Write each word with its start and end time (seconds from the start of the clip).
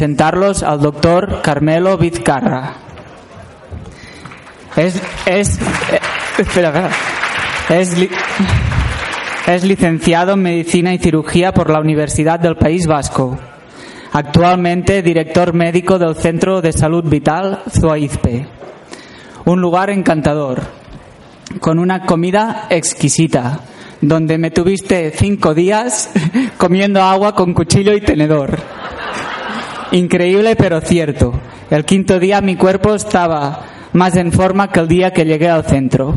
presentarlos 0.00 0.62
al 0.62 0.80
doctor 0.80 1.42
Carmelo 1.42 1.98
Vizcarra. 1.98 2.72
Es, 4.74 4.98
es, 5.26 5.58
eh, 5.58 6.00
espera. 6.38 6.88
Es, 7.68 7.94
es 9.46 9.62
licenciado 9.62 10.32
en 10.32 10.42
Medicina 10.42 10.94
y 10.94 10.98
Cirugía 10.98 11.52
por 11.52 11.68
la 11.68 11.80
Universidad 11.80 12.40
del 12.40 12.56
País 12.56 12.86
Vasco. 12.86 13.38
Actualmente 14.12 15.02
director 15.02 15.52
médico 15.52 15.98
del 15.98 16.16
Centro 16.16 16.62
de 16.62 16.72
Salud 16.72 17.04
Vital 17.04 17.60
Zoaizpe. 17.68 18.46
Un 19.44 19.60
lugar 19.60 19.90
encantador, 19.90 20.62
con 21.60 21.78
una 21.78 22.06
comida 22.06 22.68
exquisita, 22.70 23.60
donde 24.00 24.38
me 24.38 24.50
tuviste 24.50 25.10
cinco 25.10 25.52
días 25.52 26.10
comiendo 26.56 27.02
agua 27.02 27.34
con 27.34 27.52
cuchillo 27.52 27.92
y 27.92 28.00
tenedor. 28.00 28.69
Increíble 29.92 30.54
pero 30.56 30.80
cierto. 30.80 31.32
El 31.70 31.84
quinto 31.84 32.18
día 32.18 32.40
mi 32.40 32.56
cuerpo 32.56 32.94
estaba 32.94 33.64
más 33.92 34.16
en 34.16 34.30
forma 34.30 34.68
que 34.68 34.80
el 34.80 34.88
día 34.88 35.12
que 35.12 35.24
llegué 35.24 35.48
al 35.48 35.64
centro. 35.64 36.14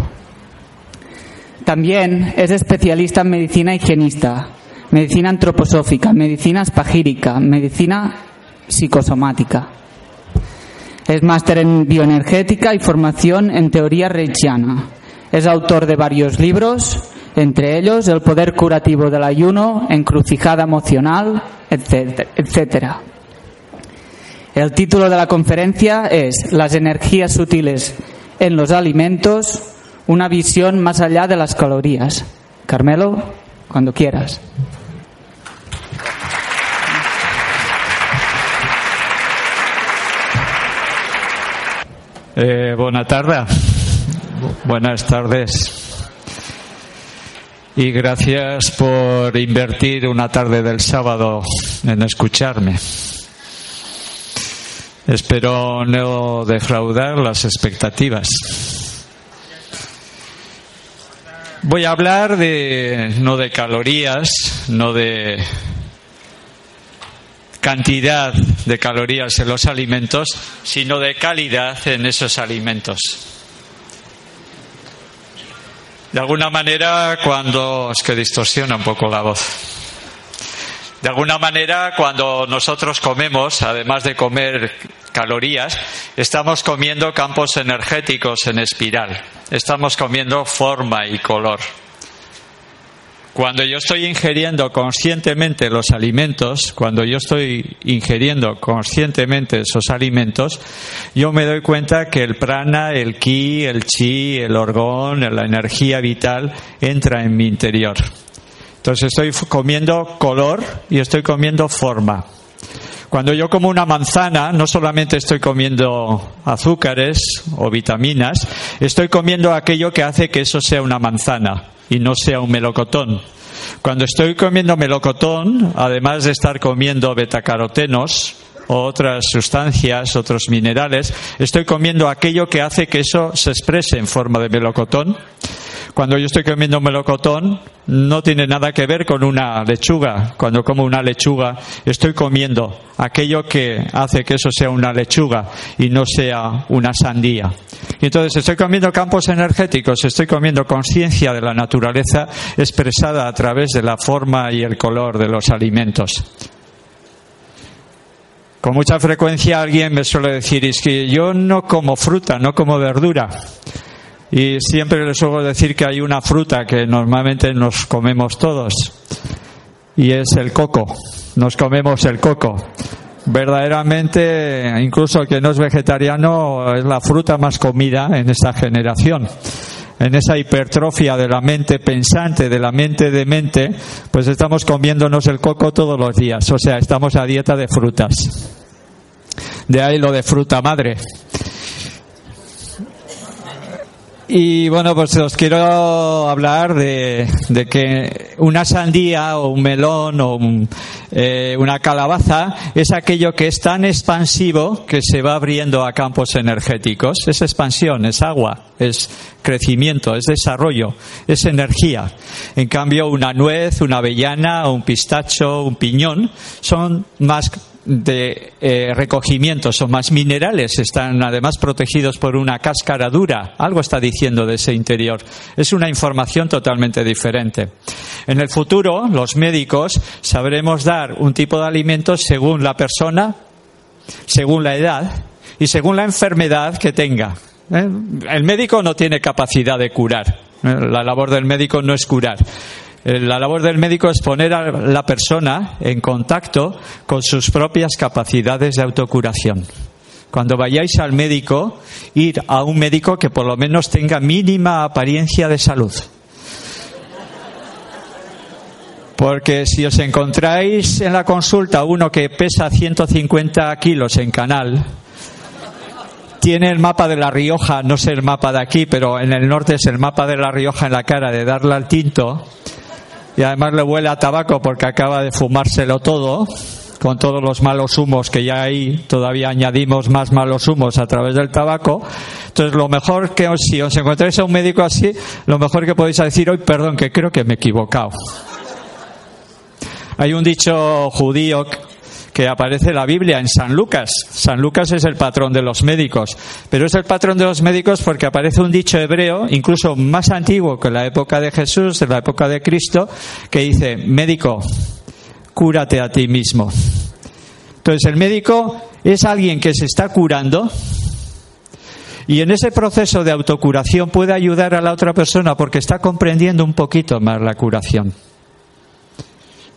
También 1.65 2.33
es 2.37 2.51
especialista 2.51 3.21
en 3.21 3.29
medicina 3.29 3.73
higienista, 3.73 4.47
medicina 4.91 5.29
antroposófica, 5.29 6.13
medicina 6.13 6.61
espagírica, 6.61 7.39
medicina 7.39 8.13
psicosomática. 8.67 9.69
Es 11.07 11.23
máster 11.23 11.57
en 11.59 11.87
bioenergética 11.87 12.73
y 12.75 12.79
formación 12.79 13.49
en 13.49 13.71
teoría 13.71 14.07
reichiana. 14.07 14.85
Es 15.31 15.47
autor 15.47 15.85
de 15.85 15.95
varios 15.95 16.39
libros, 16.39 17.09
entre 17.35 17.79
ellos 17.79 18.07
El 18.07 18.21
poder 18.21 18.53
curativo 18.53 19.09
del 19.09 19.23
ayuno, 19.23 19.87
Encrucijada 19.89 20.63
emocional, 20.63 21.41
etc- 21.71 22.27
etcétera. 22.35 22.99
El 24.55 24.71
título 24.71 25.09
de 25.09 25.17
la 25.17 25.27
conferencia 25.27 26.05
es 26.05 26.51
Las 26.51 26.75
energías 26.75 27.33
sutiles 27.33 27.95
en 28.39 28.55
los 28.55 28.69
alimentos, 28.69 29.63
una 30.05 30.27
visión 30.27 30.79
más 30.79 31.01
allá 31.01 31.27
de 31.27 31.35
las 31.35 31.55
calorías. 31.55 32.23
Carmelo, 32.67 33.23
cuando 33.67 33.93
quieras. 33.93 34.39
Eh. 42.35 42.75
Buenas 42.77 43.07
tardes. 45.07 46.09
Y 47.75 47.91
gracias 47.91 48.69
por 48.71 49.35
invertir 49.35 50.07
una 50.07 50.29
tarde 50.29 50.61
del 50.61 50.79
sábado 50.79 51.41
en 51.87 52.03
escucharme. 52.03 52.75
Espero 55.07 55.83
no 55.85 56.45
defraudar 56.45 57.17
las 57.17 57.43
expectativas. 57.43 58.29
Voy 61.63 61.83
a 61.83 61.91
hablar 61.91 62.37
de 62.37 63.13
no 63.19 63.35
de 63.35 63.49
calorías, 63.51 64.65
no 64.69 64.93
de 64.93 65.43
cantidad 67.59 68.33
de 68.33 68.79
calorías 68.79 69.39
en 69.39 69.47
los 69.49 69.65
alimentos, 69.65 70.29
sino 70.63 70.99
de 70.99 71.15
calidad 71.15 71.85
en 71.87 72.05
esos 72.05 72.37
alimentos. 72.37 72.99
De 76.13 76.19
alguna 76.19 76.49
manera, 76.49 77.17
cuando 77.23 77.91
es 77.91 78.03
que 78.05 78.15
distorsiona 78.15 78.75
un 78.75 78.83
poco 78.83 79.07
la 79.07 79.21
voz. 79.21 79.82
De 81.03 81.09
alguna 81.09 81.37
manera, 81.37 81.91
cuando 81.97 82.47
nosotros 82.47 83.01
comemos, 83.01 83.61
además 83.61 84.05
de 84.05 84.15
comer 84.15 84.71
calorías, 85.11 85.77
estamos 86.15 86.63
comiendo 86.63 87.13
campos 87.13 87.57
energéticos 87.57 88.47
en 88.47 88.59
espiral. 88.59 89.21
Estamos 89.51 89.97
comiendo 89.97 90.45
forma 90.45 91.05
y 91.05 91.19
color. 91.19 91.59
Cuando 93.33 93.65
yo 93.65 93.79
estoy 93.79 94.05
ingiriendo 94.05 94.71
conscientemente 94.71 95.69
los 95.69 95.91
alimentos, 95.91 96.71
cuando 96.71 97.03
yo 97.03 97.17
estoy 97.17 97.75
ingiriendo 97.83 98.55
conscientemente 98.61 99.59
esos 99.59 99.89
alimentos, 99.89 100.61
yo 101.13 101.33
me 101.33 101.43
doy 101.43 101.59
cuenta 101.59 102.09
que 102.09 102.23
el 102.23 102.37
prana, 102.37 102.93
el 102.93 103.19
ki, 103.19 103.65
el 103.65 103.83
chi, 103.83 104.37
el 104.37 104.55
orgón, 104.55 105.19
la 105.35 105.45
energía 105.45 105.99
vital 105.99 106.53
entra 106.79 107.25
en 107.25 107.35
mi 107.35 107.45
interior. 107.45 107.97
Entonces 108.83 109.13
estoy 109.17 109.31
comiendo 109.47 110.17
color 110.19 110.61
y 110.89 110.99
estoy 110.99 111.23
comiendo 111.23 111.69
forma. 111.69 112.25
Cuando 113.07 113.33
yo 113.33 113.49
como 113.49 113.69
una 113.69 113.85
manzana, 113.85 114.51
no 114.51 114.67
solamente 114.67 115.15
estoy 115.15 115.39
comiendo 115.39 116.33
azúcares 116.43 117.17
o 117.55 117.69
vitaminas, 117.69 118.45
estoy 118.81 119.07
comiendo 119.07 119.53
aquello 119.53 119.93
que 119.93 120.03
hace 120.03 120.29
que 120.29 120.41
eso 120.41 120.59
sea 120.59 120.81
una 120.81 120.99
manzana 120.99 121.69
y 121.89 121.99
no 121.99 122.13
sea 122.13 122.41
un 122.41 122.51
melocotón. 122.51 123.21
Cuando 123.81 124.03
estoy 124.03 124.35
comiendo 124.35 124.75
melocotón, 124.75 125.71
además 125.77 126.25
de 126.25 126.31
estar 126.31 126.59
comiendo 126.59 127.15
betacarotenos 127.15 128.35
o 128.67 128.83
otras 128.83 129.23
sustancias, 129.31 130.17
otros 130.17 130.49
minerales, 130.49 131.13
estoy 131.39 131.63
comiendo 131.63 132.09
aquello 132.09 132.47
que 132.49 132.61
hace 132.61 132.87
que 132.87 132.99
eso 132.99 133.31
se 133.33 133.51
exprese 133.51 133.97
en 133.97 134.07
forma 134.07 134.39
de 134.39 134.49
melocotón. 134.49 135.15
Cuando 135.93 136.17
yo 136.17 136.25
estoy 136.25 136.43
comiendo 136.43 136.81
melocotón, 136.81 137.59
no 137.85 138.23
tiene 138.23 138.47
nada 138.47 138.71
que 138.71 138.87
ver 138.87 139.05
con 139.05 139.23
una 139.23 139.63
lechuga. 139.63 140.33
Cuando 140.35 140.63
como 140.63 140.83
una 140.83 141.03
lechuga, 141.03 141.55
estoy 141.85 142.13
comiendo 142.13 142.79
aquello 142.97 143.43
que 143.43 143.85
hace 143.93 144.23
que 144.23 144.33
eso 144.35 144.49
sea 144.51 144.71
una 144.71 144.91
lechuga 144.91 145.45
y 145.77 145.89
no 145.89 146.03
sea 146.05 146.65
una 146.69 146.93
sandía. 146.93 147.51
Entonces 148.01 148.37
estoy 148.37 148.55
comiendo 148.55 148.91
campos 148.91 149.29
energéticos, 149.29 150.03
estoy 150.03 150.25
comiendo 150.25 150.65
conciencia 150.65 151.31
de 151.31 151.41
la 151.41 151.53
naturaleza 151.53 152.27
expresada 152.57 153.27
a 153.27 153.33
través 153.33 153.69
de 153.73 153.83
la 153.83 153.95
forma 153.95 154.51
y 154.51 154.63
el 154.63 154.77
color 154.79 155.19
de 155.19 155.27
los 155.27 155.49
alimentos. 155.49 156.11
Con 158.59 158.73
mucha 158.73 158.99
frecuencia 158.99 159.61
alguien 159.61 159.93
me 159.93 160.05
suele 160.05 160.35
decir, 160.35 160.65
es 160.65 160.81
que 160.81 161.07
yo 161.07 161.33
no 161.33 161.63
como 161.63 161.97
fruta, 161.97 162.39
no 162.39 162.53
como 162.55 162.79
verdura. 162.79 163.29
Y 164.35 164.57
siempre 164.59 165.05
les 165.05 165.15
suelo 165.15 165.43
decir 165.43 165.75
que 165.75 165.85
hay 165.85 166.01
una 166.01 166.19
fruta 166.19 166.65
que 166.65 166.87
normalmente 166.87 167.53
nos 167.53 167.85
comemos 167.85 168.39
todos 168.39 168.73
y 169.95 170.09
es 170.09 170.35
el 170.35 170.51
coco. 170.51 170.91
Nos 171.35 171.55
comemos 171.55 172.03
el 172.05 172.19
coco. 172.19 172.55
Verdaderamente, 173.27 174.73
incluso 174.81 175.21
el 175.21 175.27
que 175.27 175.39
no 175.39 175.51
es 175.51 175.59
vegetariano, 175.59 176.73
es 176.73 176.83
la 176.83 176.99
fruta 176.99 177.37
más 177.37 177.59
comida 177.59 178.09
en 178.11 178.27
esta 178.27 178.53
generación. 178.53 179.27
En 179.99 180.15
esa 180.15 180.35
hipertrofia 180.35 181.15
de 181.15 181.27
la 181.27 181.39
mente 181.39 181.77
pensante, 181.77 182.49
de 182.49 182.57
la 182.57 182.71
mente 182.71 183.11
de 183.11 183.25
mente, 183.27 183.69
pues 184.09 184.27
estamos 184.27 184.65
comiéndonos 184.65 185.27
el 185.27 185.39
coco 185.39 185.71
todos 185.71 185.99
los 185.99 186.15
días. 186.15 186.49
O 186.49 186.57
sea, 186.57 186.79
estamos 186.79 187.15
a 187.15 187.25
dieta 187.25 187.55
de 187.55 187.67
frutas. 187.67 188.15
De 189.67 189.83
ahí 189.83 189.99
lo 189.99 190.11
de 190.11 190.23
fruta 190.23 190.59
madre. 190.63 190.97
Y 194.27 194.69
bueno, 194.69 194.95
pues 194.95 195.17
os 195.17 195.35
quiero 195.35 196.29
hablar 196.29 196.73
de, 196.75 197.27
de 197.49 197.65
que 197.65 198.35
una 198.37 198.63
sandía 198.63 199.37
o 199.37 199.49
un 199.49 199.61
melón 199.61 200.21
o 200.21 200.39
eh, 201.11 201.57
una 201.59 201.79
calabaza 201.79 202.55
es 202.73 202.93
aquello 202.93 203.33
que 203.33 203.47
es 203.47 203.59
tan 203.59 203.83
expansivo 203.83 204.85
que 204.85 205.01
se 205.01 205.21
va 205.21 205.35
abriendo 205.35 205.85
a 205.85 205.91
campos 205.91 206.35
energéticos. 206.35 207.17
Es 207.27 207.41
expansión, 207.41 208.05
es 208.05 208.21
agua, 208.21 208.67
es 208.79 209.09
crecimiento, 209.41 210.15
es 210.15 210.23
desarrollo, 210.23 210.95
es 211.27 211.43
energía. 211.43 212.09
En 212.55 212.69
cambio, 212.69 213.09
una 213.09 213.33
nuez, 213.33 213.81
una 213.81 213.97
avellana, 213.97 214.69
un 214.69 214.83
pistacho, 214.83 215.63
un 215.63 215.75
piñón 215.75 216.31
son 216.61 217.05
más 217.19 217.51
de 217.85 218.53
eh, 218.61 218.93
recogimiento, 218.95 219.71
son 219.71 219.91
más 219.91 220.11
minerales, 220.11 220.79
están 220.79 221.21
además 221.21 221.57
protegidos 221.59 222.17
por 222.17 222.35
una 222.35 222.59
cáscara 222.59 223.09
dura. 223.09 223.55
Algo 223.57 223.81
está 223.81 223.99
diciendo 223.99 224.45
de 224.45 224.55
ese 224.55 224.73
interior. 224.73 225.21
Es 225.57 225.73
una 225.73 225.89
información 225.89 226.47
totalmente 226.47 227.03
diferente. 227.03 227.69
En 228.27 228.39
el 228.39 228.49
futuro, 228.49 229.07
los 229.07 229.35
médicos 229.35 229.99
sabremos 230.21 230.83
dar 230.83 231.13
un 231.13 231.33
tipo 231.33 231.59
de 231.59 231.67
alimentos 231.67 232.23
según 232.23 232.63
la 232.63 232.75
persona, 232.75 233.35
según 234.25 234.63
la 234.63 234.75
edad 234.75 235.11
y 235.59 235.67
según 235.67 235.95
la 235.95 236.05
enfermedad 236.05 236.77
que 236.77 236.93
tenga. 236.93 237.35
¿eh? 237.71 237.87
El 238.29 238.43
médico 238.43 238.81
no 238.81 238.95
tiene 238.95 239.19
capacidad 239.19 239.77
de 239.77 239.89
curar. 239.89 240.39
¿eh? 240.63 240.75
La 240.89 241.03
labor 241.03 241.29
del 241.29 241.45
médico 241.45 241.81
no 241.81 241.93
es 241.93 242.05
curar. 242.05 242.37
Eh, 243.05 243.19
La 243.19 243.39
labor 243.39 243.61
del 243.61 243.77
médico 243.77 244.09
es 244.09 244.21
poner 244.21 244.53
a 244.53 244.71
la 244.71 245.05
persona 245.05 245.77
en 245.79 246.01
contacto 246.01 246.77
con 247.05 247.21
sus 247.21 247.51
propias 247.51 247.95
capacidades 247.97 248.75
de 248.75 248.81
autocuración. 248.81 249.65
Cuando 250.31 250.57
vayáis 250.57 250.97
al 250.99 251.13
médico, 251.13 251.79
ir 252.15 252.41
a 252.47 252.63
un 252.63 252.79
médico 252.79 253.17
que 253.17 253.29
por 253.29 253.45
lo 253.45 253.55
menos 253.55 253.89
tenga 253.89 254.19
mínima 254.19 254.83
apariencia 254.83 255.47
de 255.47 255.59
salud. 255.59 255.93
Porque 259.15 259.65
si 259.67 259.85
os 259.85 259.99
encontráis 259.99 261.01
en 261.01 261.13
la 261.13 261.23
consulta 261.23 261.83
uno 261.83 262.11
que 262.11 262.29
pesa 262.29 262.69
150 262.69 263.75
kilos 263.77 264.17
en 264.17 264.31
canal, 264.31 264.83
tiene 266.41 266.69
el 266.69 266.79
mapa 266.79 267.07
de 267.07 267.15
La 267.15 267.31
Rioja, 267.31 267.83
no 267.83 267.95
sé 267.95 268.11
el 268.11 268.21
mapa 268.21 268.51
de 268.51 268.59
aquí, 268.59 268.85
pero 268.85 269.19
en 269.19 269.31
el 269.31 269.47
norte 269.47 269.75
es 269.75 269.85
el 269.85 269.97
mapa 269.97 270.27
de 270.27 270.35
La 270.35 270.51
Rioja 270.51 270.87
en 270.87 270.91
la 270.91 271.03
cara 271.03 271.31
de 271.31 271.45
darle 271.45 271.73
al 271.73 271.87
tinto, 271.87 272.45
y 273.35 273.43
además 273.43 273.73
le 273.73 273.83
huele 273.83 274.09
a 274.09 274.17
tabaco 274.17 274.61
porque 274.61 274.85
acaba 274.85 275.23
de 275.23 275.31
fumárselo 275.31 275.99
todo, 275.99 276.47
con 276.99 277.17
todos 277.17 277.41
los 277.41 277.61
malos 277.61 277.97
humos 277.97 278.29
que 278.29 278.43
ya 278.43 278.63
hay, 278.63 278.97
todavía 279.07 279.49
añadimos 279.49 280.09
más 280.09 280.31
malos 280.31 280.67
humos 280.67 280.97
a 280.97 281.07
través 281.07 281.35
del 281.35 281.49
tabaco. 281.49 282.01
Entonces, 282.47 282.75
lo 282.75 282.87
mejor 282.87 283.33
que 283.33 283.49
si 283.57 283.81
os 283.81 283.95
encontráis 283.97 284.37
a 284.39 284.43
un 284.43 284.51
médico 284.51 284.83
así, 284.83 285.11
lo 285.47 285.57
mejor 285.59 285.85
que 285.85 285.95
podéis 285.95 286.17
decir 286.17 286.49
hoy, 286.49 286.59
perdón, 286.59 286.95
que 286.95 287.11
creo 287.11 287.31
que 287.31 287.43
me 287.43 287.53
he 287.53 287.55
equivocado. 287.55 288.11
Hay 290.17 290.33
un 290.33 290.43
dicho 290.43 291.09
judío 291.09 291.65
que 292.33 292.47
aparece 292.47 292.91
la 292.91 293.05
Biblia 293.05 293.39
en 293.39 293.47
San 293.47 293.73
Lucas. 293.73 294.09
San 294.29 294.59
Lucas 294.59 294.91
es 294.91 295.05
el 295.05 295.15
patrón 295.15 295.53
de 295.53 295.61
los 295.61 295.83
médicos, 295.83 296.35
pero 296.69 296.87
es 296.87 296.93
el 296.95 297.03
patrón 297.03 297.37
de 297.37 297.45
los 297.45 297.61
médicos 297.61 298.01
porque 298.01 298.25
aparece 298.25 298.61
un 298.61 298.71
dicho 298.71 298.97
hebreo, 298.97 299.45
incluso 299.49 299.95
más 299.95 300.29
antiguo 300.31 300.79
que 300.79 300.89
la 300.89 301.05
época 301.05 301.39
de 301.39 301.51
Jesús, 301.51 302.01
en 302.01 302.09
la 302.09 302.17
época 302.17 302.47
de 302.47 302.61
Cristo, 302.61 303.07
que 303.49 303.59
dice, 303.59 303.97
médico, 303.97 304.59
cúrate 305.53 306.01
a 306.01 306.09
ti 306.09 306.27
mismo. 306.27 306.71
Entonces 307.77 308.09
el 308.09 308.17
médico 308.17 308.81
es 309.03 309.23
alguien 309.25 309.59
que 309.59 309.73
se 309.73 309.85
está 309.85 310.09
curando 310.09 310.71
y 312.27 312.41
en 312.41 312.51
ese 312.51 312.71
proceso 312.71 313.23
de 313.23 313.31
autocuración 313.31 314.09
puede 314.09 314.33
ayudar 314.33 314.73
a 314.73 314.81
la 314.81 314.93
otra 314.93 315.13
persona 315.13 315.55
porque 315.57 315.79
está 315.79 315.99
comprendiendo 315.99 316.63
un 316.63 316.73
poquito 316.73 317.19
más 317.19 317.41
la 317.41 317.53
curación. 317.55 318.13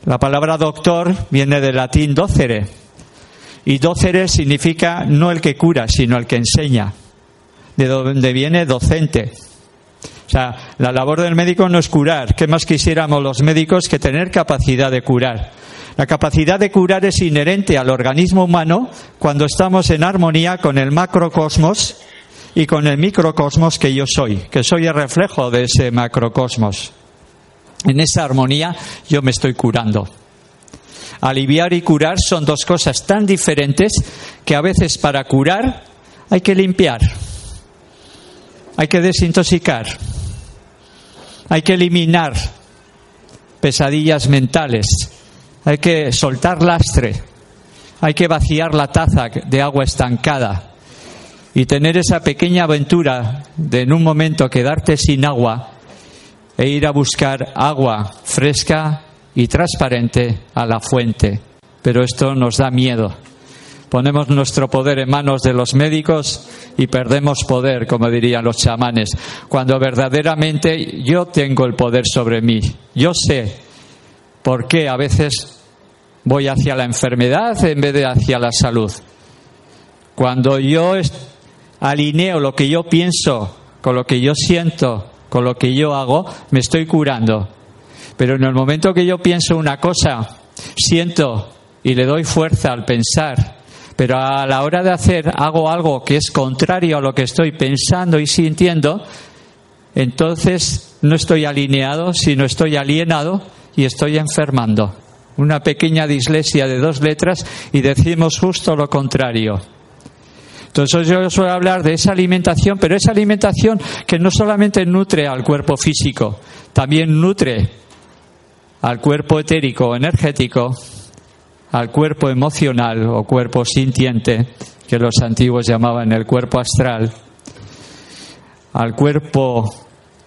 La 0.07 0.19
palabra 0.19 0.57
doctor 0.57 1.13
viene 1.31 1.61
del 1.61 1.75
latín 1.75 2.15
docere 2.15 2.65
y 3.65 3.79
docere 3.79 4.29
significa 4.29 5.05
no 5.05 5.33
el 5.33 5.41
que 5.41 5.57
cura, 5.57 5.89
sino 5.89 6.17
el 6.17 6.29
que 6.29 6.37
enseña, 6.37 6.93
de 7.77 7.89
donde 7.89 8.33
viene 8.33 8.67
docente. 8.67 9.33
O 10.05 10.31
sea, 10.31 10.75
la 10.79 10.93
labor 10.93 11.23
del 11.23 11.35
médico 11.35 11.69
no 11.69 11.81
es 11.81 11.89
curar. 11.89 12.37
¿Qué 12.37 12.47
más 12.47 12.65
quisiéramos 12.65 13.21
los 13.21 13.43
médicos 13.43 13.89
que 13.89 13.99
tener 13.99 14.31
capacidad 14.31 14.93
de 14.93 15.03
curar? 15.03 15.51
La 15.97 16.07
capacidad 16.07 16.61
de 16.61 16.71
curar 16.71 17.05
es 17.05 17.21
inherente 17.21 17.77
al 17.77 17.91
organismo 17.91 18.45
humano 18.45 18.89
cuando 19.19 19.45
estamos 19.45 19.91
en 19.91 20.05
armonía 20.05 20.59
con 20.59 20.79
el 20.79 20.93
macrocosmos 20.93 21.97
y 22.55 22.65
con 22.65 22.87
el 22.87 22.97
microcosmos 22.97 23.81
que 23.81 23.93
yo 23.93 24.05
soy, 24.07 24.37
que 24.53 24.63
soy 24.63 24.87
el 24.87 24.95
reflejo 24.95 25.51
de 25.51 25.65
ese 25.65 25.91
macrocosmos. 25.91 26.93
En 27.87 28.01
esa 28.01 28.25
armonía 28.25 28.75
yo 29.09 29.23
me 29.23 29.31
estoy 29.31 29.55
curando. 29.55 30.09
Aliviar 31.21 31.73
y 31.73 31.83
curar 31.83 32.17
son 32.19 32.45
dos 32.45 32.65
cosas 32.67 33.07
tan 33.07 33.25
diferentes 33.25 33.93
que 34.45 34.55
a 34.55 34.61
veces 34.61 34.99
para 34.99 35.25
curar 35.25 35.85
hay 36.29 36.41
que 36.41 36.55
limpiar, 36.55 37.01
hay 38.77 38.89
que 38.89 39.01
desintoxicar, 39.01 39.87
hay 41.49 41.63
que 41.63 41.75
eliminar 41.75 42.35
pesadillas 43.61 44.29
mentales, 44.29 44.87
hay 45.65 45.79
que 45.79 46.13
soltar 46.13 46.63
lastre, 46.63 47.15
hay 48.01 48.13
que 48.13 48.29
vaciar 48.29 48.75
la 48.75 48.89
taza 48.89 49.29
de 49.29 49.63
agua 49.63 49.85
estancada 49.85 50.75
y 51.55 51.65
tener 51.65 51.97
esa 51.97 52.21
pequeña 52.21 52.65
aventura 52.65 53.45
de 53.57 53.83
en 53.83 53.93
un 53.93 54.03
momento 54.03 54.51
quedarte 54.51 54.97
sin 54.97 55.25
agua 55.25 55.76
e 56.57 56.69
ir 56.69 56.87
a 56.87 56.93
buscar 56.93 57.53
agua 57.55 58.13
fresca 58.25 59.03
y 59.35 59.47
transparente 59.47 60.41
a 60.55 60.67
la 60.67 60.81
fuente. 60.81 61.41
Pero 61.83 62.03
esto 62.03 62.35
nos 62.35 62.57
da 62.57 62.71
miedo. 62.71 63.15
Ponemos 63.89 64.29
nuestro 64.29 64.69
poder 64.69 64.99
en 64.99 65.11
manos 65.11 65.43
de 65.43 65.53
los 65.53 65.75
médicos 65.75 66.49
y 66.77 66.89
perdemos 66.89 67.45
poder, 67.47 67.87
como 67.87 68.11
dirían 68.11 68.45
los 68.45 68.57
chamanes, 68.57 69.11
cuando 69.49 69.79
verdaderamente 69.79 71.03
yo 71.03 71.27
tengo 71.27 71.65
el 71.67 71.75
poder 71.75 72.03
sobre 72.05 72.41
mí. 72.41 72.61
Yo 72.95 73.13
sé 73.15 73.57
por 74.43 74.67
qué 74.67 74.89
a 74.89 74.97
veces 74.97 75.61
voy 76.25 76.49
hacia 76.49 76.75
la 76.75 76.85
enfermedad 76.85 77.65
en 77.65 77.81
vez 77.81 77.95
de 77.95 78.07
hacia 78.07 78.39
la 78.39 78.51
salud. 78.51 78.91
Cuando 80.17 80.59
yo 80.59 80.95
alineo 81.81 82.41
lo 82.41 82.55
que 82.55 82.69
yo 82.69 82.85
pienso 82.85 83.57
con 83.81 83.95
lo 83.95 84.05
que 84.05 84.21
yo 84.21 84.35
siento, 84.35 85.13
con 85.29 85.45
lo 85.45 85.55
que 85.57 85.75
yo 85.75 85.95
hago, 85.95 86.27
me 86.51 86.61
estoy 86.61 86.87
curando. 86.87 87.49
Pero 88.17 88.37
en 88.37 88.45
el 88.45 88.55
momento 88.55 88.95
que 88.95 89.05
yo 89.05 89.19
pienso 89.19 89.57
una 89.57 89.79
cosa, 89.79 90.39
siento 90.77 91.51
y 91.83 91.95
le 91.95 92.07
doy 92.07 92.25
fuerza 92.25 92.73
al 92.73 92.85
pensar, 92.85 93.57
pero 93.97 94.19
a 94.19 94.47
la 94.47 94.63
hora 94.63 94.83
de 94.83 94.91
hacer 94.91 95.31
hago 95.35 95.71
algo 95.71 96.03
que 96.03 96.17
es 96.17 96.31
contrario 96.31 96.99
a 96.99 97.01
lo 97.01 97.15
que 97.15 97.23
estoy 97.23 97.53
pensando 97.53 98.19
y 98.19 98.27
sintiendo, 98.27 99.03
entonces 99.95 100.97
no 101.03 101.15
estoy 101.15 101.45
alineado, 101.45 102.13
sino 102.13 102.45
estoy 102.45 102.77
alienado 102.77 103.43
y 103.77 103.85
estoy 103.85 104.19
enfermando 104.19 104.95
una 105.37 105.61
pequeña 105.61 106.07
dislexia 106.07 106.67
de 106.67 106.79
dos 106.79 107.01
letras 107.01 107.45
y 107.73 107.81
decimos 107.81 108.39
justo 108.39 108.75
lo 108.75 108.89
contrario. 108.89 109.76
Entonces 110.83 111.09
yo 111.09 111.31
suelo 111.31 111.53
hablar 111.53 111.83
de 111.83 111.95
esa 111.95 112.13
alimentación, 112.13 112.77
pero 112.79 112.97
esa 112.97 113.11
alimentación 113.11 113.81
que 114.07 114.19
no 114.19 114.31
solamente 114.31 114.85
nutre 114.85 115.27
al 115.27 115.43
cuerpo 115.43 115.75
físico, 115.75 116.39
también 116.75 117.19
nutre 117.19 117.67
al 118.83 119.01
cuerpo 119.01 119.41
etérico 119.41 119.87
o 119.87 119.97
energético, 119.97 120.77
al 121.73 121.91
cuerpo 121.91 122.29
emocional 122.29 123.09
o 123.09 123.25
cuerpo 123.25 123.65
sintiente, 123.65 124.49
que 124.87 124.99
los 124.99 125.15
antiguos 125.23 125.67
llamaban 125.67 126.13
el 126.13 126.27
cuerpo 126.27 126.61
astral, 126.61 127.11
al 128.75 128.95
cuerpo 128.95 129.65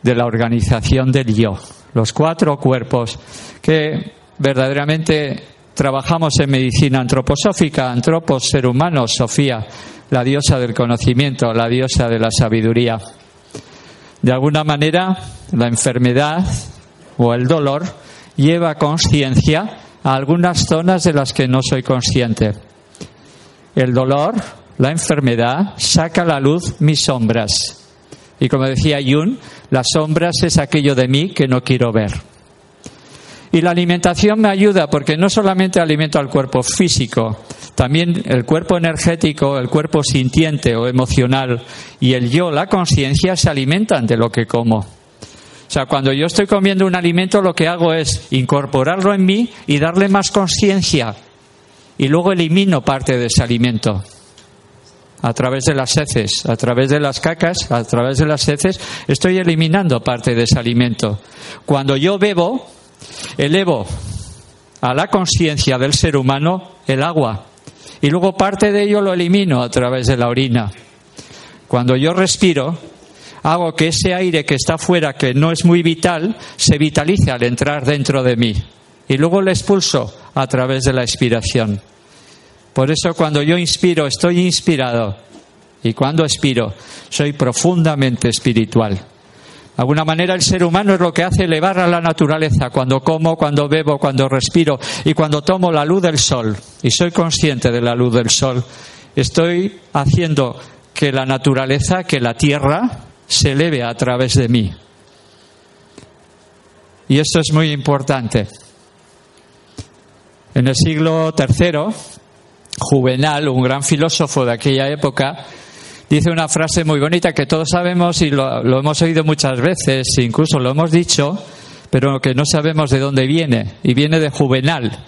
de 0.01 0.15
la 0.15 0.25
organización 0.25 1.11
del 1.11 1.31
yo, 1.31 1.59
los 1.93 2.11
cuatro 2.11 2.57
cuerpos 2.57 3.19
que 3.61 4.13
verdaderamente 4.39 5.43
trabajamos 5.75 6.33
en 6.39 6.49
medicina 6.49 7.01
antroposófica, 7.01 7.91
antropos, 7.91 8.49
ser 8.49 8.65
humano, 8.65 9.05
Sofía, 9.07 9.65
la 10.09 10.23
diosa 10.23 10.59
del 10.59 10.73
conocimiento, 10.73 11.53
la 11.53 11.67
diosa 11.67 12.07
de 12.07 12.19
la 12.19 12.29
sabiduría. 12.31 12.99
De 14.21 14.31
alguna 14.31 14.63
manera, 14.63 15.17
la 15.51 15.67
enfermedad 15.67 16.45
o 17.17 17.33
el 17.33 17.47
dolor 17.47 17.83
lleva 18.35 18.75
conciencia 18.75 19.77
a 20.03 20.13
algunas 20.13 20.65
zonas 20.65 21.03
de 21.03 21.13
las 21.13 21.33
que 21.33 21.47
no 21.47 21.59
soy 21.61 21.83
consciente. 21.83 22.53
El 23.75 23.93
dolor, 23.93 24.35
la 24.77 24.91
enfermedad, 24.91 25.73
saca 25.77 26.23
a 26.23 26.25
la 26.25 26.39
luz 26.39 26.75
mis 26.79 27.01
sombras. 27.01 27.87
Y 28.39 28.47
como 28.47 28.65
decía 28.65 28.99
Jung, 29.05 29.37
las 29.69 29.87
sombras 29.93 30.35
es 30.43 30.57
aquello 30.57 30.95
de 30.95 31.07
mí 31.07 31.33
que 31.33 31.47
no 31.47 31.61
quiero 31.61 31.91
ver. 31.91 32.28
Y 33.51 33.61
la 33.61 33.71
alimentación 33.71 34.39
me 34.39 34.49
ayuda 34.49 34.87
porque 34.87 35.17
no 35.17 35.29
solamente 35.29 35.79
alimento 35.79 36.19
al 36.19 36.29
cuerpo 36.29 36.61
físico, 36.61 37.37
también 37.73 38.21
el 38.25 38.45
cuerpo 38.45 38.77
energético, 38.77 39.57
el 39.57 39.69
cuerpo 39.69 40.03
sintiente 40.03 40.75
o 40.75 40.87
emocional 40.87 41.63
y 41.99 42.13
el 42.13 42.29
yo, 42.29 42.51
la 42.51 42.67
conciencia, 42.67 43.35
se 43.35 43.49
alimentan 43.49 44.05
de 44.05 44.17
lo 44.17 44.29
que 44.29 44.45
como. 44.45 44.79
O 45.69 45.71
sea, 45.71 45.85
cuando 45.85 46.11
yo 46.11 46.25
estoy 46.25 46.47
comiendo 46.47 46.85
un 46.85 46.95
alimento, 46.95 47.41
lo 47.41 47.53
que 47.53 47.67
hago 47.67 47.93
es 47.93 48.27
incorporarlo 48.31 49.13
en 49.13 49.23
mí 49.23 49.49
y 49.67 49.77
darle 49.77 50.09
más 50.09 50.31
conciencia. 50.31 51.15
Y 51.97 52.07
luego 52.07 52.31
elimino 52.31 52.81
parte 52.81 53.17
de 53.17 53.27
ese 53.27 53.43
alimento. 53.43 54.03
A 55.21 55.33
través 55.33 55.65
de 55.65 55.75
las 55.75 55.95
heces, 55.97 56.45
a 56.47 56.55
través 56.55 56.89
de 56.89 56.99
las 56.99 57.19
cacas, 57.19 57.71
a 57.71 57.83
través 57.83 58.17
de 58.17 58.25
las 58.25 58.47
heces, 58.47 58.79
estoy 59.07 59.37
eliminando 59.37 60.01
parte 60.01 60.33
de 60.33 60.43
ese 60.43 60.57
alimento. 60.57 61.19
Cuando 61.65 61.97
yo 61.97 62.17
bebo, 62.17 62.65
elevo 63.37 63.85
a 64.81 64.93
la 64.93 65.07
conciencia 65.07 65.77
del 65.77 65.93
ser 65.93 66.15
humano 66.15 66.75
el 66.87 67.03
agua 67.03 67.45
y 68.01 68.09
luego 68.09 68.35
parte 68.35 68.71
de 68.71 68.83
ello 68.83 69.01
lo 69.01 69.13
elimino 69.13 69.61
a 69.61 69.69
través 69.69 70.07
de 70.07 70.17
la 70.17 70.29
orina. 70.29 70.71
Cuando 71.67 71.95
yo 71.95 72.13
respiro, 72.13 72.77
hago 73.43 73.75
que 73.75 73.89
ese 73.89 74.13
aire 74.13 74.45
que 74.45 74.55
está 74.55 74.77
fuera, 74.77 75.13
que 75.13 75.33
no 75.33 75.51
es 75.51 75.65
muy 75.65 75.83
vital, 75.83 76.35
se 76.55 76.77
vitalice 76.77 77.31
al 77.31 77.43
entrar 77.43 77.85
dentro 77.85 78.23
de 78.23 78.35
mí. 78.35 78.53
Y 79.07 79.17
luego 79.17 79.41
lo 79.41 79.51
expulso 79.51 80.13
a 80.33 80.47
través 80.47 80.83
de 80.83 80.93
la 80.93 81.01
expiración. 81.01 81.81
Por 82.73 82.91
eso 82.91 83.13
cuando 83.13 83.41
yo 83.41 83.57
inspiro, 83.57 84.07
estoy 84.07 84.39
inspirado. 84.39 85.17
Y 85.83 85.93
cuando 85.93 86.23
expiro, 86.23 86.73
soy 87.09 87.33
profundamente 87.33 88.29
espiritual. 88.29 88.99
De 89.79 89.83
alguna 89.83 90.03
manera 90.03 90.35
el 90.35 90.41
ser 90.41 90.65
humano 90.65 90.95
es 90.95 90.99
lo 90.99 91.13
que 91.13 91.23
hace 91.23 91.45
elevar 91.45 91.79
a 91.79 91.87
la 91.87 92.01
naturaleza 92.01 92.69
cuando 92.69 92.99
como, 92.99 93.37
cuando 93.37 93.69
bebo, 93.69 93.97
cuando 93.97 94.27
respiro 94.27 94.77
y 95.05 95.13
cuando 95.13 95.41
tomo 95.41 95.71
la 95.71 95.85
luz 95.85 96.01
del 96.01 96.17
sol 96.17 96.53
y 96.83 96.91
soy 96.91 97.11
consciente 97.11 97.71
de 97.71 97.79
la 97.79 97.95
luz 97.95 98.13
del 98.13 98.29
sol. 98.29 98.61
Estoy 99.15 99.79
haciendo 99.93 100.59
que 100.93 101.13
la 101.13 101.25
naturaleza, 101.25 102.03
que 102.03 102.19
la 102.19 102.33
tierra 102.33 103.05
se 103.25 103.53
eleve 103.53 103.81
a 103.81 103.93
través 103.93 104.33
de 104.33 104.49
mí. 104.49 104.69
Y 107.07 107.17
esto 107.17 107.39
es 107.39 107.53
muy 107.53 107.71
importante. 107.71 108.49
En 110.55 110.67
el 110.67 110.75
siglo 110.75 111.33
III, 111.37 111.85
Juvenal, 112.77 113.47
un 113.47 113.63
gran 113.63 113.81
filósofo 113.81 114.43
de 114.43 114.51
aquella 114.51 114.89
época, 114.89 115.45
dice 116.09 116.31
una 116.31 116.47
frase 116.47 116.83
muy 116.83 116.99
bonita 116.99 117.33
que 117.33 117.45
todos 117.45 117.69
sabemos 117.71 118.21
y 118.21 118.31
lo, 118.31 118.79
hemos 118.79 119.01
oído 119.01 119.23
muchas 119.23 119.61
veces, 119.61 120.07
incluso 120.19 120.59
lo 120.59 120.71
hemos 120.71 120.91
dicho, 120.91 121.37
pero 121.89 122.19
que 122.19 122.33
no 122.33 122.43
sabemos 122.45 122.89
de 122.89 122.99
dónde 122.99 123.27
viene, 123.27 123.75
y 123.83 123.93
viene 123.93 124.19
de 124.19 124.29
Juvenal. 124.29 125.05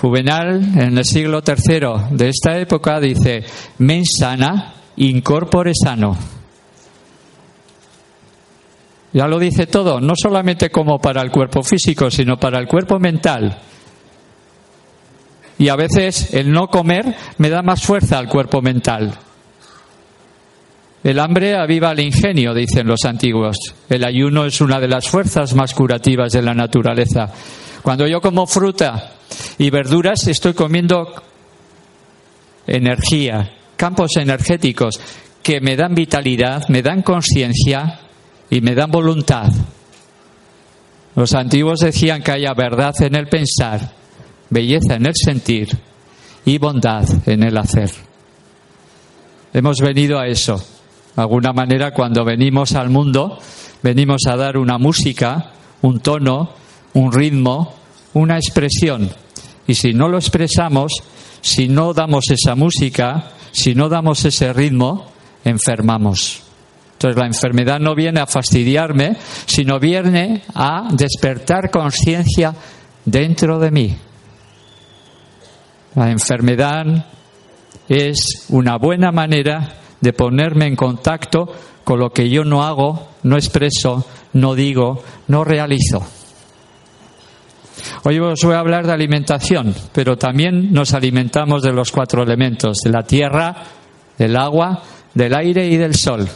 Juvenal, 0.00 0.62
en 0.76 0.98
el 0.98 1.04
siglo 1.04 1.42
III 1.46 2.16
de 2.16 2.28
esta 2.28 2.58
época, 2.58 3.00
dice, 3.00 3.44
mens 3.78 4.16
sana, 4.18 4.74
incorpore 4.96 5.72
sano. 5.74 6.16
Ya 9.12 9.26
lo 9.26 9.38
dice 9.38 9.66
todo, 9.66 10.00
no 10.00 10.14
solamente 10.14 10.70
como 10.70 10.98
para 10.98 11.22
el 11.22 11.30
cuerpo 11.30 11.62
físico, 11.62 12.10
sino 12.10 12.38
para 12.38 12.58
el 12.58 12.68
cuerpo 12.68 12.98
mental. 12.98 13.58
Y 15.58 15.68
a 15.68 15.76
veces 15.76 16.34
el 16.34 16.52
no 16.52 16.68
comer 16.68 17.16
me 17.38 17.48
da 17.48 17.62
más 17.62 17.82
fuerza 17.82 18.18
al 18.18 18.28
cuerpo 18.28 18.62
mental. 18.62 19.18
El 21.04 21.20
hambre 21.20 21.56
aviva 21.56 21.92
el 21.92 22.00
ingenio, 22.00 22.52
dicen 22.52 22.86
los 22.86 23.04
antiguos. 23.04 23.56
El 23.88 24.04
ayuno 24.04 24.44
es 24.44 24.60
una 24.60 24.80
de 24.80 24.88
las 24.88 25.08
fuerzas 25.08 25.54
más 25.54 25.72
curativas 25.72 26.32
de 26.32 26.42
la 26.42 26.54
naturaleza. 26.54 27.32
Cuando 27.82 28.06
yo 28.06 28.20
como 28.20 28.46
fruta 28.46 29.12
y 29.58 29.70
verduras, 29.70 30.26
estoy 30.26 30.54
comiendo 30.54 31.22
energía, 32.66 33.52
campos 33.76 34.16
energéticos 34.16 35.00
que 35.42 35.60
me 35.60 35.76
dan 35.76 35.94
vitalidad, 35.94 36.68
me 36.68 36.82
dan 36.82 37.02
conciencia 37.02 38.00
y 38.50 38.60
me 38.60 38.74
dan 38.74 38.90
voluntad. 38.90 39.50
Los 41.14 41.32
antiguos 41.34 41.80
decían 41.80 42.22
que 42.22 42.32
haya 42.32 42.52
verdad 42.54 42.94
en 43.00 43.14
el 43.14 43.28
pensar, 43.28 43.92
belleza 44.50 44.96
en 44.96 45.06
el 45.06 45.14
sentir 45.14 45.68
y 46.44 46.58
bondad 46.58 47.04
en 47.26 47.44
el 47.44 47.56
hacer. 47.56 47.90
Hemos 49.52 49.78
venido 49.80 50.18
a 50.18 50.26
eso. 50.26 50.77
De 51.18 51.22
alguna 51.22 51.52
manera, 51.52 51.90
cuando 51.90 52.24
venimos 52.24 52.76
al 52.76 52.90
mundo, 52.90 53.40
venimos 53.82 54.20
a 54.28 54.36
dar 54.36 54.56
una 54.56 54.78
música, 54.78 55.50
un 55.82 55.98
tono, 55.98 56.50
un 56.94 57.12
ritmo, 57.12 57.74
una 58.14 58.36
expresión. 58.36 59.10
Y 59.66 59.74
si 59.74 59.94
no 59.94 60.06
lo 60.08 60.18
expresamos, 60.18 60.92
si 61.40 61.66
no 61.66 61.92
damos 61.92 62.30
esa 62.30 62.54
música, 62.54 63.32
si 63.50 63.74
no 63.74 63.88
damos 63.88 64.24
ese 64.24 64.52
ritmo, 64.52 65.06
enfermamos. 65.42 66.40
Entonces 66.92 67.18
la 67.18 67.26
enfermedad 67.26 67.80
no 67.80 67.96
viene 67.96 68.20
a 68.20 68.26
fastidiarme, 68.28 69.16
sino 69.44 69.80
viene 69.80 70.44
a 70.54 70.88
despertar 70.92 71.72
conciencia 71.72 72.54
dentro 73.04 73.58
de 73.58 73.70
mí. 73.72 73.96
La 75.96 76.12
enfermedad 76.12 77.06
es 77.88 78.46
una 78.50 78.78
buena 78.78 79.10
manera 79.10 79.77
de 80.00 80.12
ponerme 80.12 80.66
en 80.66 80.76
contacto 80.76 81.52
con 81.84 81.98
lo 81.98 82.10
que 82.10 82.28
yo 82.28 82.44
no 82.44 82.64
hago, 82.64 83.08
no 83.22 83.36
expreso, 83.36 84.04
no 84.34 84.54
digo, 84.54 85.02
no 85.28 85.44
realizo. 85.44 86.06
Hoy 88.04 88.18
os 88.18 88.42
voy 88.42 88.54
a 88.54 88.60
hablar 88.60 88.86
de 88.86 88.92
alimentación, 88.92 89.74
pero 89.92 90.16
también 90.16 90.72
nos 90.72 90.94
alimentamos 90.94 91.62
de 91.62 91.72
los 91.72 91.90
cuatro 91.90 92.22
elementos, 92.22 92.78
de 92.84 92.90
la 92.90 93.02
tierra, 93.02 93.56
del 94.16 94.36
agua, 94.36 94.82
del 95.14 95.34
aire 95.34 95.66
y 95.68 95.76
del 95.76 95.94
sol. 95.94 96.28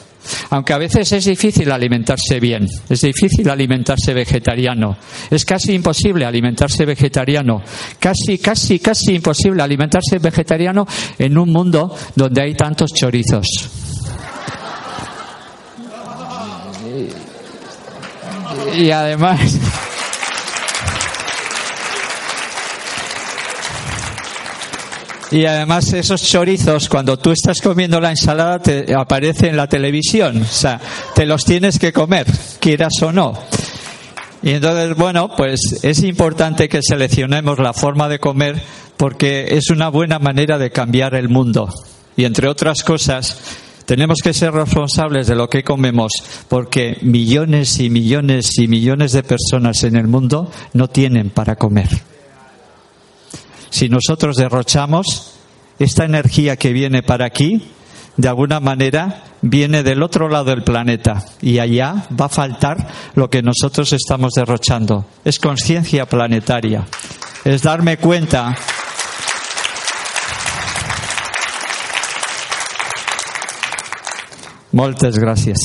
Aunque 0.50 0.72
a 0.72 0.78
veces 0.78 1.10
es 1.12 1.24
difícil 1.24 1.70
alimentarse 1.70 2.38
bien, 2.40 2.66
es 2.88 3.00
difícil 3.00 3.48
alimentarse 3.48 4.14
vegetariano, 4.14 4.96
es 5.30 5.44
casi 5.44 5.72
imposible 5.74 6.24
alimentarse 6.24 6.84
vegetariano, 6.84 7.62
casi, 7.98 8.38
casi, 8.38 8.78
casi 8.78 9.14
imposible 9.14 9.62
alimentarse 9.62 10.18
vegetariano 10.18 10.86
en 11.18 11.38
un 11.38 11.50
mundo 11.50 11.94
donde 12.14 12.42
hay 12.42 12.54
tantos 12.54 12.92
chorizos. 12.92 13.46
Y, 18.74 18.90
además. 18.90 19.58
Y 25.32 25.46
además 25.46 25.90
esos 25.94 26.22
chorizos, 26.22 26.90
cuando 26.90 27.18
tú 27.18 27.30
estás 27.30 27.62
comiendo 27.62 27.98
la 27.98 28.10
ensalada, 28.10 28.58
te 28.58 28.94
aparece 28.94 29.48
en 29.48 29.56
la 29.56 29.66
televisión. 29.66 30.42
O 30.42 30.44
sea, 30.44 30.78
te 31.14 31.24
los 31.24 31.46
tienes 31.46 31.78
que 31.78 31.90
comer, 31.90 32.26
quieras 32.60 33.00
o 33.00 33.12
no. 33.12 33.32
Y 34.42 34.50
entonces, 34.50 34.94
bueno, 34.94 35.34
pues 35.34 35.80
es 35.82 36.02
importante 36.02 36.68
que 36.68 36.82
seleccionemos 36.82 37.58
la 37.60 37.72
forma 37.72 38.10
de 38.10 38.18
comer 38.18 38.60
porque 38.98 39.56
es 39.56 39.70
una 39.70 39.88
buena 39.88 40.18
manera 40.18 40.58
de 40.58 40.70
cambiar 40.70 41.14
el 41.14 41.30
mundo. 41.30 41.72
Y 42.14 42.26
entre 42.26 42.46
otras 42.46 42.82
cosas, 42.82 43.38
tenemos 43.86 44.18
que 44.22 44.34
ser 44.34 44.52
responsables 44.52 45.28
de 45.28 45.34
lo 45.34 45.48
que 45.48 45.64
comemos 45.64 46.12
porque 46.48 46.98
millones 47.00 47.80
y 47.80 47.88
millones 47.88 48.58
y 48.58 48.68
millones 48.68 49.12
de 49.12 49.22
personas 49.22 49.82
en 49.84 49.96
el 49.96 50.08
mundo 50.08 50.50
no 50.74 50.88
tienen 50.88 51.30
para 51.30 51.56
comer 51.56 51.88
si 53.72 53.88
nosotros 53.88 54.36
derrochamos 54.36 55.32
esta 55.78 56.04
energía 56.04 56.56
que 56.56 56.74
viene 56.74 57.02
para 57.02 57.24
aquí, 57.24 57.70
de 58.18 58.28
alguna 58.28 58.60
manera 58.60 59.24
viene 59.40 59.82
del 59.82 60.02
otro 60.02 60.28
lado 60.28 60.44
del 60.44 60.62
planeta 60.62 61.24
y 61.40 61.58
allá 61.58 62.06
va 62.20 62.26
a 62.26 62.28
faltar 62.28 62.86
lo 63.14 63.30
que 63.30 63.40
nosotros 63.40 63.94
estamos 63.94 64.34
derrochando. 64.36 65.06
Es 65.24 65.38
conciencia 65.38 66.04
planetaria. 66.04 66.86
Es 67.46 67.62
darme 67.62 67.96
cuenta 67.96 68.54
Muchas 74.70 75.18
gracias. 75.18 75.58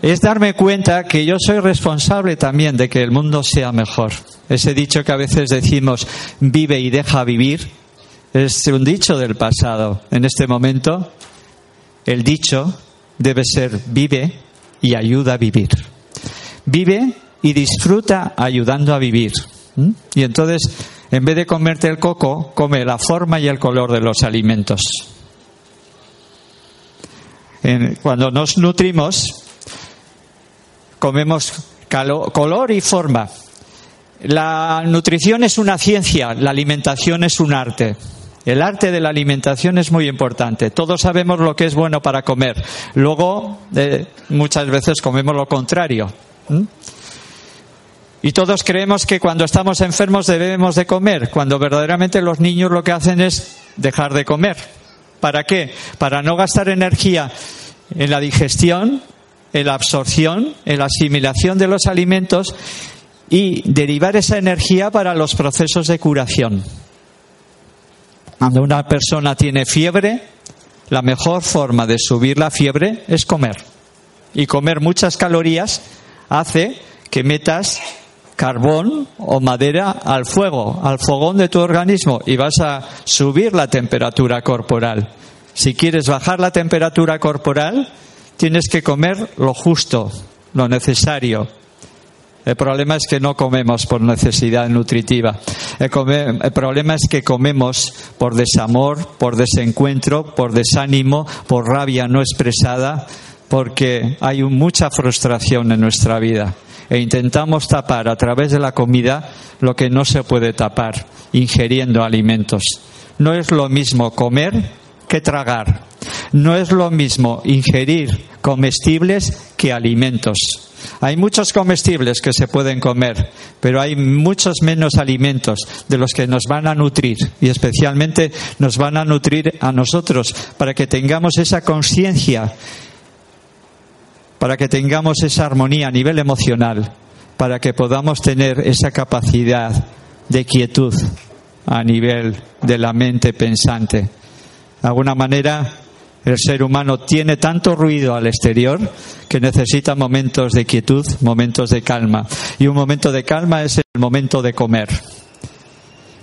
Es 0.00 0.20
darme 0.20 0.54
cuenta 0.54 1.04
que 1.04 1.26
yo 1.26 1.36
soy 1.38 1.60
responsable 1.60 2.36
también 2.36 2.78
de 2.78 2.88
que 2.88 3.02
el 3.02 3.10
mundo 3.10 3.42
sea 3.42 3.72
mejor. 3.72 4.12
Ese 4.48 4.74
dicho 4.74 5.02
que 5.04 5.12
a 5.12 5.16
veces 5.16 5.48
decimos 5.48 6.06
vive 6.40 6.78
y 6.80 6.90
deja 6.90 7.24
vivir 7.24 7.68
es 8.32 8.66
un 8.66 8.84
dicho 8.84 9.16
del 9.18 9.34
pasado. 9.34 10.02
En 10.10 10.24
este 10.24 10.46
momento, 10.46 11.12
el 12.04 12.22
dicho 12.22 12.78
debe 13.18 13.42
ser 13.44 13.80
vive 13.86 14.32
y 14.80 14.94
ayuda 14.94 15.34
a 15.34 15.38
vivir. 15.38 15.70
Vive 16.66 17.14
y 17.42 17.52
disfruta 17.52 18.34
ayudando 18.36 18.94
a 18.94 18.98
vivir. 18.98 19.32
¿Mm? 19.76 19.90
Y 20.14 20.22
entonces, 20.22 20.62
en 21.10 21.24
vez 21.24 21.36
de 21.36 21.46
comerte 21.46 21.88
el 21.88 21.98
coco, 21.98 22.52
come 22.54 22.84
la 22.84 22.98
forma 22.98 23.40
y 23.40 23.48
el 23.48 23.58
color 23.58 23.92
de 23.92 24.00
los 24.00 24.22
alimentos. 24.22 24.82
Cuando 28.00 28.30
nos 28.30 28.58
nutrimos, 28.58 29.26
comemos 31.00 31.52
color 32.32 32.70
y 32.70 32.80
forma. 32.80 33.28
La 34.22 34.82
nutrición 34.86 35.44
es 35.44 35.58
una 35.58 35.78
ciencia, 35.78 36.34
la 36.34 36.50
alimentación 36.50 37.24
es 37.24 37.40
un 37.40 37.52
arte. 37.52 37.96
El 38.46 38.62
arte 38.62 38.92
de 38.92 39.00
la 39.00 39.08
alimentación 39.08 39.76
es 39.76 39.90
muy 39.90 40.08
importante. 40.08 40.70
Todos 40.70 41.00
sabemos 41.00 41.40
lo 41.40 41.56
que 41.56 41.66
es 41.66 41.74
bueno 41.74 42.00
para 42.00 42.22
comer. 42.22 42.62
Luego, 42.94 43.58
eh, 43.74 44.06
muchas 44.28 44.68
veces 44.68 45.00
comemos 45.02 45.34
lo 45.34 45.46
contrario. 45.46 46.12
Y 48.22 48.32
todos 48.32 48.62
creemos 48.62 49.04
que 49.04 49.18
cuando 49.18 49.44
estamos 49.44 49.80
enfermos 49.80 50.26
debemos 50.26 50.76
de 50.76 50.86
comer, 50.86 51.28
cuando 51.30 51.58
verdaderamente 51.58 52.22
los 52.22 52.38
niños 52.38 52.70
lo 52.70 52.84
que 52.84 52.92
hacen 52.92 53.20
es 53.20 53.58
dejar 53.76 54.14
de 54.14 54.24
comer. 54.24 54.56
¿Para 55.20 55.42
qué? 55.42 55.74
Para 55.98 56.22
no 56.22 56.36
gastar 56.36 56.68
energía 56.68 57.32
en 57.96 58.10
la 58.10 58.20
digestión, 58.20 59.02
en 59.52 59.66
la 59.66 59.74
absorción, 59.74 60.54
en 60.64 60.78
la 60.78 60.86
asimilación 60.86 61.58
de 61.58 61.66
los 61.66 61.86
alimentos 61.86 62.54
y 63.28 63.62
derivar 63.70 64.16
esa 64.16 64.38
energía 64.38 64.90
para 64.90 65.14
los 65.14 65.34
procesos 65.34 65.86
de 65.86 65.98
curación. 65.98 66.62
Cuando 68.38 68.62
una 68.62 68.86
persona 68.86 69.34
tiene 69.34 69.64
fiebre, 69.64 70.22
la 70.90 71.02
mejor 71.02 71.42
forma 71.42 71.86
de 71.86 71.96
subir 71.98 72.38
la 72.38 72.50
fiebre 72.50 73.04
es 73.08 73.26
comer. 73.26 73.56
Y 74.34 74.46
comer 74.46 74.80
muchas 74.80 75.16
calorías 75.16 75.80
hace 76.28 76.78
que 77.10 77.24
metas 77.24 77.80
carbón 78.36 79.08
o 79.18 79.40
madera 79.40 79.90
al 79.90 80.26
fuego, 80.26 80.80
al 80.84 80.98
fogón 80.98 81.38
de 81.38 81.48
tu 81.48 81.58
organismo 81.58 82.20
y 82.26 82.36
vas 82.36 82.60
a 82.60 82.86
subir 83.04 83.54
la 83.54 83.68
temperatura 83.68 84.42
corporal. 84.42 85.08
Si 85.54 85.74
quieres 85.74 86.06
bajar 86.06 86.38
la 86.38 86.50
temperatura 86.50 87.18
corporal, 87.18 87.88
tienes 88.36 88.68
que 88.70 88.82
comer 88.82 89.30
lo 89.38 89.54
justo, 89.54 90.12
lo 90.52 90.68
necesario, 90.68 91.48
el 92.46 92.54
problema 92.54 92.94
es 92.94 93.08
que 93.10 93.18
no 93.18 93.34
comemos 93.34 93.86
por 93.86 94.00
necesidad 94.00 94.68
nutritiva. 94.68 95.36
El, 95.80 95.90
problema 95.90 96.94
es 96.94 97.08
que 97.10 97.24
comemos 97.24 97.92
por 98.18 98.36
desamor, 98.36 99.04
por 99.18 99.34
desencuentro, 99.34 100.32
por 100.32 100.52
desánimo, 100.52 101.26
por 101.48 101.66
rabia 101.66 102.06
no 102.06 102.20
expresada, 102.20 103.08
porque 103.48 104.16
hay 104.20 104.44
mucha 104.44 104.90
frustración 104.90 105.72
en 105.72 105.80
nuestra 105.80 106.20
vida. 106.20 106.54
e 106.88 106.98
intentamos 107.00 107.66
tapar 107.66 108.08
a 108.08 108.14
través 108.14 108.52
de 108.52 108.60
la 108.60 108.70
comida 108.70 109.28
lo 109.58 109.74
que 109.74 109.90
no 109.90 110.04
se 110.04 110.22
puede 110.22 110.52
tapar 110.52 111.04
ingiriendo 111.32 112.04
alimentos. 112.04 112.62
No 113.18 113.34
es 113.34 113.50
lo 113.50 113.68
mismo 113.68 114.12
comer 114.12 114.70
que 115.08 115.20
tragar. 115.20 115.82
No 116.30 116.56
es 116.56 116.70
lo 116.70 116.92
mismo 116.92 117.42
ingerir 117.44 118.24
comestibles 118.40 119.52
que 119.56 119.72
alimentos. 119.72 120.38
Hay 121.00 121.16
muchos 121.16 121.52
comestibles 121.52 122.20
que 122.20 122.32
se 122.32 122.48
pueden 122.48 122.80
comer, 122.80 123.30
pero 123.60 123.80
hay 123.80 123.96
muchos 123.96 124.56
menos 124.62 124.96
alimentos 124.96 125.60
de 125.88 125.98
los 125.98 126.12
que 126.12 126.26
nos 126.26 126.44
van 126.48 126.66
a 126.66 126.74
nutrir 126.74 127.16
y 127.40 127.48
especialmente 127.48 128.32
nos 128.58 128.76
van 128.78 128.96
a 128.96 129.04
nutrir 129.04 129.58
a 129.60 129.72
nosotros 129.72 130.34
para 130.56 130.74
que 130.74 130.86
tengamos 130.86 131.38
esa 131.38 131.60
conciencia, 131.62 132.52
para 134.38 134.56
que 134.56 134.68
tengamos 134.68 135.22
esa 135.22 135.46
armonía 135.46 135.88
a 135.88 135.92
nivel 135.92 136.18
emocional, 136.18 136.92
para 137.36 137.58
que 137.58 137.74
podamos 137.74 138.20
tener 138.20 138.60
esa 138.60 138.90
capacidad 138.90 139.72
de 140.28 140.44
quietud 140.44 140.94
a 141.66 141.82
nivel 141.82 142.36
de 142.62 142.78
la 142.78 142.92
mente 142.92 143.32
pensante. 143.32 144.08
De 144.82 144.88
alguna 144.88 145.14
manera, 145.14 145.68
el 146.26 146.36
ser 146.38 146.64
humano 146.64 146.98
tiene 146.98 147.36
tanto 147.36 147.76
ruido 147.76 148.16
al 148.16 148.26
exterior 148.26 148.80
que 149.28 149.40
necesita 149.40 149.94
momentos 149.94 150.52
de 150.52 150.64
quietud, 150.66 151.06
momentos 151.20 151.70
de 151.70 151.82
calma. 151.82 152.26
Y 152.58 152.66
un 152.66 152.74
momento 152.74 153.12
de 153.12 153.22
calma 153.22 153.62
es 153.62 153.78
el 153.78 154.00
momento 154.00 154.42
de 154.42 154.52
comer. 154.52 154.88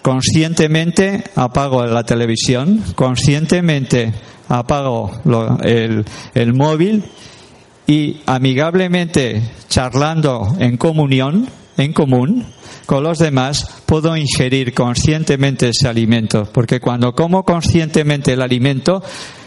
Conscientemente 0.02 1.24
apago 1.36 1.86
la 1.86 2.04
televisión, 2.04 2.84
conscientemente 2.96 4.14
apago 4.50 5.22
el, 5.64 6.04
el 6.34 6.54
móvil 6.54 7.06
y 7.88 8.18
amigablemente 8.26 9.42
charlando 9.70 10.54
en 10.60 10.76
comunión, 10.76 11.48
en 11.78 11.94
común, 11.94 12.46
con 12.86 13.04
los 13.04 13.20
demás, 13.20 13.84
puedo 13.86 14.18
ingerir 14.18 14.74
conscientemente 14.74 15.70
ese 15.70 15.88
alimento, 15.88 16.44
porque 16.52 16.82
cuando 16.82 17.14
como 17.14 17.44
conscientemente 17.44 18.34
el 18.34 18.42
alimento, 18.42 19.02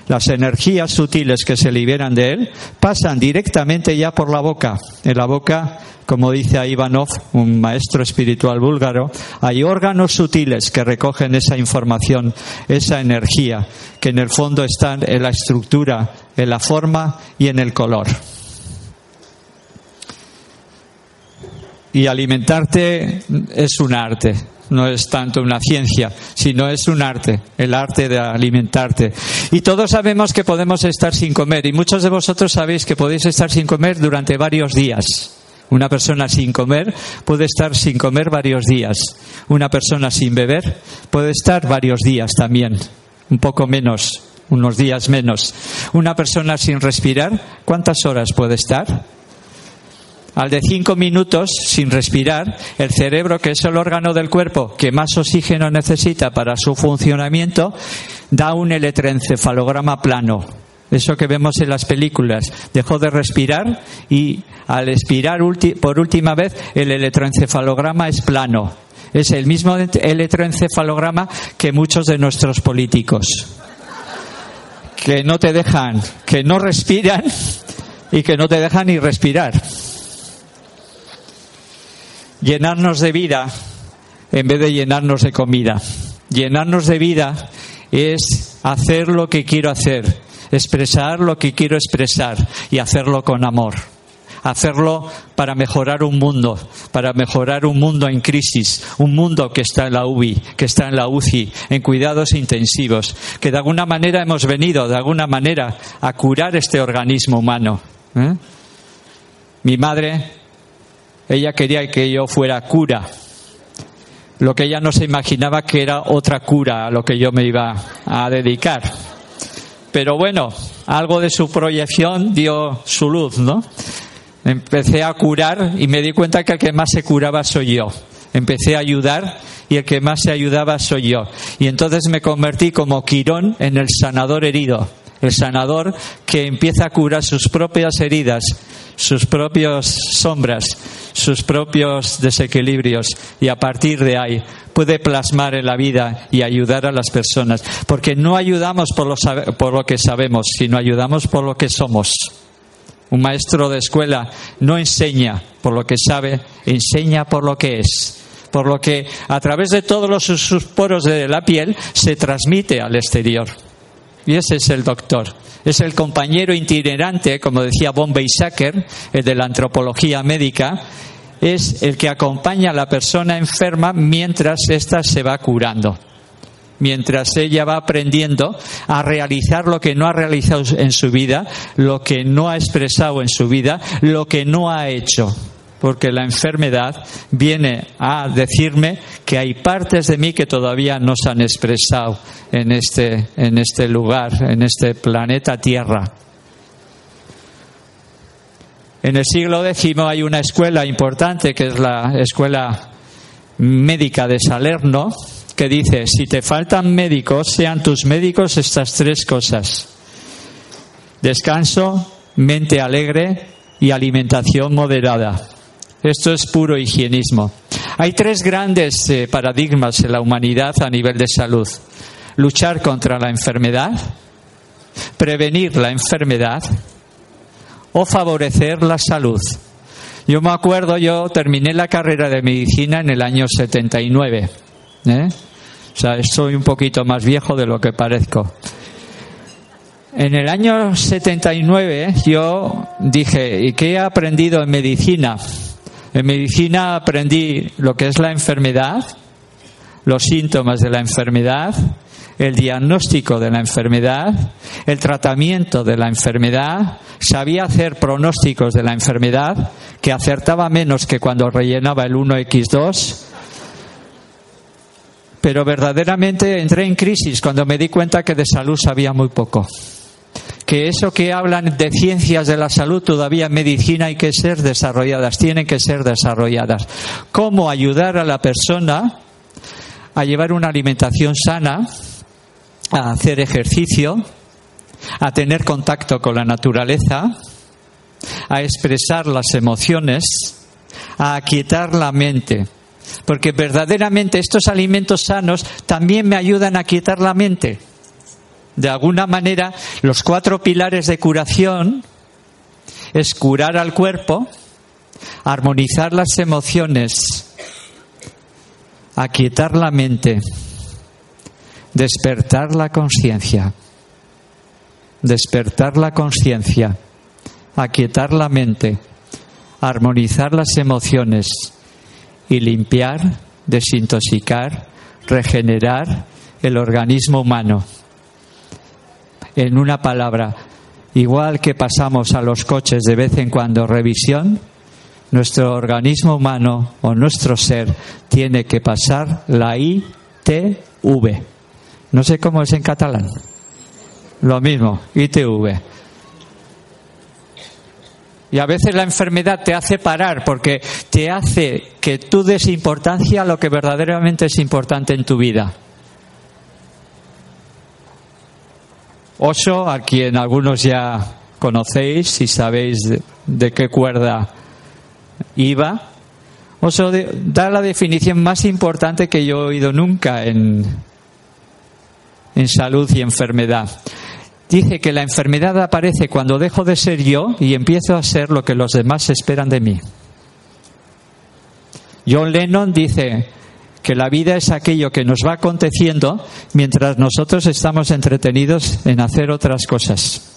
las 0.08 0.28
energías 0.28 0.90
sutiles 0.90 1.44
que 1.44 1.56
se 1.56 1.72
liberan 1.72 2.14
de 2.14 2.32
él 2.32 2.50
pasan 2.78 3.18
directamente 3.18 3.96
ya 3.96 4.12
por 4.12 4.30
la 4.30 4.40
boca. 4.40 4.78
En 5.04 5.16
la 5.16 5.26
boca, 5.26 5.78
como 6.06 6.30
dice 6.30 6.66
Ivanov, 6.68 7.08
un 7.32 7.60
maestro 7.60 8.02
espiritual 8.02 8.60
búlgaro, 8.60 9.10
hay 9.40 9.62
órganos 9.62 10.12
sutiles 10.12 10.70
que 10.70 10.84
recogen 10.84 11.34
esa 11.34 11.56
información, 11.56 12.32
esa 12.68 13.00
energía, 13.00 13.66
que 14.00 14.10
en 14.10 14.18
el 14.18 14.30
fondo 14.30 14.64
están 14.64 15.00
en 15.06 15.22
la 15.22 15.30
estructura, 15.30 16.12
en 16.36 16.50
la 16.50 16.60
forma 16.60 17.18
y 17.38 17.48
en 17.48 17.58
el 17.58 17.72
color. 17.72 18.06
Y 21.92 22.06
alimentarte 22.06 23.22
es 23.54 23.80
un 23.80 23.94
arte, 23.94 24.34
no 24.70 24.86
es 24.86 25.08
tanto 25.08 25.42
una 25.42 25.60
ciencia, 25.60 26.12
sino 26.34 26.68
es 26.68 26.88
un 26.88 27.02
arte, 27.02 27.40
el 27.58 27.74
arte 27.74 28.08
de 28.08 28.18
alimentarte. 28.18 29.12
Y 29.50 29.60
todos 29.60 29.90
sabemos 29.90 30.32
que 30.32 30.44
podemos 30.44 30.84
estar 30.84 31.14
sin 31.14 31.32
comer, 31.32 31.66
y 31.66 31.72
muchos 31.72 32.02
de 32.02 32.10
vosotros 32.10 32.52
sabéis 32.52 32.84
que 32.84 32.96
podéis 32.96 33.26
estar 33.26 33.50
sin 33.50 33.66
comer 33.66 33.98
durante 33.98 34.36
varios 34.36 34.72
días. 34.72 35.04
Una 35.70 35.88
persona 35.88 36.28
sin 36.28 36.52
comer 36.52 36.94
puede 37.24 37.44
estar 37.44 37.74
sin 37.74 37.98
comer 37.98 38.30
varios 38.30 38.64
días. 38.66 38.98
Una 39.48 39.68
persona 39.68 40.10
sin 40.10 40.34
beber 40.34 40.80
puede 41.10 41.30
estar 41.30 41.66
varios 41.66 42.00
días 42.00 42.32
también, 42.36 42.78
un 43.30 43.38
poco 43.38 43.66
menos, 43.66 44.22
unos 44.48 44.76
días 44.76 45.08
menos. 45.08 45.54
Una 45.92 46.14
persona 46.14 46.56
sin 46.56 46.80
respirar, 46.80 47.40
¿cuántas 47.64 48.04
horas 48.04 48.28
puede 48.34 48.54
estar? 48.54 49.15
Al 50.36 50.50
de 50.50 50.60
cinco 50.60 50.96
minutos 50.96 51.48
sin 51.66 51.90
respirar, 51.90 52.58
el 52.76 52.90
cerebro, 52.90 53.38
que 53.38 53.52
es 53.52 53.64
el 53.64 53.78
órgano 53.78 54.12
del 54.12 54.28
cuerpo 54.28 54.76
que 54.76 54.92
más 54.92 55.16
oxígeno 55.16 55.70
necesita 55.70 56.30
para 56.30 56.56
su 56.58 56.74
funcionamiento, 56.74 57.72
da 58.30 58.52
un 58.52 58.70
electroencefalograma 58.70 60.02
plano. 60.02 60.44
Eso 60.90 61.16
que 61.16 61.26
vemos 61.26 61.58
en 61.62 61.70
las 61.70 61.86
películas. 61.86 62.52
Dejó 62.74 62.98
de 62.98 63.08
respirar 63.08 63.80
y 64.10 64.40
al 64.66 64.90
expirar 64.90 65.40
por 65.80 65.98
última 65.98 66.34
vez 66.34 66.54
el 66.74 66.92
electroencefalograma 66.92 68.08
es 68.08 68.20
plano. 68.20 68.74
Es 69.14 69.30
el 69.30 69.46
mismo 69.46 69.74
electroencefalograma 69.78 71.30
que 71.56 71.72
muchos 71.72 72.04
de 72.04 72.18
nuestros 72.18 72.60
políticos. 72.60 73.26
Que 75.02 75.24
no 75.24 75.38
te 75.38 75.54
dejan, 75.54 76.02
que 76.26 76.44
no 76.44 76.58
respiran 76.58 77.24
y 78.12 78.22
que 78.22 78.36
no 78.36 78.48
te 78.48 78.60
dejan 78.60 78.88
ni 78.88 78.98
respirar 78.98 79.54
llenarnos 82.46 83.00
de 83.00 83.10
vida 83.10 83.48
en 84.30 84.46
vez 84.46 84.60
de 84.60 84.72
llenarnos 84.72 85.22
de 85.22 85.32
comida. 85.32 85.82
Llenarnos 86.30 86.86
de 86.86 86.98
vida 86.98 87.50
es 87.90 88.60
hacer 88.62 89.08
lo 89.08 89.28
que 89.28 89.44
quiero 89.44 89.68
hacer, 89.68 90.22
expresar 90.52 91.18
lo 91.18 91.38
que 91.38 91.52
quiero 91.52 91.76
expresar 91.76 92.36
y 92.70 92.78
hacerlo 92.78 93.24
con 93.24 93.44
amor. 93.44 93.74
Hacerlo 94.44 95.10
para 95.34 95.56
mejorar 95.56 96.04
un 96.04 96.20
mundo, 96.20 96.56
para 96.92 97.12
mejorar 97.12 97.66
un 97.66 97.80
mundo 97.80 98.08
en 98.08 98.20
crisis, 98.20 98.86
un 98.98 99.12
mundo 99.12 99.50
que 99.52 99.62
está 99.62 99.88
en 99.88 99.94
la 99.94 100.06
UBI, 100.06 100.40
que 100.56 100.66
está 100.66 100.88
en 100.88 100.94
la 100.94 101.08
UCI, 101.08 101.52
en 101.68 101.82
cuidados 101.82 102.32
intensivos, 102.32 103.16
que 103.40 103.50
de 103.50 103.56
alguna 103.56 103.86
manera 103.86 104.22
hemos 104.22 104.46
venido, 104.46 104.86
de 104.86 104.94
alguna 104.94 105.26
manera, 105.26 105.76
a 106.00 106.12
curar 106.12 106.54
este 106.54 106.80
organismo 106.80 107.40
humano. 107.40 107.80
¿eh? 108.14 108.34
Mi 109.64 109.76
madre 109.78 110.35
ella 111.28 111.52
quería 111.52 111.88
que 111.90 112.10
yo 112.10 112.26
fuera 112.26 112.60
cura. 112.62 113.06
Lo 114.38 114.54
que 114.54 114.64
ella 114.64 114.80
no 114.80 114.92
se 114.92 115.04
imaginaba 115.04 115.62
que 115.62 115.82
era 115.82 116.02
otra 116.06 116.40
cura 116.40 116.86
a 116.86 116.90
lo 116.90 117.04
que 117.04 117.18
yo 117.18 117.32
me 117.32 117.44
iba 117.44 117.74
a 118.04 118.28
dedicar. 118.28 118.82
Pero 119.90 120.18
bueno, 120.18 120.50
algo 120.86 121.20
de 121.20 121.30
su 121.30 121.50
proyección 121.50 122.34
dio 122.34 122.82
su 122.84 123.08
luz, 123.08 123.38
¿no? 123.38 123.64
Empecé 124.44 125.02
a 125.02 125.14
curar 125.14 125.72
y 125.78 125.88
me 125.88 126.02
di 126.02 126.12
cuenta 126.12 126.44
que 126.44 126.52
el 126.52 126.58
que 126.58 126.72
más 126.72 126.90
se 126.92 127.02
curaba 127.02 127.42
soy 127.42 127.74
yo. 127.74 127.88
Empecé 128.32 128.76
a 128.76 128.80
ayudar 128.80 129.38
y 129.68 129.76
el 129.76 129.84
que 129.84 130.00
más 130.00 130.20
se 130.22 130.30
ayudaba 130.30 130.78
soy 130.78 131.08
yo. 131.08 131.24
Y 131.58 131.66
entonces 131.66 132.02
me 132.10 132.20
convertí 132.20 132.70
como 132.70 133.04
Quirón 133.04 133.56
en 133.58 133.78
el 133.78 133.86
sanador 133.88 134.44
herido. 134.44 134.86
El 135.20 135.32
sanador 135.32 135.94
que 136.24 136.46
empieza 136.46 136.86
a 136.86 136.90
curar 136.90 137.22
sus 137.22 137.48
propias 137.48 138.00
heridas, 138.00 138.44
sus 138.96 139.26
propias 139.26 139.98
sombras, 140.12 140.64
sus 141.12 141.42
propios 141.42 142.20
desequilibrios 142.20 143.08
y 143.40 143.48
a 143.48 143.56
partir 143.56 144.02
de 144.02 144.18
ahí 144.18 144.42
puede 144.72 144.98
plasmar 144.98 145.54
en 145.54 145.64
la 145.64 145.76
vida 145.76 146.28
y 146.30 146.42
ayudar 146.42 146.84
a 146.84 146.92
las 146.92 147.10
personas. 147.10 147.64
Porque 147.86 148.14
no 148.14 148.36
ayudamos 148.36 148.90
por 148.94 149.06
lo, 149.06 149.14
por 149.54 149.72
lo 149.72 149.84
que 149.84 149.96
sabemos, 149.96 150.46
sino 150.58 150.76
ayudamos 150.76 151.26
por 151.26 151.44
lo 151.44 151.56
que 151.56 151.68
somos. 151.70 152.12
Un 153.08 153.22
maestro 153.22 153.68
de 153.68 153.78
escuela 153.78 154.30
no 154.60 154.76
enseña 154.76 155.42
por 155.62 155.72
lo 155.72 155.84
que 155.84 155.94
sabe, 155.96 156.40
enseña 156.66 157.24
por 157.24 157.44
lo 157.44 157.56
que 157.56 157.80
es. 157.80 158.22
Por 158.50 158.66
lo 158.66 158.80
que 158.80 159.06
a 159.28 159.40
través 159.40 159.70
de 159.70 159.82
todos 159.82 160.08
los 160.08 160.24
sus 160.24 160.64
poros 160.64 161.04
de 161.04 161.28
la 161.28 161.42
piel 161.42 161.76
se 161.92 162.16
transmite 162.16 162.80
al 162.80 162.96
exterior. 162.96 163.48
Y 164.26 164.34
ese 164.34 164.56
es 164.56 164.68
el 164.70 164.84
doctor. 164.84 165.32
Es 165.64 165.80
el 165.80 165.94
compañero 165.94 166.52
itinerante, 166.52 167.40
como 167.40 167.62
decía 167.62 167.92
Bombay 167.92 168.26
Sacker, 168.28 168.84
el 169.12 169.24
de 169.24 169.34
la 169.34 169.46
antropología 169.46 170.22
médica, 170.22 170.80
es 171.40 171.82
el 171.82 171.96
que 171.96 172.08
acompaña 172.08 172.70
a 172.70 172.74
la 172.74 172.88
persona 172.88 173.38
enferma 173.38 173.92
mientras 173.92 174.60
ésta 174.68 175.02
se 175.02 175.22
va 175.22 175.38
curando. 175.38 175.98
Mientras 176.78 177.36
ella 177.36 177.64
va 177.64 177.76
aprendiendo 177.76 178.56
a 178.86 179.02
realizar 179.02 179.66
lo 179.66 179.80
que 179.80 179.94
no 179.94 180.06
ha 180.06 180.12
realizado 180.12 180.62
en 180.76 180.92
su 180.92 181.10
vida, 181.10 181.46
lo 181.76 182.02
que 182.02 182.22
no 182.24 182.50
ha 182.50 182.56
expresado 182.56 183.22
en 183.22 183.28
su 183.28 183.48
vida, 183.48 183.80
lo 184.02 184.26
que 184.26 184.44
no 184.44 184.70
ha 184.70 184.88
hecho 184.88 185.34
porque 185.80 186.10
la 186.10 186.24
enfermedad 186.24 187.04
viene 187.30 187.86
a 187.98 188.28
decirme 188.28 188.98
que 189.24 189.38
hay 189.38 189.54
partes 189.54 190.06
de 190.06 190.18
mí 190.18 190.32
que 190.32 190.46
todavía 190.46 190.98
no 190.98 191.14
se 191.16 191.30
han 191.30 191.40
expresado 191.40 192.18
en 192.52 192.72
este, 192.72 193.28
en 193.36 193.58
este 193.58 193.88
lugar, 193.88 194.32
en 194.42 194.62
este 194.62 194.94
planeta 194.94 195.58
Tierra. 195.58 196.04
En 199.02 199.16
el 199.16 199.24
siglo 199.24 199.64
X 199.64 199.94
hay 199.98 200.22
una 200.22 200.40
escuela 200.40 200.84
importante 200.84 201.54
que 201.54 201.68
es 201.68 201.78
la 201.78 202.12
escuela 202.18 202.90
médica 203.58 204.26
de 204.26 204.38
Salerno 204.40 205.14
que 205.54 205.68
dice, 205.68 206.06
si 206.06 206.26
te 206.26 206.42
faltan 206.42 206.94
médicos, 206.94 207.52
sean 207.52 207.82
tus 207.82 208.04
médicos 208.04 208.58
estas 208.58 208.92
tres 208.92 209.24
cosas. 209.24 209.88
Descanso, 211.22 212.12
mente 212.36 212.80
alegre 212.80 213.46
y 213.80 213.90
alimentación 213.90 214.74
moderada. 214.74 215.48
Esto 216.02 216.32
es 216.32 216.46
puro 216.46 216.76
higienismo. 216.76 217.50
Hay 217.98 218.12
tres 218.12 218.42
grandes 218.42 219.08
eh, 219.08 219.28
paradigmas 219.30 220.00
en 220.00 220.12
la 220.12 220.20
humanidad 220.20 220.74
a 220.82 220.90
nivel 220.90 221.16
de 221.16 221.26
salud. 221.26 221.68
Luchar 222.36 222.82
contra 222.82 223.18
la 223.18 223.30
enfermedad, 223.30 223.92
prevenir 225.16 225.76
la 225.76 225.90
enfermedad 225.90 226.62
o 227.92 228.04
favorecer 228.04 228.82
la 228.82 228.98
salud. 228.98 229.40
Yo 230.26 230.40
me 230.42 230.50
acuerdo, 230.50 230.98
yo 230.98 231.28
terminé 231.30 231.72
la 231.72 231.88
carrera 231.88 232.28
de 232.28 232.42
medicina 232.42 233.00
en 233.00 233.10
el 233.10 233.22
año 233.22 233.46
79. 233.48 234.50
¿eh? 235.06 235.28
O 235.28 235.98
sea, 235.98 236.18
soy 236.22 236.54
un 236.54 236.62
poquito 236.62 237.04
más 237.04 237.24
viejo 237.24 237.56
de 237.56 237.64
lo 237.64 237.80
que 237.80 237.92
parezco. 237.92 238.52
En 240.14 240.34
el 240.34 240.48
año 240.48 240.96
79 240.96 242.14
yo 242.26 242.86
dije, 242.98 243.60
¿y 243.62 243.72
qué 243.72 243.92
he 243.92 243.98
aprendido 243.98 244.62
en 244.62 244.70
medicina? 244.70 245.36
En 246.16 246.24
medicina 246.24 246.96
aprendí 246.96 247.68
lo 247.76 247.94
que 247.94 248.06
es 248.06 248.18
la 248.18 248.32
enfermedad, 248.32 249.04
los 250.06 250.22
síntomas 250.22 250.80
de 250.80 250.88
la 250.88 251.00
enfermedad, 251.00 251.74
el 252.38 252.54
diagnóstico 252.54 253.38
de 253.38 253.50
la 253.50 253.60
enfermedad, 253.60 254.32
el 254.86 254.98
tratamiento 254.98 255.84
de 255.84 255.98
la 255.98 256.08
enfermedad, 256.08 257.00
sabía 257.18 257.64
hacer 257.64 257.96
pronósticos 257.96 258.72
de 258.72 258.82
la 258.82 258.94
enfermedad, 258.94 259.72
que 260.00 260.10
acertaba 260.10 260.70
menos 260.70 261.06
que 261.06 261.20
cuando 261.20 261.50
rellenaba 261.50 262.04
el 262.04 262.14
1x2, 262.14 263.22
pero 265.42 265.66
verdaderamente 265.66 266.62
entré 266.62 266.86
en 266.86 266.94
crisis 266.94 267.42
cuando 267.42 267.66
me 267.66 267.76
di 267.76 267.90
cuenta 267.90 268.22
que 268.22 268.34
de 268.34 268.46
salud 268.46 268.78
sabía 268.82 269.12
muy 269.12 269.28
poco. 269.28 269.66
Que 270.66 270.88
eso 270.88 271.12
que 271.12 271.32
hablan 271.32 271.78
de 271.78 271.90
ciencias 271.90 272.48
de 272.48 272.56
la 272.56 272.68
salud 272.68 273.02
todavía 273.02 273.48
medicina 273.48 274.06
hay 274.06 274.16
que 274.16 274.32
ser 274.32 274.62
desarrolladas, 274.62 275.38
tienen 275.38 275.64
que 275.64 275.78
ser 275.78 276.02
desarrolladas. 276.02 276.86
¿Cómo 277.30 277.70
ayudar 277.70 278.18
a 278.18 278.24
la 278.24 278.38
persona 278.38 279.20
a 280.16 280.24
llevar 280.24 280.52
una 280.52 280.68
alimentación 280.68 281.34
sana, 281.36 281.86
a 282.90 283.10
hacer 283.10 283.38
ejercicio, 283.38 284.24
a 285.20 285.30
tener 285.30 285.62
contacto 285.62 286.20
con 286.20 286.34
la 286.34 286.44
naturaleza, 286.44 287.36
a 288.48 288.62
expresar 288.62 289.26
las 289.26 289.54
emociones, 289.54 290.24
a 291.18 291.36
aquietar 291.36 291.94
la 291.94 292.12
mente. 292.12 292.66
Porque 293.24 293.52
verdaderamente 293.52 294.38
estos 294.38 294.68
alimentos 294.68 295.22
sanos 295.22 295.64
también 295.84 296.28
me 296.28 296.36
ayudan 296.36 296.76
a 296.76 296.80
aquietar 296.80 297.20
la 297.20 297.34
mente. 297.34 297.78
De 298.76 298.88
alguna 298.88 299.26
manera, 299.26 299.72
los 300.02 300.22
cuatro 300.22 300.62
pilares 300.62 301.06
de 301.06 301.18
curación 301.18 302.04
es 303.14 303.34
curar 303.34 303.76
al 303.76 303.94
cuerpo, 303.94 304.46
armonizar 305.44 306.12
las 306.12 306.38
emociones, 306.38 307.54
aquietar 309.16 309.74
la 309.74 309.90
mente, 309.90 310.40
despertar 311.94 312.74
la 312.74 312.90
conciencia, 312.90 313.72
despertar 315.22 315.96
la 315.96 316.10
conciencia, 316.12 316.98
aquietar 317.76 318.34
la 318.34 318.50
mente, 318.50 318.98
armonizar 319.80 320.52
las 320.52 320.76
emociones 320.76 321.46
y 322.50 322.60
limpiar, 322.60 323.38
desintoxicar, 323.66 324.88
regenerar 325.26 326.26
el 326.62 326.76
organismo 326.76 327.40
humano. 327.40 327.84
En 329.56 329.78
una 329.78 330.02
palabra, 330.02 330.54
igual 331.14 331.60
que 331.60 331.74
pasamos 331.74 332.34
a 332.34 332.42
los 332.42 332.66
coches 332.66 333.02
de 333.04 333.16
vez 333.16 333.38
en 333.38 333.48
cuando 333.48 333.86
revisión, 333.86 334.60
nuestro 335.30 335.74
organismo 335.74 336.36
humano 336.36 336.92
o 337.00 337.14
nuestro 337.14 337.56
ser 337.56 337.88
tiene 338.28 338.64
que 338.64 338.82
pasar 338.82 339.44
la 339.48 339.78
ITV. 339.78 341.42
No 342.12 342.22
sé 342.22 342.38
cómo 342.38 342.62
es 342.62 342.72
en 342.74 342.82
catalán. 342.82 343.26
Lo 344.42 344.60
mismo, 344.60 345.00
ITV. 345.14 345.80
Y 348.50 348.58
a 348.58 348.66
veces 348.66 348.94
la 348.94 349.02
enfermedad 349.02 349.62
te 349.64 349.74
hace 349.74 349.98
parar 349.98 350.44
porque 350.44 350.80
te 351.10 351.30
hace 351.30 351.82
que 352.00 352.18
tú 352.18 352.44
des 352.44 352.66
importancia 352.68 353.42
a 353.42 353.44
lo 353.44 353.58
que 353.58 353.68
verdaderamente 353.68 354.46
es 354.46 354.58
importante 354.58 355.14
en 355.14 355.24
tu 355.24 355.36
vida. 355.36 355.74
Oso, 359.38 359.88
a 359.88 360.00
quien 360.00 360.36
algunos 360.36 360.82
ya 360.82 361.34
conocéis 361.58 362.40
y 362.40 362.46
sabéis 362.46 362.98
de, 363.46 363.72
qué 363.72 363.88
cuerda 363.88 364.48
iba, 365.56 366.10
Oso 366.80 367.10
da 367.10 367.70
la 367.70 367.82
definición 367.82 368.42
más 368.42 368.64
importante 368.64 369.28
que 369.28 369.44
yo 369.44 369.64
he 369.64 369.66
oído 369.66 369.92
nunca 369.92 370.44
en, 370.44 370.84
en 372.54 372.68
salud 372.68 373.10
y 373.14 373.20
enfermedad. 373.20 373.90
Dice 374.68 375.00
que 375.00 375.12
la 375.12 375.22
enfermedad 375.22 375.80
aparece 375.80 376.28
cuando 376.28 376.58
dejo 376.58 376.84
de 376.84 376.96
ser 376.96 377.22
yo 377.22 377.54
y 377.60 377.74
empiezo 377.74 378.16
a 378.16 378.22
ser 378.22 378.50
lo 378.50 378.64
que 378.64 378.74
los 378.74 378.92
demás 378.92 379.30
esperan 379.30 379.68
de 379.68 379.80
mí. 379.80 380.00
John 382.28 382.50
Lennon 382.50 382.92
dice 382.92 383.46
que 384.06 384.14
la 384.14 384.28
vida 384.28 384.56
es 384.56 384.70
aquello 384.70 385.10
que 385.10 385.24
nos 385.24 385.40
va 385.44 385.54
aconteciendo 385.54 386.38
mientras 386.74 387.18
nosotros 387.18 387.66
estamos 387.66 388.12
entretenidos 388.12 389.04
en 389.04 389.18
hacer 389.18 389.50
otras 389.50 389.84
cosas. 389.84 390.52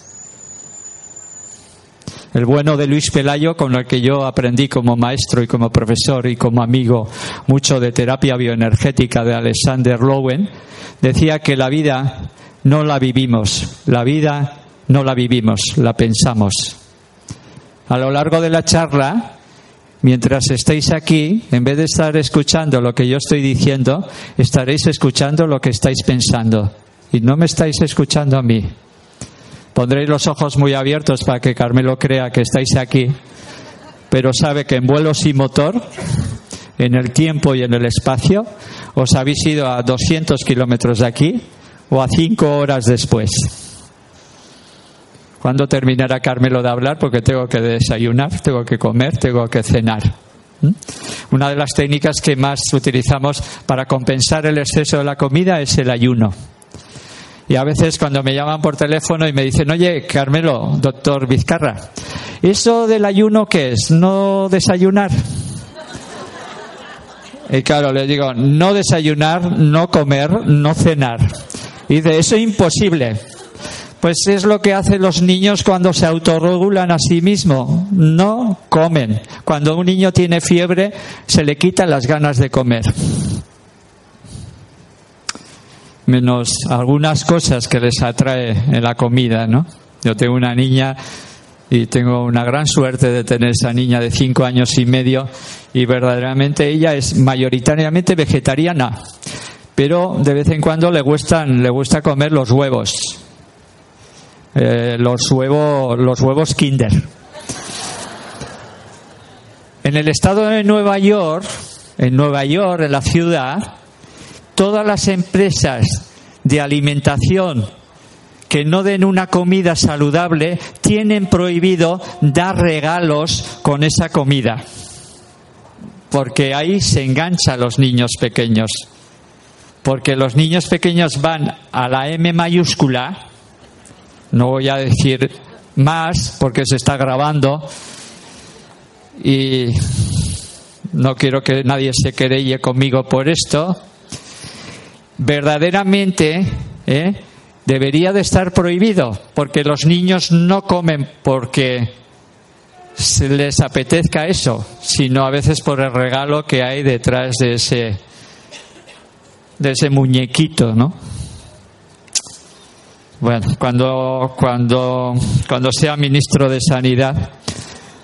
El 2.32 2.44
bueno 2.44 2.76
de 2.76 2.86
Luis 2.86 3.10
Pelayo, 3.10 3.56
con 3.56 3.74
el 3.74 3.86
que 3.86 4.00
yo 4.00 4.24
aprendí 4.24 4.68
como 4.68 4.94
maestro 4.94 5.42
y 5.42 5.48
como 5.48 5.68
profesor 5.70 6.28
y 6.28 6.36
como 6.36 6.62
amigo 6.62 7.08
mucho 7.48 7.80
de 7.80 7.90
terapia 7.90 8.36
bioenergética 8.36 9.24
de 9.24 9.34
Alexander 9.34 9.98
Lowen, 9.98 10.48
decía 11.02 11.40
que 11.40 11.56
la 11.56 11.68
vida 11.68 12.30
no 12.62 12.84
la 12.84 13.00
vivimos, 13.00 13.82
la 13.86 14.04
vida 14.04 14.60
no 14.86 15.02
la 15.02 15.14
vivimos, 15.14 15.76
la 15.76 15.94
pensamos. 15.94 16.52
A 17.88 17.98
lo 17.98 18.12
largo 18.12 18.40
de 18.40 18.50
la 18.50 18.64
charla, 18.64 19.39
mientras 20.02 20.50
estéis 20.50 20.92
aquí, 20.92 21.42
en 21.50 21.64
vez 21.64 21.76
de 21.76 21.84
estar 21.84 22.16
escuchando 22.16 22.80
lo 22.80 22.94
que 22.94 23.06
yo 23.06 23.16
estoy 23.16 23.42
diciendo, 23.42 24.06
estaréis 24.36 24.86
escuchando 24.86 25.46
lo 25.46 25.60
que 25.60 25.70
estáis 25.70 26.02
pensando. 26.04 26.72
Y 27.12 27.20
no 27.20 27.36
me 27.36 27.46
estáis 27.46 27.80
escuchando 27.82 28.38
a 28.38 28.42
mí. 28.42 28.64
Pondréis 29.72 30.08
los 30.08 30.26
ojos 30.26 30.56
muy 30.56 30.74
abiertos 30.74 31.22
para 31.24 31.40
que 31.40 31.54
Carmelo 31.54 31.98
crea 31.98 32.30
que 32.30 32.42
estáis 32.42 32.76
aquí, 32.76 33.10
pero 34.08 34.32
sabe 34.32 34.64
que 34.64 34.76
en 34.76 34.86
vuelo 34.86 35.14
sin 35.14 35.36
motor, 35.36 35.80
en 36.78 36.94
el 36.94 37.12
tiempo 37.12 37.54
y 37.54 37.62
en 37.62 37.74
el 37.74 37.84
espacio, 37.86 38.44
os 38.94 39.14
habéis 39.14 39.46
ido 39.46 39.68
a 39.68 39.82
200 39.82 40.40
kilómetros 40.44 40.98
de 40.98 41.06
aquí 41.06 41.40
o 41.90 42.02
a 42.02 42.08
5 42.08 42.58
horas 42.58 42.84
después. 42.84 43.30
¿Cuándo 45.40 45.66
terminará 45.66 46.20
Carmelo 46.20 46.62
de 46.62 46.68
hablar? 46.68 46.98
Porque 46.98 47.22
tengo 47.22 47.46
que 47.46 47.60
desayunar, 47.60 48.40
tengo 48.40 48.64
que 48.64 48.78
comer, 48.78 49.16
tengo 49.16 49.46
que 49.48 49.62
cenar. 49.62 50.02
¿Mm? 50.60 50.70
Una 51.32 51.48
de 51.48 51.56
las 51.56 51.70
técnicas 51.70 52.20
que 52.22 52.36
más 52.36 52.60
utilizamos 52.74 53.42
para 53.64 53.86
compensar 53.86 54.44
el 54.44 54.58
exceso 54.58 54.98
de 54.98 55.04
la 55.04 55.16
comida 55.16 55.60
es 55.60 55.78
el 55.78 55.90
ayuno. 55.90 56.32
Y 57.48 57.56
a 57.56 57.64
veces 57.64 57.98
cuando 57.98 58.22
me 58.22 58.34
llaman 58.34 58.60
por 58.60 58.76
teléfono 58.76 59.26
y 59.26 59.32
me 59.32 59.42
dicen, 59.42 59.70
oye, 59.70 60.06
Carmelo, 60.06 60.76
doctor 60.78 61.26
Vizcarra, 61.26 61.90
¿eso 62.42 62.86
del 62.86 63.04
ayuno 63.04 63.46
qué 63.46 63.72
es? 63.72 63.90
¿No 63.90 64.48
desayunar? 64.50 65.10
Y 67.48 67.62
claro, 67.62 67.92
le 67.92 68.06
digo, 68.06 68.34
no 68.34 68.74
desayunar, 68.74 69.58
no 69.58 69.88
comer, 69.88 70.46
no 70.46 70.74
cenar. 70.74 71.18
Y 71.88 71.96
dice, 71.96 72.18
eso 72.18 72.36
es 72.36 72.42
imposible. 72.42 73.18
Pues 74.00 74.16
es 74.28 74.44
lo 74.44 74.62
que 74.62 74.72
hacen 74.72 75.02
los 75.02 75.20
niños 75.20 75.62
cuando 75.62 75.92
se 75.92 76.06
autorregulan 76.06 76.90
a 76.90 76.98
sí 76.98 77.20
mismos. 77.20 77.92
No 77.92 78.58
comen. 78.70 79.20
Cuando 79.44 79.76
un 79.76 79.86
niño 79.86 80.10
tiene 80.10 80.40
fiebre, 80.40 80.92
se 81.26 81.44
le 81.44 81.56
quitan 81.56 81.90
las 81.90 82.06
ganas 82.06 82.38
de 82.38 82.48
comer. 82.48 82.82
Menos 86.06 86.50
algunas 86.70 87.24
cosas 87.24 87.68
que 87.68 87.78
les 87.78 88.02
atrae 88.02 88.50
en 88.50 88.82
la 88.82 88.94
comida, 88.94 89.46
¿no? 89.46 89.66
Yo 90.02 90.16
tengo 90.16 90.34
una 90.34 90.54
niña 90.54 90.96
y 91.68 91.86
tengo 91.86 92.24
una 92.24 92.42
gran 92.42 92.66
suerte 92.66 93.10
de 93.10 93.22
tener 93.22 93.50
esa 93.50 93.72
niña 93.72 94.00
de 94.00 94.10
cinco 94.10 94.44
años 94.44 94.76
y 94.78 94.86
medio 94.86 95.28
y 95.72 95.84
verdaderamente 95.84 96.68
ella 96.68 96.94
es 96.94 97.16
mayoritariamente 97.16 98.16
vegetariana, 98.16 98.98
pero 99.74 100.16
de 100.18 100.34
vez 100.34 100.48
en 100.48 100.60
cuando 100.60 100.90
le 100.90 101.00
gustan, 101.00 101.62
le 101.62 101.70
gusta 101.70 102.02
comer 102.02 102.32
los 102.32 102.50
huevos, 102.50 102.92
eh, 104.54 104.96
los 104.98 105.30
huevos, 105.30 105.98
los 105.98 106.20
huevos 106.20 106.54
Kinder. 106.54 106.92
En 109.82 109.96
el 109.96 110.08
estado 110.08 110.46
de 110.46 110.64
Nueva 110.64 110.98
York, 110.98 111.44
en 111.98 112.16
Nueva 112.16 112.44
York, 112.44 112.82
en 112.82 112.92
la 112.92 113.02
ciudad, 113.02 113.74
todas 114.54 114.86
las 114.86 115.08
empresas 115.08 115.86
de 116.44 116.60
alimentación 116.60 117.66
que 118.50 118.64
no 118.64 118.82
den 118.82 119.04
una 119.04 119.28
comida 119.28 119.76
saludable 119.76 120.58
tienen 120.80 121.26
prohibido 121.26 122.00
dar 122.20 122.56
regalos 122.58 123.60
con 123.62 123.84
esa 123.84 124.08
comida. 124.08 124.64
Porque 126.10 126.52
ahí 126.52 126.80
se 126.80 127.04
engancha 127.04 127.54
a 127.54 127.56
los 127.56 127.78
niños 127.78 128.10
pequeños. 128.20 128.70
Porque 129.84 130.16
los 130.16 130.34
niños 130.34 130.66
pequeños 130.66 131.20
van 131.22 131.54
a 131.70 131.88
la 131.88 132.08
M 132.08 132.32
mayúscula, 132.32 133.29
no 134.32 134.48
voy 134.48 134.68
a 134.68 134.76
decir 134.76 135.30
más 135.76 136.36
porque 136.38 136.62
se 136.66 136.76
está 136.76 136.96
grabando, 136.96 137.66
y 139.22 139.66
no 140.92 141.14
quiero 141.14 141.42
que 141.42 141.62
nadie 141.64 141.90
se 141.92 142.12
querelle 142.12 142.58
conmigo 142.58 143.04
por 143.04 143.28
esto, 143.28 143.76
verdaderamente 145.18 146.46
¿eh? 146.86 147.14
debería 147.66 148.12
de 148.12 148.20
estar 148.20 148.52
prohibido, 148.52 149.18
porque 149.34 149.64
los 149.64 149.86
niños 149.86 150.32
no 150.32 150.62
comen 150.62 151.08
porque 151.22 151.90
se 152.94 153.28
les 153.28 153.60
apetezca 153.60 154.26
eso, 154.26 154.66
sino 154.80 155.24
a 155.24 155.30
veces 155.30 155.60
por 155.60 155.80
el 155.80 155.92
regalo 155.92 156.44
que 156.44 156.62
hay 156.62 156.82
detrás 156.82 157.34
de 157.40 157.54
ese 157.54 157.98
de 159.58 159.72
ese 159.72 159.90
muñequito, 159.90 160.74
¿no? 160.74 160.94
Bueno, 163.20 163.46
cuando 163.58 164.34
cuando 164.36 165.14
cuando 165.46 165.70
sea 165.72 165.94
ministro 165.96 166.48
de 166.48 166.58
Sanidad 166.60 167.30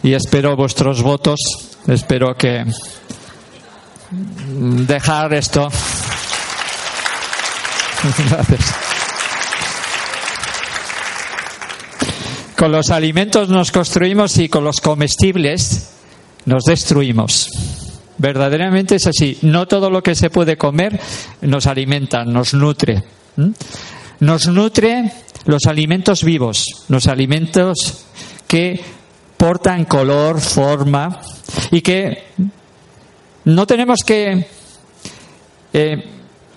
y 0.02 0.12
espero 0.12 0.54
vuestros 0.56 1.02
votos, 1.02 1.40
espero 1.86 2.36
que 2.36 2.66
dejar 4.50 5.32
esto. 5.32 5.70
Gracias. 8.30 8.74
Con 12.58 12.72
los 12.72 12.90
alimentos 12.90 13.48
nos 13.48 13.72
construimos 13.72 14.36
y 14.36 14.50
con 14.50 14.64
los 14.64 14.80
comestibles 14.82 15.92
nos 16.44 16.64
destruimos. 16.64 17.50
Verdaderamente 18.18 18.96
es 18.96 19.06
así. 19.06 19.38
No 19.42 19.66
todo 19.66 19.88
lo 19.88 20.02
que 20.02 20.14
se 20.14 20.28
puede 20.28 20.58
comer 20.58 21.00
nos 21.40 21.66
alimenta, 21.66 22.24
nos 22.24 22.52
nutre. 22.52 23.02
Nos 24.20 24.48
nutre 24.48 25.12
los 25.44 25.66
alimentos 25.66 26.24
vivos, 26.24 26.64
los 26.88 27.06
alimentos 27.06 28.06
que 28.46 28.80
portan 29.36 29.84
color, 29.84 30.40
forma 30.40 31.20
y 31.70 31.80
que 31.82 32.24
no 33.44 33.66
tenemos 33.66 34.00
que 34.04 34.46
eh, 35.72 36.04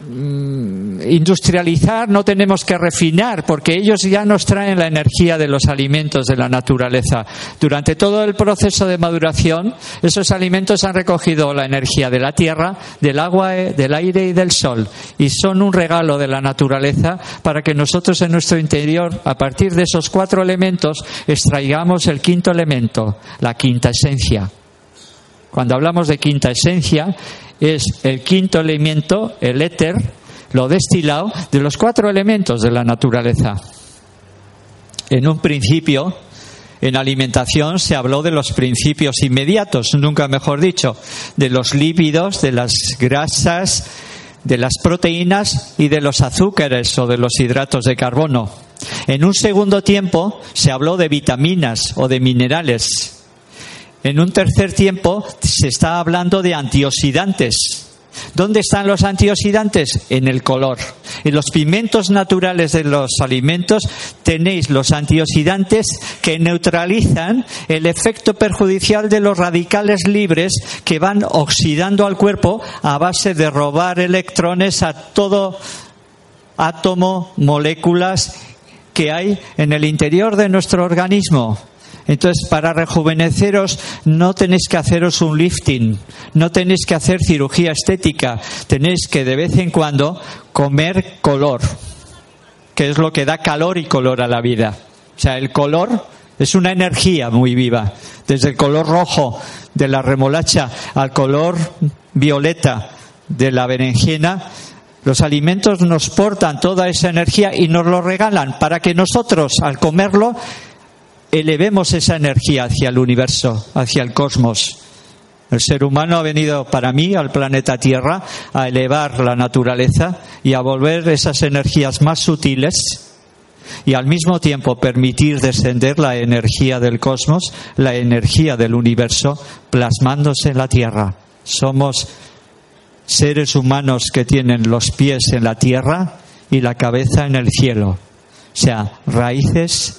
industrializar, 0.01 2.07
no 2.07 2.23
tenemos 2.23 2.63
que 2.63 2.77
refinar, 2.77 3.45
porque 3.45 3.73
ellos 3.73 4.01
ya 4.01 4.23
nos 4.23 4.45
traen 4.45 4.79
la 4.79 4.88
energía 4.88 5.38
de 5.38 5.47
los 5.47 5.65
alimentos 5.65 6.25
de 6.25 6.38
la 6.38 6.47
naturaleza. 6.47 7.25
Durante 7.59 7.95
todo 7.95 8.23
el 8.23 8.33
proceso 8.33 8.88
de 8.88 8.97
maduración, 8.97 9.73
esos 10.01 10.31
alimentos 10.31 10.83
han 10.83 10.93
recogido 10.93 11.53
la 11.53 11.65
energía 11.65 12.09
de 12.09 12.19
la 12.19 12.31
tierra, 12.31 12.77
del 13.01 13.19
agua, 13.19 13.57
eh, 13.57 13.73
del 13.73 13.93
aire 13.93 14.27
y 14.27 14.33
del 14.33 14.51
sol, 14.51 14.88
y 15.17 15.29
son 15.29 15.62
un 15.62 15.73
regalo 15.73 16.17
de 16.17 16.27
la 16.27 16.41
naturaleza 16.41 17.19
para 17.43 17.62
que 17.62 17.73
nosotros 17.73 18.21
en 18.21 18.31
nuestro 18.31 18.57
interior, 18.57 19.21
a 19.25 19.38
partir 19.38 19.73
de 19.73 19.83
esos 19.83 20.09
cuatro 20.09 20.41
elementos, 20.41 21.03
extraigamos 21.27 22.07
el 22.07 22.21
quinto 22.21 22.51
elemento, 22.51 23.17
la 23.41 23.53
quinta 23.53 23.89
esencia. 23.89 24.49
Cuando 25.51 25.75
hablamos 25.75 26.07
de 26.07 26.17
quinta 26.17 26.51
esencia, 26.51 27.15
es 27.60 27.84
el 28.04 28.22
quinto 28.22 28.60
elemento, 28.60 29.36
el 29.41 29.62
éter, 29.62 29.95
lo 30.54 30.67
destilado 30.67 31.32
de 31.52 31.60
los 31.60 31.78
cuatro 31.78 32.10
elementos 32.10 32.62
de 32.62 32.72
la 32.72 32.84
naturaleza. 32.84 33.56
En 35.10 35.28
un 35.28 35.39
principio, 35.39 36.15
en 36.82 36.95
alimentación 36.95 37.80
se 37.80 37.95
habló 37.95 38.22
de 38.22 38.32
los 38.32 38.54
principios 38.54 39.22
inmediatos, 39.22 39.93
nunca 39.95 40.28
mejor 40.28 40.62
dicho, 40.62 40.95
de 41.36 41.50
los 41.50 41.74
lípidos, 41.74 42.41
de 42.41 42.52
las 42.52 42.72
grasas, 43.00 43.86
de 44.43 44.58
las 44.58 44.74
proteínas 44.82 45.76
y 45.78 45.89
de 45.89 46.02
los 46.02 46.22
azúcares 46.22 46.98
o 46.98 47.08
de 47.08 47.17
los 47.17 47.39
hidratos 47.39 47.86
de 47.86 47.95
carbono. 47.95 48.50
En 49.08 49.26
un 49.26 49.34
segundo 49.34 49.84
tiempo 49.84 50.39
se 50.54 50.72
habló 50.72 50.95
de 50.95 51.10
vitaminas 51.10 51.93
o 51.95 52.08
de 52.08 52.19
minerales, 52.19 53.18
en 54.03 54.19
un 54.19 54.31
tercer 54.31 54.73
tiempo 54.73 55.25
se 55.41 55.67
está 55.67 55.99
hablando 55.99 56.41
de 56.41 56.53
antioxidantes. 56.53 57.85
¿Dónde 58.33 58.62
están 58.62 58.88
los 58.88 59.03
antioxidantes? 59.03 60.07
En 60.09 60.27
el 60.27 60.43
color. 60.43 60.77
En 61.23 61.33
los 61.33 61.45
pigmentos 61.51 62.09
naturales 62.09 62.71
de 62.71 62.83
los 62.83 63.12
alimentos 63.21 63.83
tenéis 64.23 64.69
los 64.69 64.91
antioxidantes 64.91 65.85
que 66.21 66.39
neutralizan 66.39 67.45
el 67.67 67.85
efecto 67.85 68.33
perjudicial 68.33 69.09
de 69.09 69.19
los 69.19 69.38
radicales 69.38 70.01
libres 70.07 70.53
que 70.83 70.99
van 70.99 71.23
oxidando 71.23 72.05
al 72.05 72.17
cuerpo 72.17 72.62
a 72.81 72.97
base 72.97 73.33
de 73.33 73.49
robar 73.49 73.99
electrones 73.99 74.83
a 74.83 74.93
todo 74.93 75.57
átomo, 76.57 77.33
moléculas 77.38 78.35
que 78.93 79.12
hay 79.12 79.39
en 79.57 79.71
el 79.71 79.85
interior 79.85 80.35
de 80.35 80.49
nuestro 80.49 80.83
organismo. 80.83 81.68
Entonces, 82.10 82.50
para 82.50 82.74
rejuveneceros 82.74 83.78
no 84.06 84.34
tenéis 84.34 84.67
que 84.67 84.78
haceros 84.78 85.22
un 85.22 85.38
lifting, 85.38 86.00
no 86.34 86.52
tenéis 86.52 86.88
que 86.88 86.95
hacer 86.95 87.19
cirugía 87.22 87.72
estética, 87.72 88.41
tenéis 88.65 89.08
que 89.08 89.24
de 89.24 89.36
vez 89.36 89.56
en 89.60 89.69
cuando 89.69 90.19
comer 90.52 91.17
color, 91.22 91.62
que 92.74 92.89
es 92.89 92.98
lo 92.98 93.13
que 93.13 93.26
da 93.26 93.38
calor 93.38 93.78
y 93.78 93.86
color 93.86 94.24
a 94.24 94.28
la 94.28 94.41
vida. 94.41 94.76
O 95.15 95.19
sea, 95.19 95.38
el 95.38 95.52
color 95.52 96.04
es 96.39 96.56
una 96.56 96.72
energía 96.72 97.30
muy 97.30 97.54
viva, 97.54 97.93
desde 98.28 98.50
el 98.50 98.58
color 98.58 98.88
rojo 98.88 99.39
de 99.76 99.88
la 99.88 100.02
remolacha 100.02 100.67
al 100.95 101.12
color 101.12 101.58
violeta 102.15 102.89
de 103.28 103.52
la 103.52 103.67
berenjena, 103.67 104.50
los 105.04 105.22
alimentos 105.22 105.82
nos 105.82 106.10
portan 106.10 106.60
toda 106.60 106.89
esa 106.89 107.10
energía 107.10 107.56
y 107.56 107.67
nos 107.67 107.86
lo 107.86 108.02
regalan 108.02 108.58
para 108.60 108.80
que 108.80 108.95
nosotros, 108.95 109.54
al 109.62 109.78
comerlo, 109.78 110.36
elevemos 111.31 111.93
esa 111.93 112.15
energía 112.15 112.65
hacia 112.65 112.89
el 112.89 112.97
universo, 112.97 113.65
hacia 113.73 114.03
el 114.03 114.13
cosmos. 114.13 114.79
El 115.51 115.61
ser 115.61 115.83
humano 115.83 116.17
ha 116.17 116.21
venido 116.21 116.65
para 116.65 116.93
mí 116.93 117.15
al 117.15 117.31
planeta 117.31 117.77
Tierra 117.77 118.23
a 118.53 118.67
elevar 118.67 119.19
la 119.19 119.35
naturaleza 119.35 120.19
y 120.43 120.53
a 120.53 120.61
volver 120.61 121.07
esas 121.09 121.41
energías 121.41 122.01
más 122.01 122.19
sutiles 122.19 123.09
y 123.85 123.93
al 123.93 124.05
mismo 124.05 124.39
tiempo 124.39 124.79
permitir 124.79 125.39
descender 125.39 125.99
la 125.99 126.17
energía 126.17 126.79
del 126.79 126.99
cosmos, 126.99 127.53
la 127.77 127.95
energía 127.95 128.57
del 128.57 128.75
universo, 128.75 129.41
plasmándose 129.69 130.49
en 130.49 130.57
la 130.57 130.67
Tierra. 130.67 131.15
Somos 131.43 132.07
seres 133.05 133.55
humanos 133.55 134.05
que 134.13 134.25
tienen 134.25 134.69
los 134.69 134.91
pies 134.91 135.33
en 135.33 135.43
la 135.43 135.55
Tierra 135.55 136.19
y 136.51 136.61
la 136.61 136.75
cabeza 136.75 137.25
en 137.25 137.35
el 137.35 137.49
cielo. 137.49 137.89
O 137.91 137.97
sea, 138.53 138.99
raíces 139.07 139.98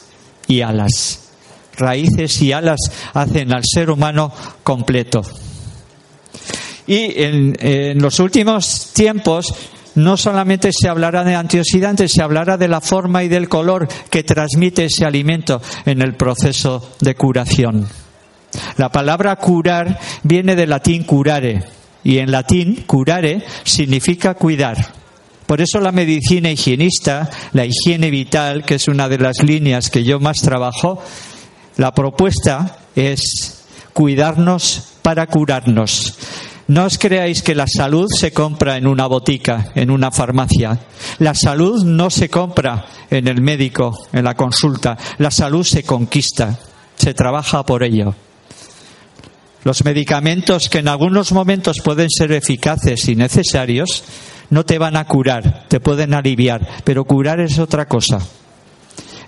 y 0.50 0.62
alas. 0.62 1.30
Raíces 1.76 2.42
y 2.42 2.52
alas 2.52 2.80
hacen 3.14 3.52
al 3.52 3.62
ser 3.64 3.90
humano 3.90 4.32
completo. 4.62 5.22
Y 6.86 7.22
en, 7.22 8.02
los 8.02 8.18
últimos 8.18 8.90
tiempos 8.92 9.54
no 9.94 10.16
solamente 10.16 10.70
se 10.72 10.88
hablará 10.88 11.22
de 11.24 11.36
antioxidantes, 11.36 12.12
se 12.12 12.22
hablará 12.22 12.56
de 12.56 12.68
la 12.68 12.80
forma 12.80 13.22
y 13.22 13.28
del 13.28 13.48
color 13.48 13.88
que 14.10 14.24
transmite 14.24 14.86
ese 14.86 15.04
alimento 15.04 15.62
en 15.86 16.02
el 16.02 16.14
proceso 16.14 16.94
de 17.00 17.14
curación. 17.14 17.86
La 18.76 18.90
palabra 18.90 19.36
curar 19.36 20.00
viene 20.24 20.56
del 20.56 20.70
latín 20.70 21.04
curare 21.04 21.62
y 22.02 22.18
en 22.18 22.32
latín 22.32 22.84
curare 22.86 23.42
significa 23.62 24.34
cuidar. 24.34 24.99
Por 25.50 25.60
eso 25.60 25.80
la 25.80 25.90
medicina 25.90 26.48
higienista, 26.52 27.28
la 27.54 27.66
higiene 27.66 28.08
vital, 28.08 28.64
que 28.64 28.76
es 28.76 28.86
una 28.86 29.08
de 29.08 29.18
las 29.18 29.42
líneas 29.42 29.90
que 29.90 30.04
yo 30.04 30.20
más 30.20 30.42
trabajo, 30.42 31.02
la 31.76 31.92
propuesta 31.92 32.78
es 32.94 33.64
cuidarnos 33.92 34.92
para 35.02 35.26
curarnos. 35.26 36.14
No 36.68 36.84
os 36.84 36.98
creáis 36.98 37.42
que 37.42 37.56
la 37.56 37.66
salud 37.66 38.06
se 38.16 38.30
compra 38.30 38.76
en 38.76 38.86
una 38.86 39.08
botica, 39.08 39.72
en 39.74 39.90
una 39.90 40.12
farmacia. 40.12 40.78
La 41.18 41.34
salud 41.34 41.82
no 41.84 42.10
se 42.10 42.28
compra 42.28 42.86
en 43.10 43.26
el 43.26 43.42
médico, 43.42 44.06
en 44.12 44.22
la 44.22 44.36
consulta. 44.36 44.96
La 45.18 45.32
salud 45.32 45.64
se 45.64 45.82
conquista, 45.82 46.60
se 46.94 47.12
trabaja 47.12 47.64
por 47.64 47.82
ello. 47.82 48.14
Los 49.64 49.84
medicamentos 49.84 50.68
que 50.68 50.78
en 50.78 50.86
algunos 50.86 51.32
momentos 51.32 51.80
pueden 51.80 52.08
ser 52.08 52.30
eficaces 52.30 53.08
y 53.08 53.16
necesarios 53.16 54.04
no 54.50 54.64
te 54.64 54.78
van 54.78 54.96
a 54.96 55.06
curar, 55.06 55.64
te 55.68 55.80
pueden 55.80 56.12
aliviar, 56.12 56.66
pero 56.84 57.04
curar 57.04 57.40
es 57.40 57.58
otra 57.58 57.86
cosa. 57.86 58.18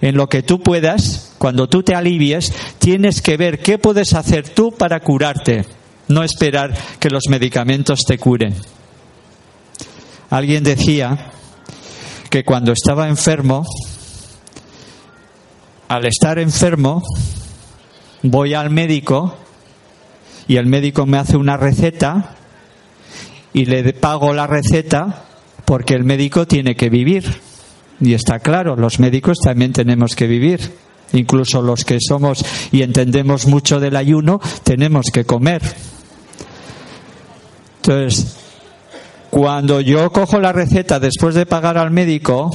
En 0.00 0.16
lo 0.16 0.28
que 0.28 0.42
tú 0.42 0.60
puedas, 0.60 1.32
cuando 1.38 1.68
tú 1.68 1.84
te 1.84 1.94
alivies, 1.94 2.52
tienes 2.78 3.22
que 3.22 3.36
ver 3.36 3.60
qué 3.60 3.78
puedes 3.78 4.14
hacer 4.14 4.48
tú 4.48 4.72
para 4.72 5.00
curarte, 5.00 5.64
no 6.08 6.24
esperar 6.24 6.74
que 6.98 7.08
los 7.08 7.24
medicamentos 7.28 8.00
te 8.06 8.18
curen. 8.18 8.54
Alguien 10.28 10.64
decía 10.64 11.30
que 12.30 12.44
cuando 12.44 12.72
estaba 12.72 13.08
enfermo, 13.08 13.64
al 15.88 16.04
estar 16.06 16.38
enfermo, 16.38 17.02
voy 18.22 18.54
al 18.54 18.70
médico 18.70 19.36
y 20.48 20.56
el 20.56 20.66
médico 20.66 21.06
me 21.06 21.18
hace 21.18 21.36
una 21.36 21.56
receta 21.56 22.36
y 23.52 23.66
le 23.66 23.92
pago 23.92 24.32
la 24.32 24.46
receta 24.46 25.24
porque 25.64 25.94
el 25.94 26.04
médico 26.04 26.46
tiene 26.46 26.74
que 26.74 26.90
vivir. 26.90 27.24
Y 28.00 28.14
está 28.14 28.40
claro, 28.40 28.76
los 28.76 28.98
médicos 28.98 29.38
también 29.42 29.72
tenemos 29.72 30.16
que 30.16 30.26
vivir. 30.26 30.60
Incluso 31.12 31.60
los 31.60 31.84
que 31.84 31.98
somos 32.00 32.44
y 32.72 32.82
entendemos 32.82 33.46
mucho 33.46 33.78
del 33.78 33.96
ayuno, 33.96 34.40
tenemos 34.64 35.06
que 35.12 35.24
comer. 35.24 35.62
Entonces, 37.82 38.36
cuando 39.30 39.80
yo 39.80 40.10
cojo 40.10 40.40
la 40.40 40.52
receta 40.52 41.00
después 41.00 41.34
de 41.34 41.46
pagar 41.46 41.76
al 41.76 41.90
médico 41.90 42.50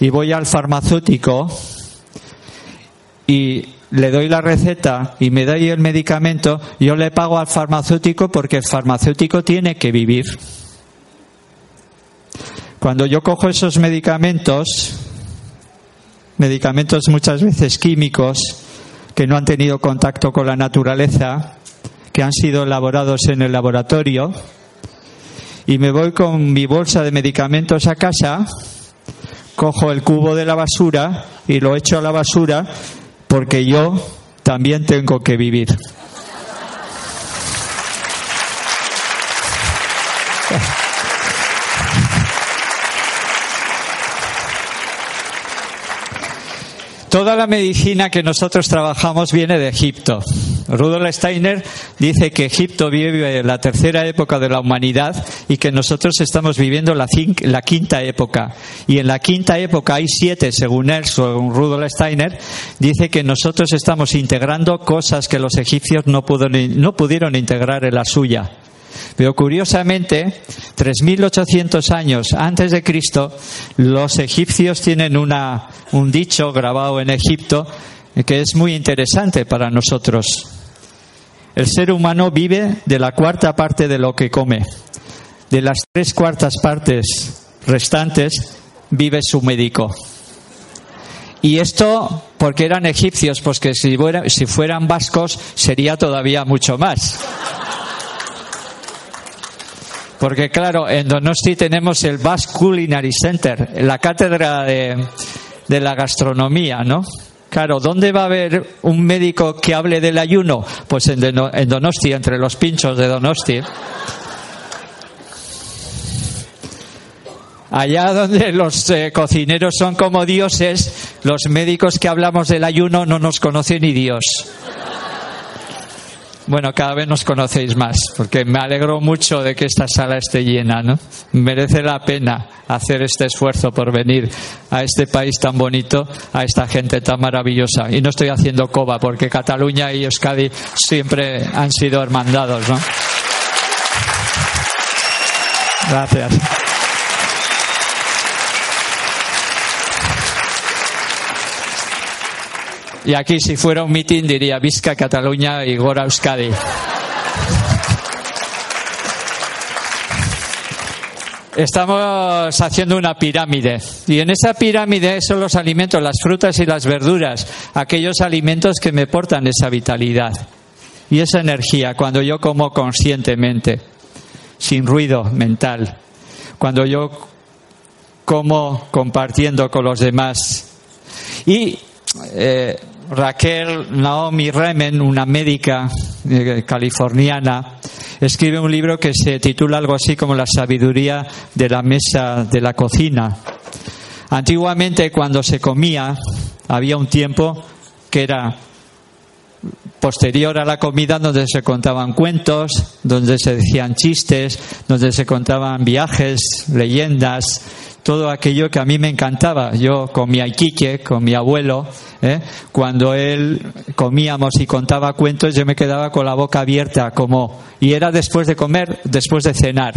y 0.00 0.10
voy 0.10 0.32
al 0.32 0.46
farmacéutico 0.46 1.48
y 3.26 3.64
le 3.92 4.10
doy 4.10 4.28
la 4.28 4.40
receta 4.40 5.16
y 5.20 5.30
me 5.30 5.44
doy 5.44 5.68
el 5.68 5.78
medicamento, 5.78 6.60
yo 6.80 6.96
le 6.96 7.10
pago 7.10 7.38
al 7.38 7.46
farmacéutico 7.46 8.30
porque 8.30 8.56
el 8.56 8.64
farmacéutico 8.64 9.44
tiene 9.44 9.76
que 9.76 9.92
vivir. 9.92 10.24
Cuando 12.78 13.04
yo 13.04 13.22
cojo 13.22 13.50
esos 13.50 13.78
medicamentos, 13.78 14.96
medicamentos 16.38 17.04
muchas 17.08 17.42
veces 17.42 17.78
químicos, 17.78 18.38
que 19.14 19.26
no 19.26 19.36
han 19.36 19.44
tenido 19.44 19.78
contacto 19.78 20.32
con 20.32 20.46
la 20.46 20.56
naturaleza, 20.56 21.58
que 22.12 22.22
han 22.22 22.32
sido 22.32 22.62
elaborados 22.62 23.28
en 23.28 23.42
el 23.42 23.52
laboratorio, 23.52 24.32
y 25.66 25.76
me 25.76 25.92
voy 25.92 26.12
con 26.12 26.54
mi 26.54 26.64
bolsa 26.64 27.02
de 27.02 27.12
medicamentos 27.12 27.86
a 27.86 27.94
casa, 27.94 28.46
cojo 29.54 29.92
el 29.92 30.02
cubo 30.02 30.34
de 30.34 30.46
la 30.46 30.54
basura 30.54 31.26
y 31.46 31.60
lo 31.60 31.76
echo 31.76 31.98
a 31.98 32.02
la 32.02 32.10
basura 32.10 32.66
porque 33.32 33.64
yo 33.64 33.94
también 34.42 34.84
tengo 34.84 35.20
que 35.20 35.38
vivir. 35.38 35.74
Toda 47.12 47.36
la 47.36 47.46
medicina 47.46 48.08
que 48.08 48.22
nosotros 48.22 48.70
trabajamos 48.70 49.32
viene 49.32 49.58
de 49.58 49.68
Egipto. 49.68 50.20
Rudolf 50.66 51.14
Steiner 51.14 51.62
dice 51.98 52.30
que 52.30 52.46
Egipto 52.46 52.88
vive 52.88 53.42
la 53.42 53.58
tercera 53.58 54.06
época 54.06 54.38
de 54.38 54.48
la 54.48 54.60
humanidad 54.60 55.22
y 55.46 55.58
que 55.58 55.70
nosotros 55.70 56.14
estamos 56.20 56.56
viviendo 56.56 56.94
la, 56.94 57.06
la 57.42 57.60
quinta 57.60 58.02
época. 58.02 58.54
Y 58.86 58.96
en 58.96 59.08
la 59.08 59.18
quinta 59.18 59.58
época 59.58 59.96
hay 59.96 60.08
siete, 60.08 60.52
según 60.52 60.88
él, 60.88 61.04
según 61.04 61.54
Rudolf 61.54 61.92
Steiner, 61.92 62.38
dice 62.78 63.10
que 63.10 63.22
nosotros 63.22 63.74
estamos 63.74 64.14
integrando 64.14 64.78
cosas 64.78 65.28
que 65.28 65.38
los 65.38 65.58
egipcios 65.58 66.06
no, 66.06 66.24
no 66.26 66.96
pudieron 66.96 67.36
integrar 67.36 67.84
en 67.84 67.94
la 67.94 68.06
suya. 68.06 68.61
Pero 69.16 69.34
curiosamente, 69.34 70.42
3.800 70.76 71.90
años 71.94 72.32
antes 72.32 72.70
de 72.70 72.82
Cristo, 72.82 73.36
los 73.76 74.18
egipcios 74.18 74.80
tienen 74.80 75.16
una, 75.16 75.68
un 75.92 76.10
dicho 76.10 76.52
grabado 76.52 77.00
en 77.00 77.10
Egipto 77.10 77.66
que 78.26 78.40
es 78.40 78.54
muy 78.54 78.74
interesante 78.74 79.46
para 79.46 79.70
nosotros. 79.70 80.48
El 81.54 81.66
ser 81.66 81.90
humano 81.90 82.30
vive 82.30 82.76
de 82.86 82.98
la 82.98 83.12
cuarta 83.12 83.54
parte 83.54 83.88
de 83.88 83.98
lo 83.98 84.14
que 84.14 84.30
come. 84.30 84.64
De 85.50 85.60
las 85.62 85.78
tres 85.92 86.14
cuartas 86.14 86.58
partes 86.62 87.46
restantes 87.66 88.56
vive 88.90 89.20
su 89.22 89.42
médico. 89.42 89.94
Y 91.42 91.58
esto 91.58 92.22
porque 92.38 92.64
eran 92.64 92.86
egipcios, 92.86 93.40
pues 93.40 93.60
que 93.60 93.74
si, 93.74 93.96
si 94.28 94.46
fueran 94.46 94.88
vascos 94.88 95.38
sería 95.54 95.96
todavía 95.96 96.44
mucho 96.44 96.78
más. 96.78 97.20
Porque 100.22 100.50
claro, 100.50 100.88
en 100.88 101.08
Donosti 101.08 101.56
tenemos 101.56 102.04
el 102.04 102.18
Basque 102.18 102.52
Culinary 102.52 103.10
Center, 103.12 103.70
la 103.82 103.98
cátedra 103.98 104.62
de, 104.62 105.04
la 105.66 105.96
gastronomía, 105.96 106.84
¿no? 106.84 107.02
Claro, 107.50 107.80
¿dónde 107.80 108.12
va 108.12 108.22
a 108.22 108.26
haber 108.26 108.64
un 108.82 109.02
médico 109.02 109.56
que 109.56 109.74
hable 109.74 110.00
del 110.00 110.18
ayuno? 110.18 110.64
Pues 110.86 111.08
en, 111.08 111.18
Donosti, 111.18 112.12
entre 112.12 112.38
los 112.38 112.54
pinchos 112.54 112.96
de 112.96 113.08
Donosti. 113.08 113.60
Allá 117.72 118.12
donde 118.12 118.52
los 118.52 118.90
eh, 118.90 119.10
cocineros 119.12 119.74
son 119.76 119.96
como 119.96 120.24
dioses, 120.24 121.16
los 121.24 121.46
médicos 121.48 121.98
que 121.98 122.06
hablamos 122.06 122.46
del 122.46 122.62
ayuno 122.62 123.06
no 123.06 123.18
nos 123.18 123.40
conoce 123.40 123.80
ni 123.80 123.92
Dios. 123.92 124.22
Bueno, 126.46 126.72
cada 126.74 126.94
vez 126.94 127.06
nos 127.06 127.24
conocéis 127.24 127.76
más, 127.76 127.96
porque 128.16 128.44
me 128.44 128.58
alegro 128.58 129.00
mucho 129.00 129.42
de 129.42 129.54
que 129.54 129.66
esta 129.66 129.86
sala 129.86 130.18
esté 130.18 130.44
llena, 130.44 130.82
¿no? 130.82 130.98
Merece 131.32 131.82
la 131.82 132.00
pena 132.00 132.48
hacer 132.66 133.02
este 133.02 133.26
esfuerzo 133.26 133.70
por 133.70 133.92
venir 133.92 134.28
a 134.70 134.82
este 134.82 135.06
país 135.06 135.38
tan 135.40 135.56
bonito, 135.56 136.08
a 136.32 136.42
esta 136.42 136.66
gente 136.66 137.00
tan 137.00 137.20
maravillosa. 137.20 137.90
Y 137.90 138.00
no 138.00 138.10
estoy 138.10 138.28
haciendo 138.28 138.68
coba, 138.68 138.98
porque 138.98 139.30
Cataluña 139.30 139.92
y 139.92 140.04
Euskadi 140.04 140.50
siempre 140.74 141.44
han 141.46 141.70
sido 141.70 142.02
hermandados, 142.02 142.68
¿no? 142.68 142.78
Gracias. 145.90 146.71
Y 153.04 153.14
aquí, 153.14 153.40
si 153.40 153.56
fuera 153.56 153.82
un 153.82 153.90
mitin, 153.90 154.26
diría 154.26 154.60
Vizca, 154.60 154.94
Cataluña 154.94 155.64
y 155.64 155.76
Gora 155.76 156.04
Euskadi. 156.04 156.50
Estamos 161.56 162.60
haciendo 162.60 162.96
una 162.96 163.14
pirámide 163.14 163.78
y 164.06 164.20
en 164.20 164.30
esa 164.30 164.54
pirámide 164.54 165.18
son 165.20 165.38
los 165.38 165.54
alimentos, 165.54 166.02
las 166.02 166.16
frutas 166.22 166.58
y 166.60 166.64
las 166.64 166.86
verduras, 166.86 167.46
aquellos 167.74 168.22
alimentos 168.22 168.76
que 168.80 168.90
me 168.90 169.06
portan 169.06 169.46
esa 169.46 169.68
vitalidad 169.68 170.32
y 171.10 171.18
esa 171.18 171.40
energía 171.40 171.94
cuando 171.94 172.22
yo 172.22 172.40
como 172.40 172.70
conscientemente, 172.70 173.80
sin 174.56 174.86
ruido 174.86 175.24
mental, 175.24 175.98
cuando 176.56 176.86
yo 176.86 177.10
como 178.24 178.86
compartiendo 178.90 179.70
con 179.70 179.84
los 179.84 180.00
demás. 180.00 180.70
Y 181.44 181.78
eh, 182.34 182.78
Raquel 183.10 184.00
Naomi 184.00 184.50
Remen, 184.50 185.00
una 185.00 185.26
médica 185.26 185.90
eh, 186.28 186.64
californiana, 186.66 187.78
escribe 188.20 188.60
un 188.60 188.70
libro 188.70 188.98
que 188.98 189.12
se 189.14 189.40
titula 189.40 189.78
algo 189.78 189.94
así 189.94 190.16
como 190.16 190.34
La 190.34 190.46
sabiduría 190.46 191.26
de 191.54 191.68
la 191.68 191.82
mesa 191.82 192.44
de 192.44 192.60
la 192.60 192.74
cocina. 192.74 193.36
Antiguamente 194.30 195.10
cuando 195.10 195.42
se 195.42 195.60
comía 195.60 196.16
había 196.68 196.96
un 196.96 197.06
tiempo 197.06 197.62
que 198.08 198.22
era 198.22 198.56
posterior 200.00 200.58
a 200.58 200.64
la 200.64 200.78
comida 200.78 201.18
donde 201.18 201.44
se 201.46 201.62
contaban 201.62 202.12
cuentos, 202.12 202.98
donde 203.02 203.38
se 203.38 203.56
decían 203.56 203.94
chistes, 203.94 204.58
donde 204.88 205.12
se 205.12 205.24
contaban 205.24 205.84
viajes, 205.84 206.66
leyendas, 206.72 207.60
todo 208.02 208.30
aquello 208.30 208.70
que 208.70 208.78
a 208.78 208.84
mí 208.84 208.98
me 208.98 209.08
encantaba. 209.08 209.74
Yo 209.74 210.08
con 210.08 210.30
mi 210.30 210.40
Iquique, 210.40 211.00
con 211.00 211.22
mi 211.22 211.34
abuelo, 211.34 211.86
¿eh? 212.20 212.40
cuando 212.70 213.14
él 213.14 213.60
comíamos 213.94 214.54
y 214.60 214.66
contaba 214.66 215.12
cuentos, 215.12 215.54
yo 215.54 215.64
me 215.64 215.76
quedaba 215.76 216.10
con 216.10 216.26
la 216.26 216.34
boca 216.34 216.60
abierta, 216.60 217.10
como, 217.12 217.60
y 217.80 217.92
era 217.92 218.10
después 218.10 218.46
de 218.46 218.56
comer, 218.56 219.00
después 219.04 219.44
de 219.44 219.54
cenar. 219.54 219.94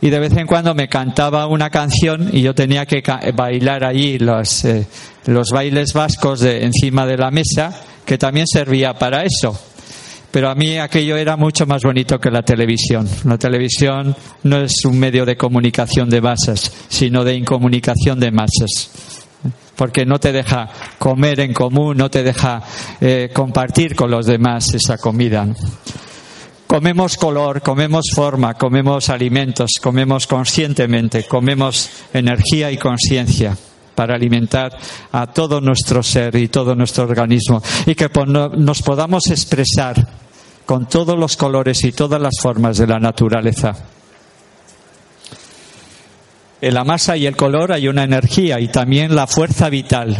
Y 0.00 0.10
de 0.10 0.18
vez 0.18 0.36
en 0.36 0.46
cuando 0.46 0.74
me 0.74 0.88
cantaba 0.88 1.46
una 1.46 1.70
canción 1.70 2.28
y 2.30 2.42
yo 2.42 2.54
tenía 2.54 2.84
que 2.84 3.02
bailar 3.34 3.84
allí 3.84 4.18
los, 4.18 4.64
eh, 4.66 4.86
los 5.24 5.48
bailes 5.50 5.94
vascos 5.94 6.40
de, 6.40 6.64
encima 6.64 7.06
de 7.06 7.16
la 7.16 7.30
mesa, 7.30 7.80
que 8.04 8.18
también 8.18 8.46
servía 8.46 8.92
para 8.94 9.24
eso 9.24 9.58
pero 10.34 10.50
a 10.50 10.56
mí 10.56 10.78
aquello 10.78 11.16
era 11.16 11.36
mucho 11.36 11.64
más 11.64 11.82
bonito 11.84 12.18
que 12.18 12.28
la 12.28 12.42
televisión. 12.42 13.08
La 13.22 13.38
televisión 13.38 14.16
no 14.42 14.56
es 14.58 14.84
un 14.84 14.98
medio 14.98 15.24
de 15.24 15.36
comunicación 15.36 16.10
de 16.10 16.20
masas, 16.20 16.72
sino 16.88 17.22
de 17.22 17.36
incomunicación 17.36 18.18
de 18.18 18.32
masas. 18.32 18.90
Porque 19.76 20.04
no 20.04 20.18
te 20.18 20.32
deja 20.32 20.68
comer 20.98 21.38
en 21.38 21.54
común, 21.54 21.96
no 21.96 22.10
te 22.10 22.24
deja 22.24 22.60
eh, 23.00 23.30
compartir 23.32 23.94
con 23.94 24.10
los 24.10 24.26
demás 24.26 24.74
esa 24.74 24.98
comida. 24.98 25.46
Comemos 26.66 27.16
color, 27.16 27.62
comemos 27.62 28.06
forma, 28.12 28.54
comemos 28.54 29.10
alimentos, 29.10 29.74
comemos 29.80 30.26
conscientemente, 30.26 31.26
comemos 31.28 31.88
energía 32.12 32.72
y 32.72 32.76
conciencia 32.76 33.56
para 33.94 34.16
alimentar 34.16 34.76
a 35.12 35.28
todo 35.28 35.60
nuestro 35.60 36.02
ser 36.02 36.34
y 36.34 36.48
todo 36.48 36.74
nuestro 36.74 37.04
organismo 37.04 37.62
y 37.86 37.94
que 37.94 38.10
nos 38.56 38.82
podamos 38.82 39.30
expresar 39.30 40.23
con 40.66 40.88
todos 40.88 41.18
los 41.18 41.36
colores 41.36 41.84
y 41.84 41.92
todas 41.92 42.20
las 42.20 42.34
formas 42.40 42.78
de 42.78 42.86
la 42.86 42.98
naturaleza. 42.98 43.74
En 46.60 46.74
la 46.74 46.84
masa 46.84 47.16
y 47.16 47.26
el 47.26 47.36
color 47.36 47.72
hay 47.72 47.88
una 47.88 48.04
energía 48.04 48.58
y 48.60 48.68
también 48.68 49.14
la 49.14 49.26
fuerza 49.26 49.68
vital. 49.68 50.16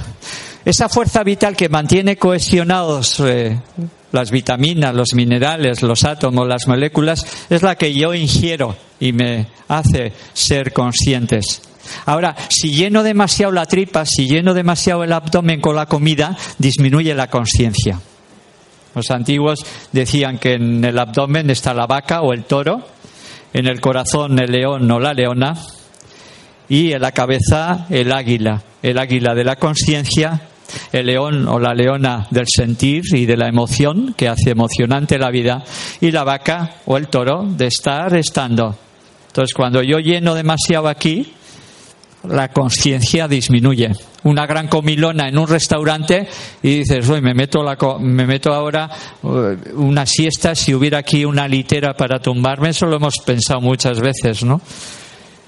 Esa 0.65 0.89
fuerza 0.89 1.23
vital 1.23 1.57
que 1.57 1.69
mantiene 1.69 2.17
cohesionados 2.17 3.21
eh, 3.21 3.59
las 4.13 4.31
vitaminas, 4.31 4.95
los 4.95 5.15
minerales, 5.15 5.83
los 5.83 6.05
átomos, 6.05 6.47
las 6.47 6.69
moléculas, 6.69 7.27
es 7.51 7.63
la 7.63 7.77
que 7.77 7.93
yo 7.95 8.15
ingiero 8.15 8.77
y 9.01 9.13
me 9.13 9.47
hace 9.69 10.13
ser 10.33 10.73
conscientes. 10.73 11.63
Ahora, 12.07 12.35
si 12.49 12.73
lleno 12.73 13.03
demasiado 13.03 13.53
la 13.53 13.67
tripa, 13.67 14.07
si 14.07 14.27
lleno 14.27 14.55
demasiado 14.55 15.05
el 15.05 15.13
abdomen 15.13 15.61
con 15.61 15.77
la 15.77 15.87
comida, 15.87 16.37
disminuye 16.59 17.15
la 17.15 17.29
conciencia. 17.29 18.01
Los 18.95 19.11
antiguos 19.11 19.61
decían 19.93 20.39
que 20.39 20.55
en 20.55 20.85
el 20.85 20.99
abdomen 20.99 21.51
está 21.51 21.75
la 21.75 21.87
vaca 21.87 22.23
o 22.23 22.33
el 22.33 22.45
toro, 22.45 22.87
en 23.53 23.67
el 23.67 23.81
corazón 23.81 24.39
el 24.39 24.51
león 24.51 24.91
o 24.91 24.99
la 24.99 25.15
leona 25.15 25.55
y 26.69 26.93
en 26.93 27.03
la 27.03 27.13
cabeza 27.13 27.87
el 27.91 28.13
águila, 28.13 28.63
el 28.83 28.99
águila 28.99 29.35
de 29.35 29.45
la 29.45 29.57
conciencia, 29.57 30.41
el 30.93 31.07
león 31.07 31.47
o 31.49 31.59
la 31.59 31.75
leona 31.75 32.27
del 32.31 32.47
sentir 32.49 33.03
y 33.13 33.27
de 33.27 33.37
la 33.37 33.49
emoción 33.49 34.15
que 34.17 34.29
hace 34.29 34.51
emocionante 34.51 35.19
la 35.19 35.31
vida 35.31 35.63
y 36.01 36.11
la 36.11 36.25
vaca 36.25 36.77
o 36.87 36.97
el 36.97 37.09
toro 37.09 37.45
de 37.47 37.67
estar 37.67 38.15
estando. 38.17 38.77
Entonces, 39.27 39.55
cuando 39.55 39.83
yo 39.83 39.99
lleno 39.99 40.35
demasiado 40.35 40.89
aquí, 40.89 41.33
la 42.29 42.49
conciencia 42.49 43.29
disminuye. 43.29 43.93
Una 44.25 44.47
gran 44.47 44.69
comilona 44.69 45.29
en 45.29 45.39
un 45.39 45.47
restaurante 45.47 46.27
y 46.63 46.79
dices, 46.79 47.09
uy, 47.09 47.21
me 47.21 47.35
meto, 47.35 47.63
la, 47.63 47.77
me 48.01 48.27
meto 48.27 48.53
ahora 48.53 48.91
uh, 49.23 49.57
una 49.75 50.07
siesta 50.07 50.55
si 50.55 50.75
hubiera 50.75 50.99
aquí 50.99 51.25
una 51.25 51.47
litera 51.47 51.95
para 51.95 52.21
tumbarme. 52.21 52.71
Eso 52.71 52.87
lo 52.87 52.97
hemos 52.97 53.19
pensado 53.19 53.61
muchas 53.61 54.01
veces, 54.01 54.45
¿no? 54.45 54.61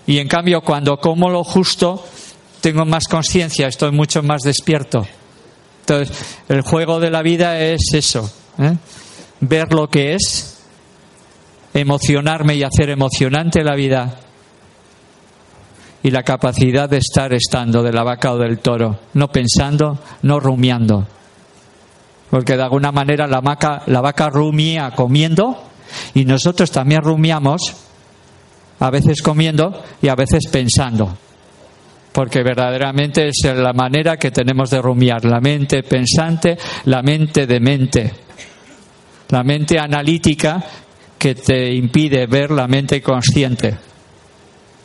Y 0.06 0.18
en 0.18 0.28
cambio, 0.28 0.60
cuando 0.60 0.98
como 0.98 1.30
lo 1.30 1.42
justo, 1.42 2.04
tengo 2.60 2.84
más 2.84 3.08
conciencia, 3.08 3.66
estoy 3.66 3.92
mucho 3.92 4.22
más 4.22 4.42
despierto. 4.42 5.06
Entonces, 5.80 6.36
el 6.48 6.60
juego 6.62 7.00
de 7.00 7.10
la 7.10 7.22
vida 7.22 7.60
es 7.60 7.92
eso, 7.92 8.30
¿eh? 8.58 8.74
ver 9.40 9.72
lo 9.72 9.88
que 9.88 10.14
es, 10.14 10.64
emocionarme 11.74 12.56
y 12.56 12.62
hacer 12.62 12.90
emocionante 12.90 13.62
la 13.62 13.74
vida 13.74 14.20
y 16.06 16.10
la 16.12 16.22
capacidad 16.22 16.88
de 16.88 16.98
estar 16.98 17.34
estando 17.34 17.82
de 17.82 17.92
la 17.92 18.04
vaca 18.04 18.32
o 18.32 18.38
del 18.38 18.60
toro, 18.60 18.96
no 19.14 19.26
pensando, 19.26 19.98
no 20.22 20.38
rumiando. 20.38 21.04
Porque 22.30 22.56
de 22.56 22.62
alguna 22.62 22.92
manera 22.92 23.26
la 23.26 23.40
vaca, 23.40 23.82
la 23.86 24.00
vaca 24.00 24.30
rumía 24.30 24.92
comiendo 24.92 25.60
y 26.14 26.24
nosotros 26.24 26.70
también 26.70 27.02
rumiamos, 27.02 27.74
a 28.78 28.88
veces 28.88 29.20
comiendo 29.20 29.82
y 30.00 30.06
a 30.06 30.14
veces 30.14 30.46
pensando. 30.46 31.18
Porque 32.12 32.44
verdaderamente 32.44 33.26
es 33.26 33.42
la 33.42 33.72
manera 33.72 34.16
que 34.16 34.30
tenemos 34.30 34.70
de 34.70 34.80
rumiar, 34.80 35.24
la 35.24 35.40
mente 35.40 35.82
pensante, 35.82 36.56
la 36.84 37.02
mente 37.02 37.48
de 37.48 37.58
mente, 37.58 38.12
la 39.30 39.42
mente 39.42 39.76
analítica 39.76 40.62
que 41.18 41.34
te 41.34 41.74
impide 41.74 42.28
ver 42.28 42.52
la 42.52 42.68
mente 42.68 43.02
consciente. 43.02 43.95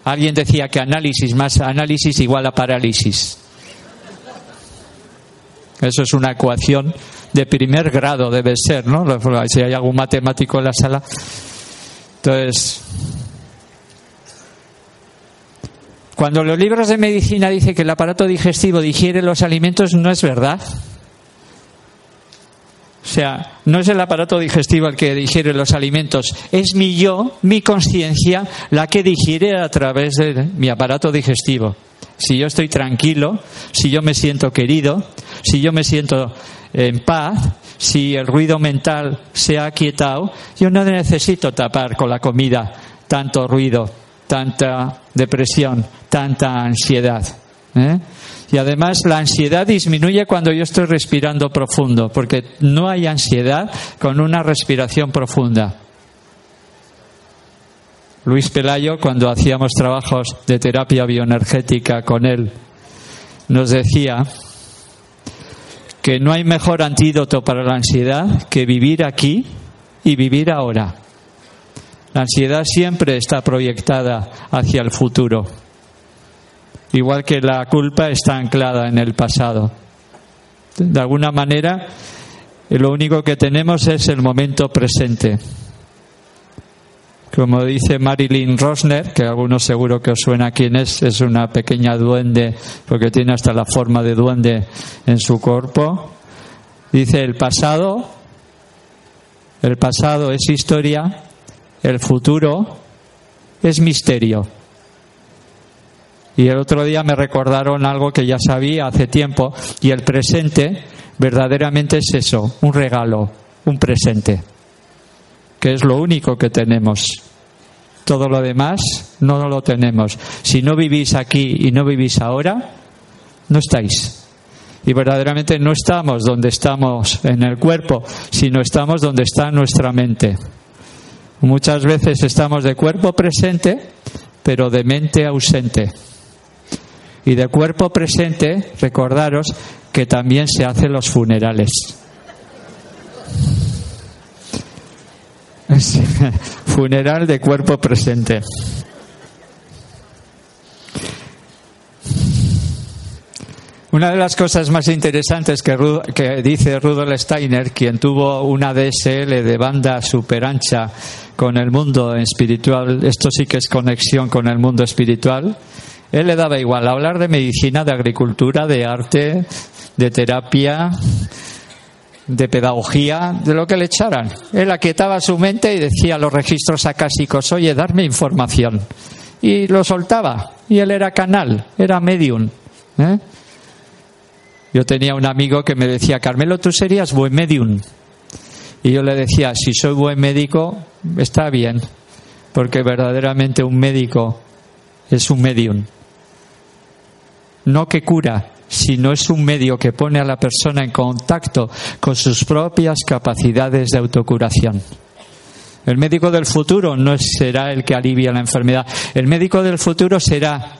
Alguien 0.04 0.34
decía 0.34 0.68
que 0.68 0.80
análisis 0.80 1.36
más 1.36 1.60
análisis 1.62 2.20
igual 2.20 2.46
a 2.46 2.52
parálisis. 2.52 3.38
Eso 5.80 6.04
es 6.04 6.14
una 6.14 6.32
ecuación 6.32 6.94
de 7.34 7.46
primer 7.46 7.90
grado, 7.90 8.30
debe 8.30 8.54
ser, 8.56 8.86
¿no? 8.86 9.06
Si 9.48 9.62
hay 9.62 9.74
algún 9.74 9.96
matemático 9.96 10.60
en 10.60 10.66
la 10.66 10.74
sala. 10.74 11.02
Entonces, 12.18 12.82
cuando 16.16 16.44
los 16.44 16.58
libros 16.58 16.88
de 16.88 16.98
medicina 16.98 17.50
dicen 17.50 17.74
que 17.74 17.82
el 17.82 17.90
aparato 17.90 18.28
digestivo 18.28 18.80
digiere 18.80 19.24
los 19.24 19.42
alimentos, 19.42 19.94
no 19.94 20.12
es 20.12 20.22
verdad. 20.22 20.62
O 23.04 23.08
sea, 23.08 23.60
no 23.66 23.80
es 23.80 23.88
el 23.88 24.00
aparato 24.00 24.38
digestivo 24.38 24.88
el 24.88 24.96
que 24.96 25.16
digiere 25.16 25.54
los 25.54 25.72
alimentos, 25.74 26.36
es 26.52 26.76
mi 26.76 26.96
yo, 26.96 27.40
mi 27.42 27.62
conciencia, 27.62 28.48
la 28.70 28.88
que 28.88 29.02
digiere 29.02 29.60
a 29.60 29.70
través 29.70 30.14
de 30.16 30.50
mi 30.56 30.70
aparato 30.70 31.12
digestivo. 31.12 31.76
Si 32.18 32.38
yo 32.38 32.46
estoy 32.46 32.70
tranquilo, 32.70 33.40
si 33.72 33.90
yo 33.90 34.04
me 34.04 34.14
siento 34.14 34.52
querido, 34.52 35.04
si 35.42 35.62
yo 35.62 35.72
me 35.72 35.84
siento 35.84 36.32
en 36.74 37.00
paz, 37.00 37.40
si 37.78 38.16
el 38.16 38.28
ruido 38.28 38.60
mental 38.60 39.20
se 39.34 39.58
ha 39.58 39.72
quietado, 39.72 40.32
yo 40.60 40.70
no 40.70 40.84
necesito 40.84 41.52
tapar 41.52 41.96
con 41.96 42.10
la 42.10 42.20
comida 42.20 42.72
tanto 43.08 43.48
ruido, 43.48 43.90
tanta 44.28 45.02
depresión, 45.14 45.86
tanta 46.08 46.62
ansiedad. 46.62 47.26
¿eh? 47.76 48.00
Y 48.52 48.58
además 48.58 49.00
la 49.06 49.20
ansiedad 49.20 49.66
disminuye 49.66 50.26
cuando 50.26 50.52
yo 50.52 50.64
estoy 50.64 50.86
respirando 50.86 51.50
profundo, 51.50 52.10
porque 52.10 52.44
no 52.60 52.90
hay 52.90 53.08
ansiedad 53.08 53.72
con 53.98 54.20
una 54.20 54.44
respiración 54.44 55.12
profunda. 55.12 55.76
Luis 58.26 58.50
Pelayo, 58.50 59.00
cuando 59.00 59.30
hacíamos 59.30 59.72
trabajos 59.72 60.36
de 60.46 60.60
terapia 60.60 61.06
bioenergética 61.06 62.02
con 62.02 62.26
él, 62.26 62.52
nos 63.48 63.70
decía 63.70 64.26
que 66.02 66.20
no 66.20 66.34
hay 66.34 66.44
mejor 66.44 66.84
antídoto 66.84 67.44
para 67.44 67.64
la 67.64 67.76
ansiedad 67.76 68.48
que 68.50 68.66
vivir 68.66 69.06
aquí 69.06 69.46
y 70.04 70.16
vivir 70.16 70.52
ahora. 70.52 70.96
La 72.14 72.22
ansiedad 72.22 72.64
siempre 72.66 73.16
está 73.16 73.42
proyectada 73.42 74.30
hacia 74.52 74.82
el 74.82 74.92
futuro 74.92 75.46
igual 76.94 77.24
que 77.24 77.42
la 77.42 77.66
culpa 77.66 78.10
está 78.10 78.38
anclada 78.38 78.88
en 78.88 78.98
el 78.98 79.14
pasado. 79.14 79.72
De 80.78 81.00
alguna 81.00 81.32
manera, 81.32 81.88
lo 82.70 82.92
único 82.92 83.24
que 83.24 83.36
tenemos 83.36 83.88
es 83.88 84.08
el 84.08 84.22
momento 84.22 84.70
presente. 84.70 85.38
Como 87.36 87.64
dice 87.64 87.98
Marilyn 87.98 88.58
Rosner, 88.58 89.14
que 89.14 89.24
algunos 89.24 89.64
seguro 89.64 90.02
que 90.02 90.12
os 90.12 90.20
suena 90.20 90.52
quién 90.52 90.76
es, 90.76 91.02
es 91.02 91.22
una 91.22 91.48
pequeña 91.48 91.96
duende, 91.96 92.56
porque 92.86 93.10
tiene 93.10 93.34
hasta 93.34 93.54
la 93.54 93.66
forma 93.66 94.04
de 94.04 94.16
duende 94.16 94.68
en 95.06 95.18
su 95.18 95.40
cuerpo. 95.40 96.12
Dice, 96.92 97.22
el 97.22 97.36
pasado, 97.36 98.06
el 99.62 99.78
pasado 99.78 100.32
es 100.34 100.50
historia, 100.50 101.24
el 101.84 102.00
futuro 102.00 102.78
es 103.64 103.80
misterio. 103.80 104.61
Y 106.42 106.48
el 106.48 106.58
otro 106.58 106.84
día 106.84 107.04
me 107.04 107.14
recordaron 107.14 107.86
algo 107.86 108.10
que 108.10 108.26
ya 108.26 108.38
sabía 108.40 108.88
hace 108.88 109.06
tiempo 109.06 109.54
y 109.80 109.92
el 109.92 110.02
presente 110.02 110.86
verdaderamente 111.20 112.00
es 112.00 112.16
eso, 112.16 112.56
un 112.62 112.74
regalo, 112.74 113.30
un 113.66 113.78
presente, 113.78 114.42
que 115.60 115.74
es 115.74 115.84
lo 115.84 115.98
único 115.98 116.36
que 116.40 116.50
tenemos. 116.50 117.06
Todo 118.06 118.28
lo 118.28 118.42
demás 118.42 119.18
no 119.20 119.48
lo 119.48 119.62
tenemos. 119.62 120.18
Si 120.42 120.64
no 120.64 120.76
vivís 120.76 121.14
aquí 121.14 121.58
y 121.60 121.72
no 121.72 121.86
vivís 121.86 122.20
ahora, 122.20 122.72
no 123.50 123.60
estáis. 123.60 124.26
Y 124.84 124.94
verdaderamente 124.94 125.60
no 125.60 125.74
estamos 125.74 126.24
donde 126.24 126.50
estamos 126.50 127.24
en 127.24 127.44
el 127.44 127.60
cuerpo, 127.60 128.04
sino 128.32 128.62
estamos 128.62 129.00
donde 129.00 129.22
está 129.22 129.52
nuestra 129.52 129.92
mente. 129.92 130.40
Muchas 131.42 131.86
veces 131.86 132.24
estamos 132.24 132.64
de 132.64 132.74
cuerpo 132.74 133.14
presente, 133.14 133.80
pero 134.42 134.72
de 134.72 134.84
mente 134.84 135.24
ausente. 135.24 135.94
Y 137.26 137.36
de 137.36 137.48
cuerpo 137.48 137.92
presente, 137.92 138.72
recordaros 138.80 139.48
que 139.92 140.06
también 140.06 140.48
se 140.48 140.66
hacen 140.66 140.92
los 140.92 141.10
funerales. 141.10 141.70
Funeral 146.66 147.28
de 147.28 147.40
cuerpo 147.40 147.78
presente. 147.78 148.42
Una 153.92 154.12
de 154.12 154.18
las 154.18 154.38
cosas 154.38 154.70
más 154.70 154.88
interesantes 154.88 155.62
que, 155.62 155.78
que, 156.16 156.42
dice 156.42 156.80
Rudolf 156.80 157.20
Steiner, 157.20 157.72
quien 157.72 158.00
tuvo 158.00 158.44
una 158.44 158.74
DSL 158.74 159.44
de 159.44 159.58
banda 159.58 160.02
super 160.02 160.46
ancha 160.46 160.90
con 161.36 161.58
el 161.58 161.72
mundo 161.72 162.16
espiritual, 162.16 163.04
esto 163.04 163.28
sí 163.30 163.46
que 163.46 163.58
es 163.58 163.68
conexión 163.68 164.30
con 164.30 164.48
el 164.48 164.60
mundo 164.60 164.86
espiritual, 164.86 165.58
él 166.12 166.28
le 166.28 166.36
daba 166.36 166.60
igual 166.60 166.88
hablar 166.88 167.20
de 167.20 167.30
medicina, 167.30 167.86
de 167.86 167.94
agricultura, 167.94 168.68
de 168.68 168.86
arte, 168.86 169.46
de 169.96 170.12
terapia, 170.12 170.92
de 172.28 172.50
pedagogía, 172.50 173.34
de 173.44 173.54
lo 173.54 173.66
que 173.66 173.78
le 173.78 173.86
echaran. 173.86 174.30
Él 174.52 174.72
aquietaba 174.72 175.22
su 175.22 175.38
mente 175.38 175.74
y 175.74 175.80
decía 175.80 176.16
a 176.16 176.18
los 176.18 176.34
registros 176.34 176.86
acásicos, 176.86 177.52
oye, 177.54 177.74
darme 177.74 178.04
información. 178.04 178.82
Y 179.42 179.68
lo 179.68 179.84
soltaba. 179.86 180.52
Y 180.68 180.80
él 180.80 180.92
era 180.92 181.12
canal, 181.12 181.66
era 181.78 182.02
medium. 182.02 182.50
¿eh? 182.98 183.18
Yo 184.74 184.86
tenía 184.86 185.16
un 185.16 185.26
amigo 185.26 185.64
que 185.64 185.76
me 185.76 185.88
decía, 185.88 186.20
Carmelo, 186.20 186.58
tú 186.58 186.74
serías 186.74 187.14
buen 187.14 187.34
medium. 187.34 187.80
Y 188.84 188.92
yo 188.92 189.02
le 189.02 189.16
decía, 189.16 189.54
si 189.56 189.74
soy 189.74 189.94
buen 189.94 190.20
médico, 190.20 190.78
está 191.18 191.50
bien, 191.50 191.80
porque 192.52 192.84
verdaderamente 192.84 193.64
un 193.64 193.78
médico 193.78 194.42
es 195.10 195.30
un 195.30 195.42
medium 195.42 195.86
no 197.66 197.88
que 197.88 198.02
cura, 198.02 198.52
sino 198.68 199.12
es 199.12 199.30
un 199.30 199.44
medio 199.44 199.78
que 199.78 199.92
pone 199.92 200.20
a 200.20 200.24
la 200.24 200.38
persona 200.38 200.84
en 200.84 200.92
contacto 200.92 201.70
con 202.00 202.16
sus 202.16 202.46
propias 202.46 203.00
capacidades 203.06 203.90
de 203.90 203.98
autocuración. 203.98 204.82
El 205.86 205.98
médico 205.98 206.32
del 206.32 206.46
futuro 206.46 206.96
no 206.96 207.16
será 207.18 207.74
el 207.74 207.84
que 207.84 207.96
alivia 207.96 208.32
la 208.32 208.40
enfermedad. 208.40 208.86
El 209.14 209.28
médico 209.28 209.64
del 209.64 209.80
futuro 209.80 210.20
será 210.20 210.78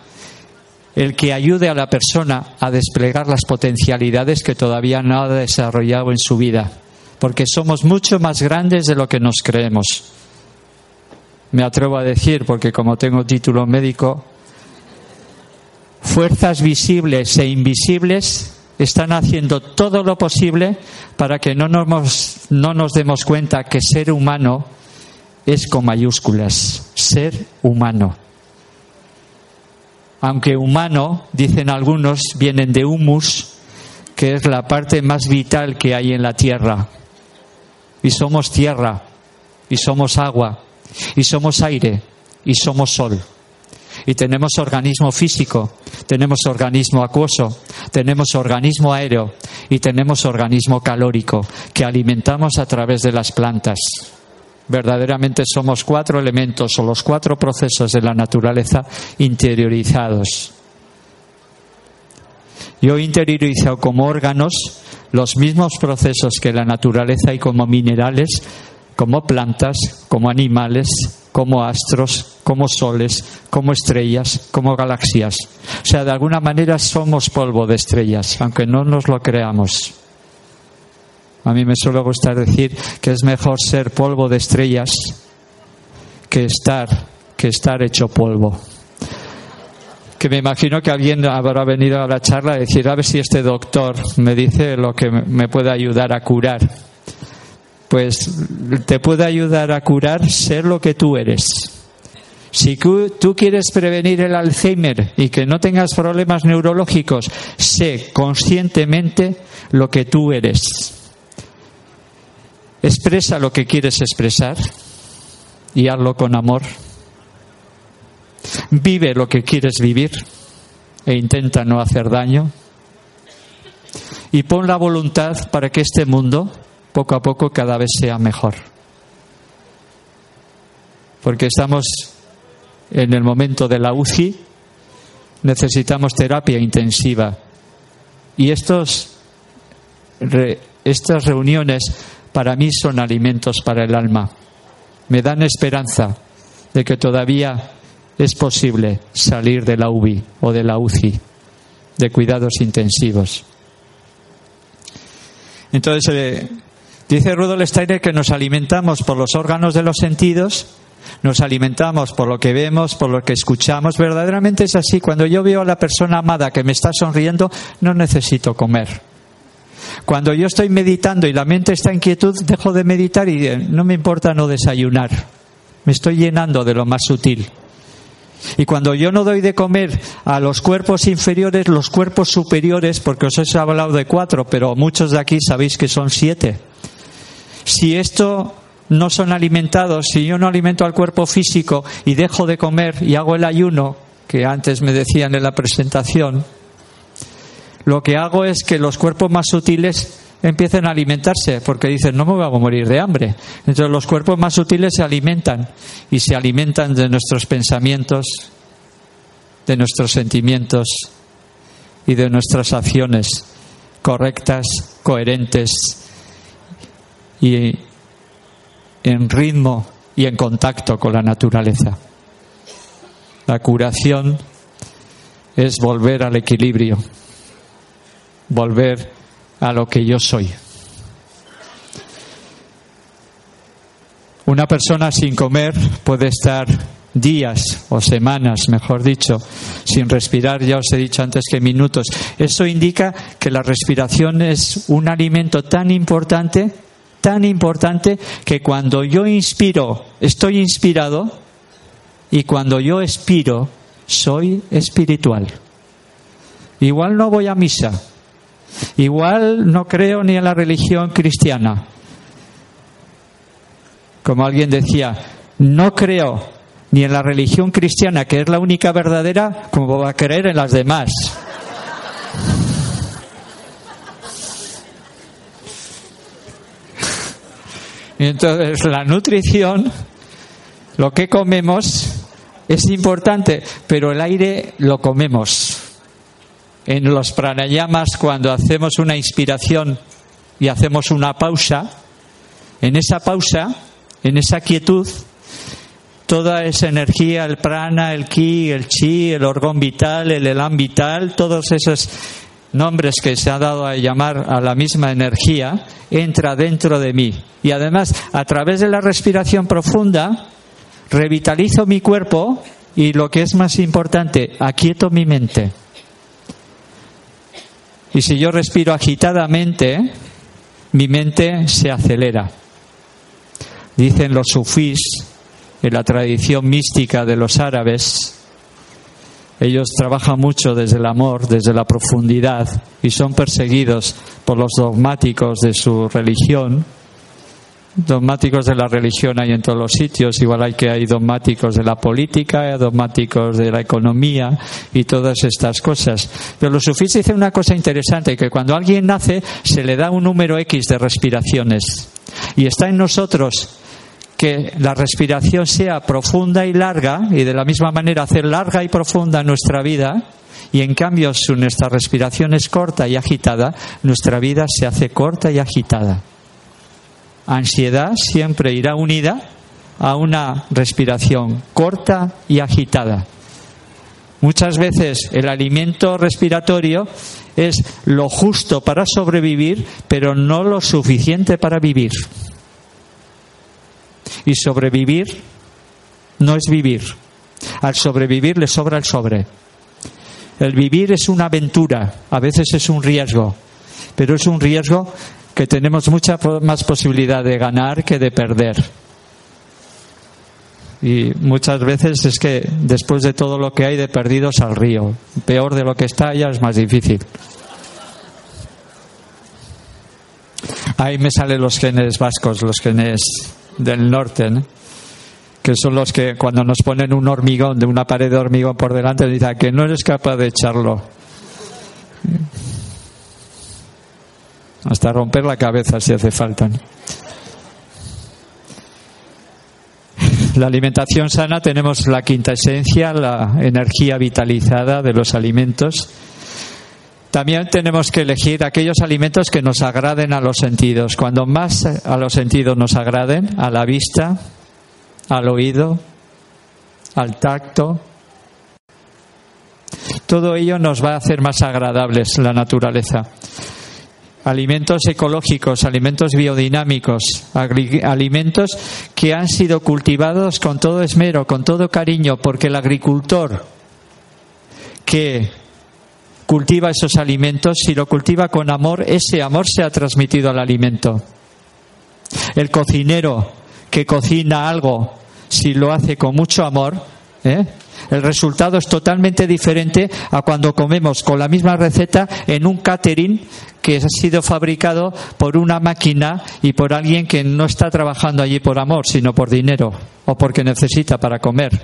el 0.96 1.16
que 1.16 1.34
ayude 1.34 1.70
a 1.70 1.74
la 1.74 1.90
persona 1.90 2.56
a 2.60 2.70
desplegar 2.70 3.28
las 3.28 3.46
potencialidades 3.46 4.44
que 4.44 4.56
todavía 4.56 5.02
no 5.02 5.22
ha 5.22 5.28
desarrollado 5.28 6.12
en 6.12 6.18
su 6.18 6.38
vida, 6.38 6.72
porque 7.20 7.46
somos 7.48 7.84
mucho 7.84 8.20
más 8.20 8.42
grandes 8.42 8.86
de 8.86 8.96
lo 8.96 9.08
que 9.08 9.20
nos 9.20 9.38
creemos. 9.44 10.12
Me 11.52 11.64
atrevo 11.64 11.98
a 11.98 12.04
decir, 12.04 12.46
porque 12.46 12.72
como 12.72 12.98
tengo 12.98 13.26
título 13.26 13.66
médico, 13.66 14.24
fuerzas 16.02 16.62
visibles 16.62 17.38
e 17.38 17.48
invisibles 17.48 18.58
están 18.78 19.12
haciendo 19.12 19.62
todo 19.62 20.04
lo 20.04 20.18
posible 20.18 20.78
para 21.16 21.40
que 21.40 21.56
no 21.56 21.68
nos, 21.68 22.42
no 22.50 22.74
nos 22.74 22.94
demos 22.94 23.26
cuenta 23.26 23.64
que 23.64 23.80
ser 23.82 24.12
humano 24.12 24.66
es 25.46 25.68
con 25.68 25.86
mayúsculas, 25.86 26.92
ser 26.96 27.34
humano. 27.62 28.16
Aunque 30.20 30.56
humano, 30.56 31.26
dicen 31.34 31.70
algunos, 31.70 32.22
vienen 32.36 32.74
de 32.74 32.86
humus, 32.86 33.54
que 34.16 34.34
es 34.34 34.46
la 34.46 34.68
parte 34.68 35.02
más 35.02 35.28
vital 35.28 35.78
que 35.78 35.96
hay 35.96 36.14
en 36.14 36.22
la 36.22 36.34
tierra. 36.34 36.88
Y 38.04 38.12
somos 38.12 38.52
tierra, 38.52 39.04
y 39.68 39.78
somos 39.78 40.18
agua, 40.18 40.60
y 41.16 41.24
somos 41.24 41.62
aire, 41.62 42.02
y 42.46 42.54
somos 42.54 42.92
sol. 42.92 43.20
Y 44.06 44.16
tenemos 44.16 44.52
organismo 44.58 45.12
físico, 45.12 45.74
tenemos 46.08 46.40
organismo 46.48 47.04
acuoso, 47.04 47.62
tenemos 47.92 48.34
organismo 48.36 48.94
aéreo 48.94 49.34
y 49.70 49.80
tenemos 49.80 50.26
organismo 50.26 50.82
calórico 50.82 51.46
que 51.74 51.86
alimentamos 51.86 52.58
a 52.58 52.66
través 52.66 53.04
de 53.04 53.12
las 53.12 53.32
plantas. 53.32 53.80
Verdaderamente 54.68 55.44
somos 55.46 55.84
cuatro 55.84 56.20
elementos 56.20 56.80
o 56.80 56.84
los 56.84 57.04
cuatro 57.04 57.38
procesos 57.38 57.92
de 57.92 58.02
la 58.02 58.14
naturaleza 58.14 58.86
interiorizados. 59.18 60.54
Yo 62.82 62.98
he 62.98 63.04
interiorizado 63.04 63.78
como 63.78 64.06
órganos 64.06 64.54
los 65.12 65.36
mismos 65.38 65.74
procesos 65.80 66.36
que 66.42 66.54
la 66.54 66.66
naturaleza 66.66 67.34
y 67.34 67.40
como 67.40 67.68
minerales, 67.68 68.30
como 68.96 69.22
plantas, 69.24 70.06
como 70.08 70.30
animales, 70.30 70.88
como 71.32 71.64
astros, 71.64 72.38
como 72.44 72.68
soles, 72.68 73.24
como 73.50 73.72
estrellas, 73.72 74.50
como 74.52 74.76
galaxias. 74.76 75.38
O 75.82 75.86
sea, 75.86 76.04
de 76.04 76.12
alguna 76.12 76.40
manera 76.40 76.78
somos 76.78 77.30
polvo 77.30 77.66
de 77.66 77.76
estrellas, 77.76 78.42
aunque 78.42 78.66
no 78.66 78.84
nos 78.84 79.08
lo 79.08 79.20
creamos. 79.20 79.94
A 81.44 81.54
mí 81.54 81.66
me 81.66 81.74
suele 81.76 82.02
gustar 82.02 82.36
decir 82.36 82.76
que 83.00 83.12
es 83.12 83.24
mejor 83.24 83.60
ser 83.60 83.92
polvo 83.92 84.30
de 84.30 84.38
estrellas 84.38 84.92
que 86.30 86.46
estar, 86.46 86.88
que 87.36 87.48
estar 87.48 87.82
hecho 87.82 88.08
polvo. 88.08 88.60
Que 90.20 90.30
me 90.30 90.38
imagino 90.38 90.82
que 90.82 90.92
alguien 90.92 91.26
habrá 91.26 91.66
venido 91.66 92.00
a 92.00 92.08
la 92.08 92.20
charla 92.20 92.54
a 92.54 92.60
decir, 92.60 92.88
a 92.88 92.96
ver 92.96 93.04
si 93.04 93.18
este 93.18 93.42
doctor 93.42 93.96
me 94.18 94.36
dice 94.36 94.78
lo 94.78 94.94
que 94.94 95.10
me 95.10 95.48
puede 95.48 95.72
ayudar 95.72 96.14
a 96.14 96.22
curar 96.22 96.91
pues 97.92 98.32
te 98.86 99.02
puede 99.02 99.26
ayudar 99.26 99.74
a 99.74 99.82
curar 99.82 100.30
ser 100.30 100.64
lo 100.64 100.80
que 100.80 100.94
tú 100.94 101.18
eres. 101.18 101.46
Si 102.50 102.78
tú 102.78 103.36
quieres 103.36 103.66
prevenir 103.74 104.22
el 104.22 104.34
Alzheimer 104.34 105.12
y 105.18 105.28
que 105.28 105.46
no 105.46 105.60
tengas 105.60 105.94
problemas 105.94 106.46
neurológicos, 106.46 107.30
sé 107.58 108.12
conscientemente 108.14 109.36
lo 109.72 109.90
que 109.90 110.06
tú 110.06 110.32
eres. 110.32 110.62
Expresa 112.82 113.40
lo 113.40 113.52
que 113.52 113.66
quieres 113.66 114.00
expresar 114.00 114.56
y 115.76 115.90
hazlo 115.90 116.16
con 116.16 116.34
amor. 116.34 116.62
Vive 118.70 119.14
lo 119.14 119.28
que 119.28 119.44
quieres 119.44 119.80
vivir 119.82 120.12
e 121.06 121.14
intenta 121.16 121.66
no 121.66 121.82
hacer 121.82 122.10
daño. 122.10 122.52
Y 124.32 124.44
pon 124.44 124.66
la 124.66 124.78
voluntad 124.78 125.52
para 125.52 125.70
que 125.70 125.82
este 125.82 126.06
mundo 126.06 126.54
poco 126.92 127.16
a 127.16 127.22
poco 127.22 127.50
cada 127.50 127.78
vez 127.78 127.90
sea 128.00 128.18
mejor. 128.18 128.56
Porque 131.22 131.48
estamos 131.48 131.86
en 132.92 133.14
el 133.14 133.24
momento 133.24 133.68
de 133.68 133.80
la 133.80 133.94
UCI, 133.94 134.36
necesitamos 135.44 136.14
terapia 136.14 136.58
intensiva. 136.58 137.38
Y 138.38 138.52
estos, 138.52 139.18
estas 140.84 141.26
reuniones 141.26 141.84
para 142.32 142.56
mí 142.56 142.70
son 142.72 143.00
alimentos 143.00 143.58
para 143.64 143.84
el 143.84 143.96
alma. 143.96 144.30
Me 145.10 145.22
dan 145.22 145.44
esperanza 145.44 146.18
de 146.74 146.84
que 146.84 146.98
todavía 146.98 147.72
es 148.18 148.36
posible 148.36 149.00
salir 149.14 149.66
de 149.66 149.78
la 149.78 149.90
UBI 149.90 150.24
o 150.42 150.52
de 150.52 150.64
la 150.64 150.78
UCI, 150.78 151.20
de 151.98 152.10
cuidados 152.10 152.62
intensivos. 152.62 153.44
Entonces, 155.72 156.14
eh, 156.14 156.50
Dice 157.12 157.36
Rudolf 157.36 157.68
Steiner 157.68 158.00
que 158.00 158.14
nos 158.14 158.30
alimentamos 158.30 159.04
por 159.04 159.18
los 159.18 159.36
órganos 159.36 159.74
de 159.74 159.84
los 159.84 159.98
sentidos, 159.98 160.68
nos 161.24 161.42
alimentamos 161.42 162.14
por 162.14 162.30
lo 162.30 162.40
que 162.40 162.54
vemos, 162.54 162.96
por 162.96 163.10
lo 163.10 163.22
que 163.22 163.34
escuchamos. 163.34 163.98
Verdaderamente 163.98 164.64
es 164.64 164.78
así. 164.78 165.02
Cuando 165.02 165.26
yo 165.26 165.44
veo 165.44 165.60
a 165.60 165.66
la 165.66 165.78
persona 165.78 166.20
amada 166.20 166.52
que 166.52 166.64
me 166.64 166.72
está 166.72 166.92
sonriendo, 166.94 167.52
no 167.82 167.94
necesito 167.94 168.54
comer. 168.54 169.02
Cuando 170.06 170.34
yo 170.34 170.48
estoy 170.48 170.70
meditando 170.70 171.28
y 171.28 171.34
la 171.34 171.44
mente 171.44 171.74
está 171.74 171.92
en 171.92 172.00
quietud, 172.00 172.34
dejo 172.46 172.72
de 172.72 172.86
meditar 172.86 173.28
y 173.28 173.46
eh, 173.46 173.58
no 173.58 173.84
me 173.84 173.94
importa 173.94 174.34
no 174.34 174.48
desayunar. 174.48 175.10
Me 175.84 175.92
estoy 175.92 176.16
llenando 176.16 176.64
de 176.64 176.76
lo 176.76 176.86
más 176.86 177.02
sutil. 177.06 177.46
Y 178.56 178.64
cuando 178.64 178.96
yo 178.96 179.12
no 179.12 179.26
doy 179.26 179.42
de 179.42 179.54
comer 179.54 180.00
a 180.24 180.40
los 180.40 180.62
cuerpos 180.62 181.06
inferiores, 181.08 181.68
los 181.68 181.90
cuerpos 181.90 182.30
superiores, 182.30 183.02
porque 183.02 183.26
os 183.26 183.38
he 183.38 183.58
hablado 183.58 183.92
de 183.92 184.06
cuatro, 184.06 184.46
pero 184.46 184.78
muchos 184.78 185.12
de 185.12 185.20
aquí 185.20 185.40
sabéis 185.46 185.78
que 185.78 185.90
son 185.90 186.10
siete 186.10 186.72
si 187.72 187.96
esto 187.96 188.54
no 188.90 189.10
son 189.10 189.32
alimentados, 189.32 190.08
si 190.12 190.26
yo 190.26 190.38
no 190.38 190.48
alimento 190.48 190.84
al 190.84 190.94
cuerpo 190.94 191.26
físico 191.26 191.86
y 192.04 192.16
dejo 192.16 192.46
de 192.46 192.58
comer 192.58 193.02
y 193.02 193.16
hago 193.16 193.36
el 193.36 193.46
ayuno, 193.46 193.96
que 194.28 194.46
antes 194.46 194.82
me 194.82 194.92
decían 194.92 195.34
en 195.36 195.44
la 195.44 195.54
presentación, 195.54 196.44
lo 197.86 198.04
que 198.04 198.18
hago 198.18 198.44
es 198.44 198.64
que 198.64 198.78
los 198.78 198.98
cuerpos 198.98 199.32
más 199.32 199.46
sutiles 199.50 200.20
empiecen 200.44 200.86
a 200.86 200.92
alimentarse, 200.92 201.62
porque 201.62 201.88
dicen, 201.88 202.18
no 202.18 202.26
me 202.26 202.34
voy 202.34 202.44
a 202.44 202.50
morir 202.50 202.88
de 202.88 203.00
hambre. 203.00 203.36
Entonces 203.60 203.90
los 203.90 204.06
cuerpos 204.06 204.38
más 204.38 204.54
sutiles 204.54 204.94
se 204.96 205.04
alimentan 205.04 205.70
y 206.10 206.20
se 206.20 206.36
alimentan 206.36 206.94
de 206.94 207.08
nuestros 207.08 207.46
pensamientos, 207.46 208.26
de 209.66 209.78
nuestros 209.78 210.12
sentimientos 210.12 210.88
y 212.06 212.16
de 212.16 212.30
nuestras 212.30 212.74
acciones 212.74 213.46
correctas, 214.02 214.66
coherentes 215.04 216.01
y 217.42 217.76
en 219.04 219.30
ritmo 219.30 219.86
y 220.16 220.26
en 220.26 220.36
contacto 220.36 220.98
con 220.98 221.14
la 221.14 221.22
naturaleza. 221.22 221.98
La 223.48 223.60
curación 223.60 224.38
es 225.56 225.78
volver 225.80 226.24
al 226.24 226.36
equilibrio, 226.36 226.98
volver 228.50 229.12
a 229.60 229.74
lo 229.74 229.88
que 229.88 230.06
yo 230.06 230.20
soy. 230.20 230.50
Una 234.46 234.68
persona 234.68 235.12
sin 235.12 235.36
comer 235.36 235.74
puede 236.04 236.28
estar 236.28 236.68
días 237.14 237.86
o 237.90 238.02
semanas, 238.02 238.62
mejor 238.70 239.04
dicho, 239.04 239.38
sin 239.84 240.10
respirar, 240.10 240.64
ya 240.64 240.78
os 240.78 240.92
he 240.94 240.98
dicho 240.98 241.24
antes 241.24 241.44
que 241.50 241.62
minutos. 241.62 242.08
Eso 242.38 242.66
indica 242.66 243.14
que 243.40 243.52
la 243.52 243.62
respiración 243.62 244.42
es 244.42 244.86
un 244.88 245.10
alimento 245.10 245.64
tan 245.64 245.92
importante 245.92 246.72
tan 247.22 247.46
importante 247.46 248.20
que 248.44 248.62
cuando 248.62 249.04
yo 249.04 249.26
inspiro, 249.26 250.04
estoy 250.20 250.58
inspirado 250.58 251.32
y 252.32 252.44
cuando 252.44 252.80
yo 252.80 253.02
expiro, 253.02 253.70
soy 254.08 254.64
espiritual. 254.72 255.48
Igual 256.80 257.16
no 257.16 257.30
voy 257.30 257.48
a 257.48 257.56
misa, 257.56 258.02
igual 258.98 259.72
no 259.72 259.86
creo 259.86 260.24
ni 260.24 260.36
en 260.36 260.44
la 260.44 260.54
religión 260.54 261.12
cristiana. 261.12 261.86
Como 264.24 264.46
alguien 264.46 264.70
decía, 264.70 265.16
no 265.60 265.94
creo 265.94 266.42
ni 266.92 267.04
en 267.04 267.14
la 267.14 267.22
religión 267.22 267.72
cristiana, 267.72 268.26
que 268.26 268.42
es 268.42 268.50
la 268.50 268.60
única 268.60 268.92
verdadera, 268.92 269.70
como 269.72 270.00
va 270.00 270.10
a 270.10 270.14
creer 270.14 270.48
en 270.48 270.58
las 270.58 270.72
demás. 270.72 271.10
Entonces, 278.22 278.86
la 278.86 279.04
nutrición, 279.04 279.92
lo 280.98 281.12
que 281.12 281.28
comemos, 281.28 282.22
es 282.68 282.86
importante, 282.92 283.64
pero 283.88 284.12
el 284.12 284.22
aire 284.22 284.76
lo 284.78 285.00
comemos. 285.00 285.82
En 286.86 287.06
los 287.06 287.32
pranayamas, 287.32 288.10
cuando 288.20 288.52
hacemos 288.52 289.00
una 289.00 289.16
inspiración 289.16 289.98
y 290.60 290.68
hacemos 290.68 291.10
una 291.10 291.34
pausa, 291.34 291.90
en 292.80 292.96
esa 292.96 293.20
pausa, 293.22 293.76
en 294.24 294.38
esa 294.38 294.62
quietud, 294.62 295.08
toda 296.28 296.64
esa 296.64 296.90
energía, 296.90 297.46
el 297.46 297.58
prana, 297.58 298.14
el 298.14 298.26
ki, 298.26 298.70
el 298.70 298.88
chi, 298.88 299.34
el 299.34 299.44
orgón 299.44 299.80
vital, 299.80 300.30
el 300.30 300.46
elan 300.46 300.78
vital, 300.78 301.36
todos 301.36 301.72
esos 301.72 302.08
nombres 302.74 303.16
que 303.22 303.36
se 303.36 303.50
ha 303.50 303.60
dado 303.60 303.86
a 303.86 303.96
llamar 303.96 304.46
a 304.50 304.62
la 304.62 304.76
misma 304.76 305.12
energía, 305.12 305.86
entra 306.10 306.56
dentro 306.56 307.00
de 307.00 307.14
mí. 307.14 307.34
Y 307.64 307.72
además, 307.72 308.14
a 308.34 308.46
través 308.46 308.80
de 308.80 308.90
la 308.90 309.02
respiración 309.02 309.68
profunda, 309.68 310.48
revitalizo 311.10 311.86
mi 311.86 312.02
cuerpo 312.02 312.64
y 312.96 313.14
lo 313.14 313.30
que 313.30 313.42
es 313.42 313.56
más 313.56 313.80
importante, 313.80 314.52
aquieto 314.60 315.10
mi 315.10 315.26
mente. 315.26 315.72
Y 318.14 318.22
si 318.22 318.38
yo 318.38 318.52
respiro 318.52 318.94
agitadamente, 318.94 320.12
mi 320.94 321.08
mente 321.08 321.68
se 321.68 321.92
acelera. 321.92 322.52
Dicen 323.96 324.34
los 324.34 324.48
sufís, 324.48 325.00
en 325.82 325.94
la 325.94 326.04
tradición 326.04 326.68
mística 326.68 327.26
de 327.26 327.36
los 327.36 327.60
árabes, 327.60 328.41
ellos 329.62 329.90
trabajan 329.96 330.40
mucho 330.40 330.74
desde 330.74 330.98
el 330.98 331.06
amor, 331.06 331.48
desde 331.48 331.72
la 331.72 331.86
profundidad, 331.86 332.68
y 333.04 333.12
son 333.12 333.36
perseguidos 333.36 334.16
por 334.44 334.58
los 334.58 334.72
dogmáticos 334.76 335.60
de 335.60 335.76
su 335.76 336.10
religión. 336.10 336.84
Dogmáticos 337.96 338.66
de 338.66 338.74
la 338.74 338.88
religión 338.88 339.40
hay 339.40 339.52
en 339.52 339.62
todos 339.62 339.78
los 339.78 339.92
sitios, 339.92 340.42
igual 340.42 340.64
hay 340.64 340.74
que 340.74 340.90
hay 340.90 341.06
dogmáticos 341.06 341.76
de 341.76 341.84
la 341.84 341.96
política, 341.96 342.62
hay 342.62 342.80
dogmáticos 342.80 343.56
de 343.56 343.70
la 343.70 343.82
economía 343.82 344.58
y 344.94 345.04
todas 345.04 345.44
estas 345.44 345.80
cosas. 345.80 346.28
Pero 346.60 346.72
los 346.72 346.82
sufís 346.82 347.14
dicen 347.14 347.36
una 347.36 347.52
cosa 347.52 347.76
interesante, 347.76 348.36
que 348.36 348.50
cuando 348.50 348.76
alguien 348.76 349.06
nace 349.06 349.44
se 349.64 349.84
le 349.84 349.96
da 349.96 350.10
un 350.10 350.24
número 350.24 350.58
X 350.58 350.86
de 350.88 350.98
respiraciones. 350.98 352.10
Y 352.56 352.66
está 352.66 352.90
en 352.90 352.98
nosotros 352.98 353.81
que 354.42 354.74
la 354.80 354.96
respiración 354.96 355.68
sea 355.68 356.00
profunda 356.00 356.66
y 356.66 356.74
larga 356.74 357.28
y 357.30 357.44
de 357.44 357.54
la 357.54 357.64
misma 357.64 357.92
manera 357.92 358.24
hacer 358.24 358.44
larga 358.44 358.84
y 358.84 358.88
profunda 358.88 359.44
nuestra 359.44 359.84
vida 359.84 360.30
y 360.72 360.82
en 360.82 360.96
cambio 360.96 361.32
si 361.36 361.54
nuestra 361.54 361.90
respiración 361.90 362.56
es 362.56 362.68
corta 362.68 363.08
y 363.08 363.18
agitada, 363.18 363.72
nuestra 364.02 364.40
vida 364.40 364.66
se 364.68 364.88
hace 364.88 365.12
corta 365.12 365.52
y 365.52 365.60
agitada. 365.60 366.24
Ansiedad 367.46 368.14
siempre 368.16 368.74
irá 368.74 368.96
unida 368.96 369.48
a 370.00 370.16
una 370.16 370.66
respiración 370.72 371.62
corta 371.76 372.34
y 372.48 372.62
agitada. 372.62 373.28
Muchas 374.42 374.80
veces 374.80 375.30
el 375.34 375.50
alimento 375.50 376.18
respiratorio 376.18 377.08
es 377.56 377.76
lo 378.06 378.28
justo 378.28 378.82
para 378.82 379.04
sobrevivir, 379.06 379.86
pero 380.08 380.34
no 380.34 380.64
lo 380.64 380.82
suficiente 380.82 381.60
para 381.60 381.78
vivir. 381.78 382.10
Y 384.46 384.56
sobrevivir 384.56 385.26
no 386.40 386.56
es 386.56 386.64
vivir. 386.70 387.04
Al 387.82 387.96
sobrevivir 387.96 388.58
le 388.58 388.68
sobra 388.68 388.98
el 388.98 389.04
sobre. 389.04 389.46
El 390.60 390.74
vivir 390.74 391.12
es 391.12 391.28
una 391.30 391.46
aventura, 391.46 392.14
a 392.30 392.40
veces 392.40 392.68
es 392.74 392.90
un 392.90 393.02
riesgo, 393.02 393.56
pero 394.16 394.36
es 394.36 394.46
un 394.46 394.60
riesgo 394.60 395.12
que 395.56 395.66
tenemos 395.66 396.08
mucha 396.10 396.38
más 396.62 396.84
posibilidad 396.84 397.44
de 397.44 397.58
ganar 397.58 398.04
que 398.04 398.20
de 398.20 398.32
perder. 398.32 398.84
Y 401.02 401.32
muchas 401.40 401.80
veces 401.80 402.24
es 402.26 402.38
que 402.38 402.68
después 402.82 403.24
de 403.24 403.34
todo 403.34 403.58
lo 403.58 403.74
que 403.74 403.86
hay 403.86 403.98
de 403.98 404.08
perdidos 404.08 404.60
al 404.60 404.76
río, 404.76 405.16
peor 405.46 405.74
de 405.74 405.84
lo 405.84 405.96
que 405.96 406.06
está 406.06 406.34
ya 406.36 406.50
es 406.50 406.62
más 406.62 406.76
difícil. 406.76 407.20
Ahí 410.98 411.18
me 411.18 411.30
salen 411.32 411.60
los 411.60 411.80
genes 411.80 412.20
vascos, 412.20 412.62
los 412.62 412.76
genes 412.80 413.20
del 413.84 414.10
norte, 414.10 414.50
que 415.62 415.74
son 415.76 415.96
los 415.96 416.12
que 416.12 416.36
cuando 416.36 416.64
nos 416.64 416.78
ponen 416.84 417.14
un 417.14 417.28
hormigón 417.28 417.78
de 417.80 417.86
una 417.86 418.06
pared 418.06 418.30
de 418.30 418.38
hormigón 418.38 418.76
por 418.76 418.94
delante, 418.94 419.28
dicen 419.28 419.58
que 419.58 419.72
no 419.72 419.84
eres 419.84 420.04
capaz 420.04 420.38
de 420.38 420.48
echarlo. 420.48 421.02
Hasta 424.86 425.12
romper 425.12 425.46
la 425.46 425.58
cabeza 425.58 426.00
si 426.00 426.14
hace 426.14 426.32
falta. 426.32 426.70
La 430.56 430.68
alimentación 430.68 431.30
sana 431.30 431.62
tenemos 431.62 432.08
la 432.08 432.24
quinta 432.24 432.54
esencia, 432.54 433.14
la 433.14 433.56
energía 433.62 434.18
vitalizada 434.18 435.02
de 435.02 435.14
los 435.14 435.34
alimentos 435.34 436.10
también 437.32 437.70
tenemos 437.72 438.12
que 438.12 438.22
elegir 438.22 438.64
aquellos 438.64 438.98
alimentos 439.02 439.48
que 439.50 439.62
nos 439.62 439.82
agraden 439.82 440.34
a 440.34 440.42
los 440.42 440.58
sentidos. 440.58 441.16
Cuando 441.16 441.46
más 441.46 441.86
a 441.86 442.18
los 442.18 442.34
sentidos 442.34 442.76
nos 442.76 442.96
agraden, 442.96 443.58
a 443.58 443.70
la 443.70 443.86
vista, 443.86 444.38
al 445.30 445.48
oído, 445.48 445.98
al 447.16 447.38
tacto, 447.38 448.02
todo 450.26 450.58
ello 450.58 450.78
nos 450.78 451.04
va 451.04 451.14
a 451.14 451.18
hacer 451.18 451.42
más 451.42 451.62
agradables 451.62 452.38
la 452.38 452.52
naturaleza. 452.52 453.26
Alimentos 454.44 455.04
ecológicos, 455.08 455.86
alimentos 455.86 456.32
biodinámicos, 456.36 457.46
alimentos 457.54 458.72
que 459.16 459.34
han 459.34 459.48
sido 459.48 459.80
cultivados 459.80 460.60
con 460.60 460.80
todo 460.80 461.02
esmero, 461.02 461.48
con 461.48 461.64
todo 461.64 461.88
cariño, 461.88 462.38
porque 462.38 462.68
el 462.68 462.76
agricultor 462.76 463.66
que 465.06 465.61
cultiva 466.52 466.90
esos 466.90 467.16
alimentos, 467.16 467.78
si 467.82 467.96
lo 467.96 468.06
cultiva 468.08 468.50
con 468.50 468.70
amor, 468.70 469.06
ese 469.08 469.42
amor 469.42 469.66
se 469.74 469.84
ha 469.84 469.90
transmitido 469.90 470.50
al 470.50 470.60
alimento. 470.60 471.22
El 472.58 472.70
cocinero 472.70 473.54
que 473.90 474.06
cocina 474.06 474.68
algo, 474.68 475.14
si 475.48 475.74
lo 475.74 475.94
hace 475.94 476.18
con 476.18 476.36
mucho 476.36 476.66
amor, 476.66 477.02
¿eh? 477.46 477.66
el 478.10 478.22
resultado 478.22 478.78
es 478.78 478.86
totalmente 478.88 479.48
diferente 479.48 480.12
a 480.30 480.42
cuando 480.42 480.76
comemos 480.76 481.24
con 481.24 481.40
la 481.40 481.48
misma 481.48 481.78
receta 481.78 482.28
en 482.46 482.68
un 482.68 482.80
catering 482.80 483.40
que 483.82 483.96
ha 483.96 484.10
sido 484.10 484.42
fabricado 484.42 485.14
por 485.38 485.56
una 485.56 485.80
máquina 485.80 486.44
y 486.62 486.74
por 486.74 486.94
alguien 486.94 487.28
que 487.28 487.46
no 487.46 487.64
está 487.64 487.90
trabajando 487.90 488.44
allí 488.44 488.60
por 488.60 488.78
amor, 488.78 489.08
sino 489.08 489.34
por 489.34 489.50
dinero 489.50 489.94
o 490.26 490.36
porque 490.36 490.66
necesita 490.66 491.18
para 491.18 491.40
comer. 491.40 491.80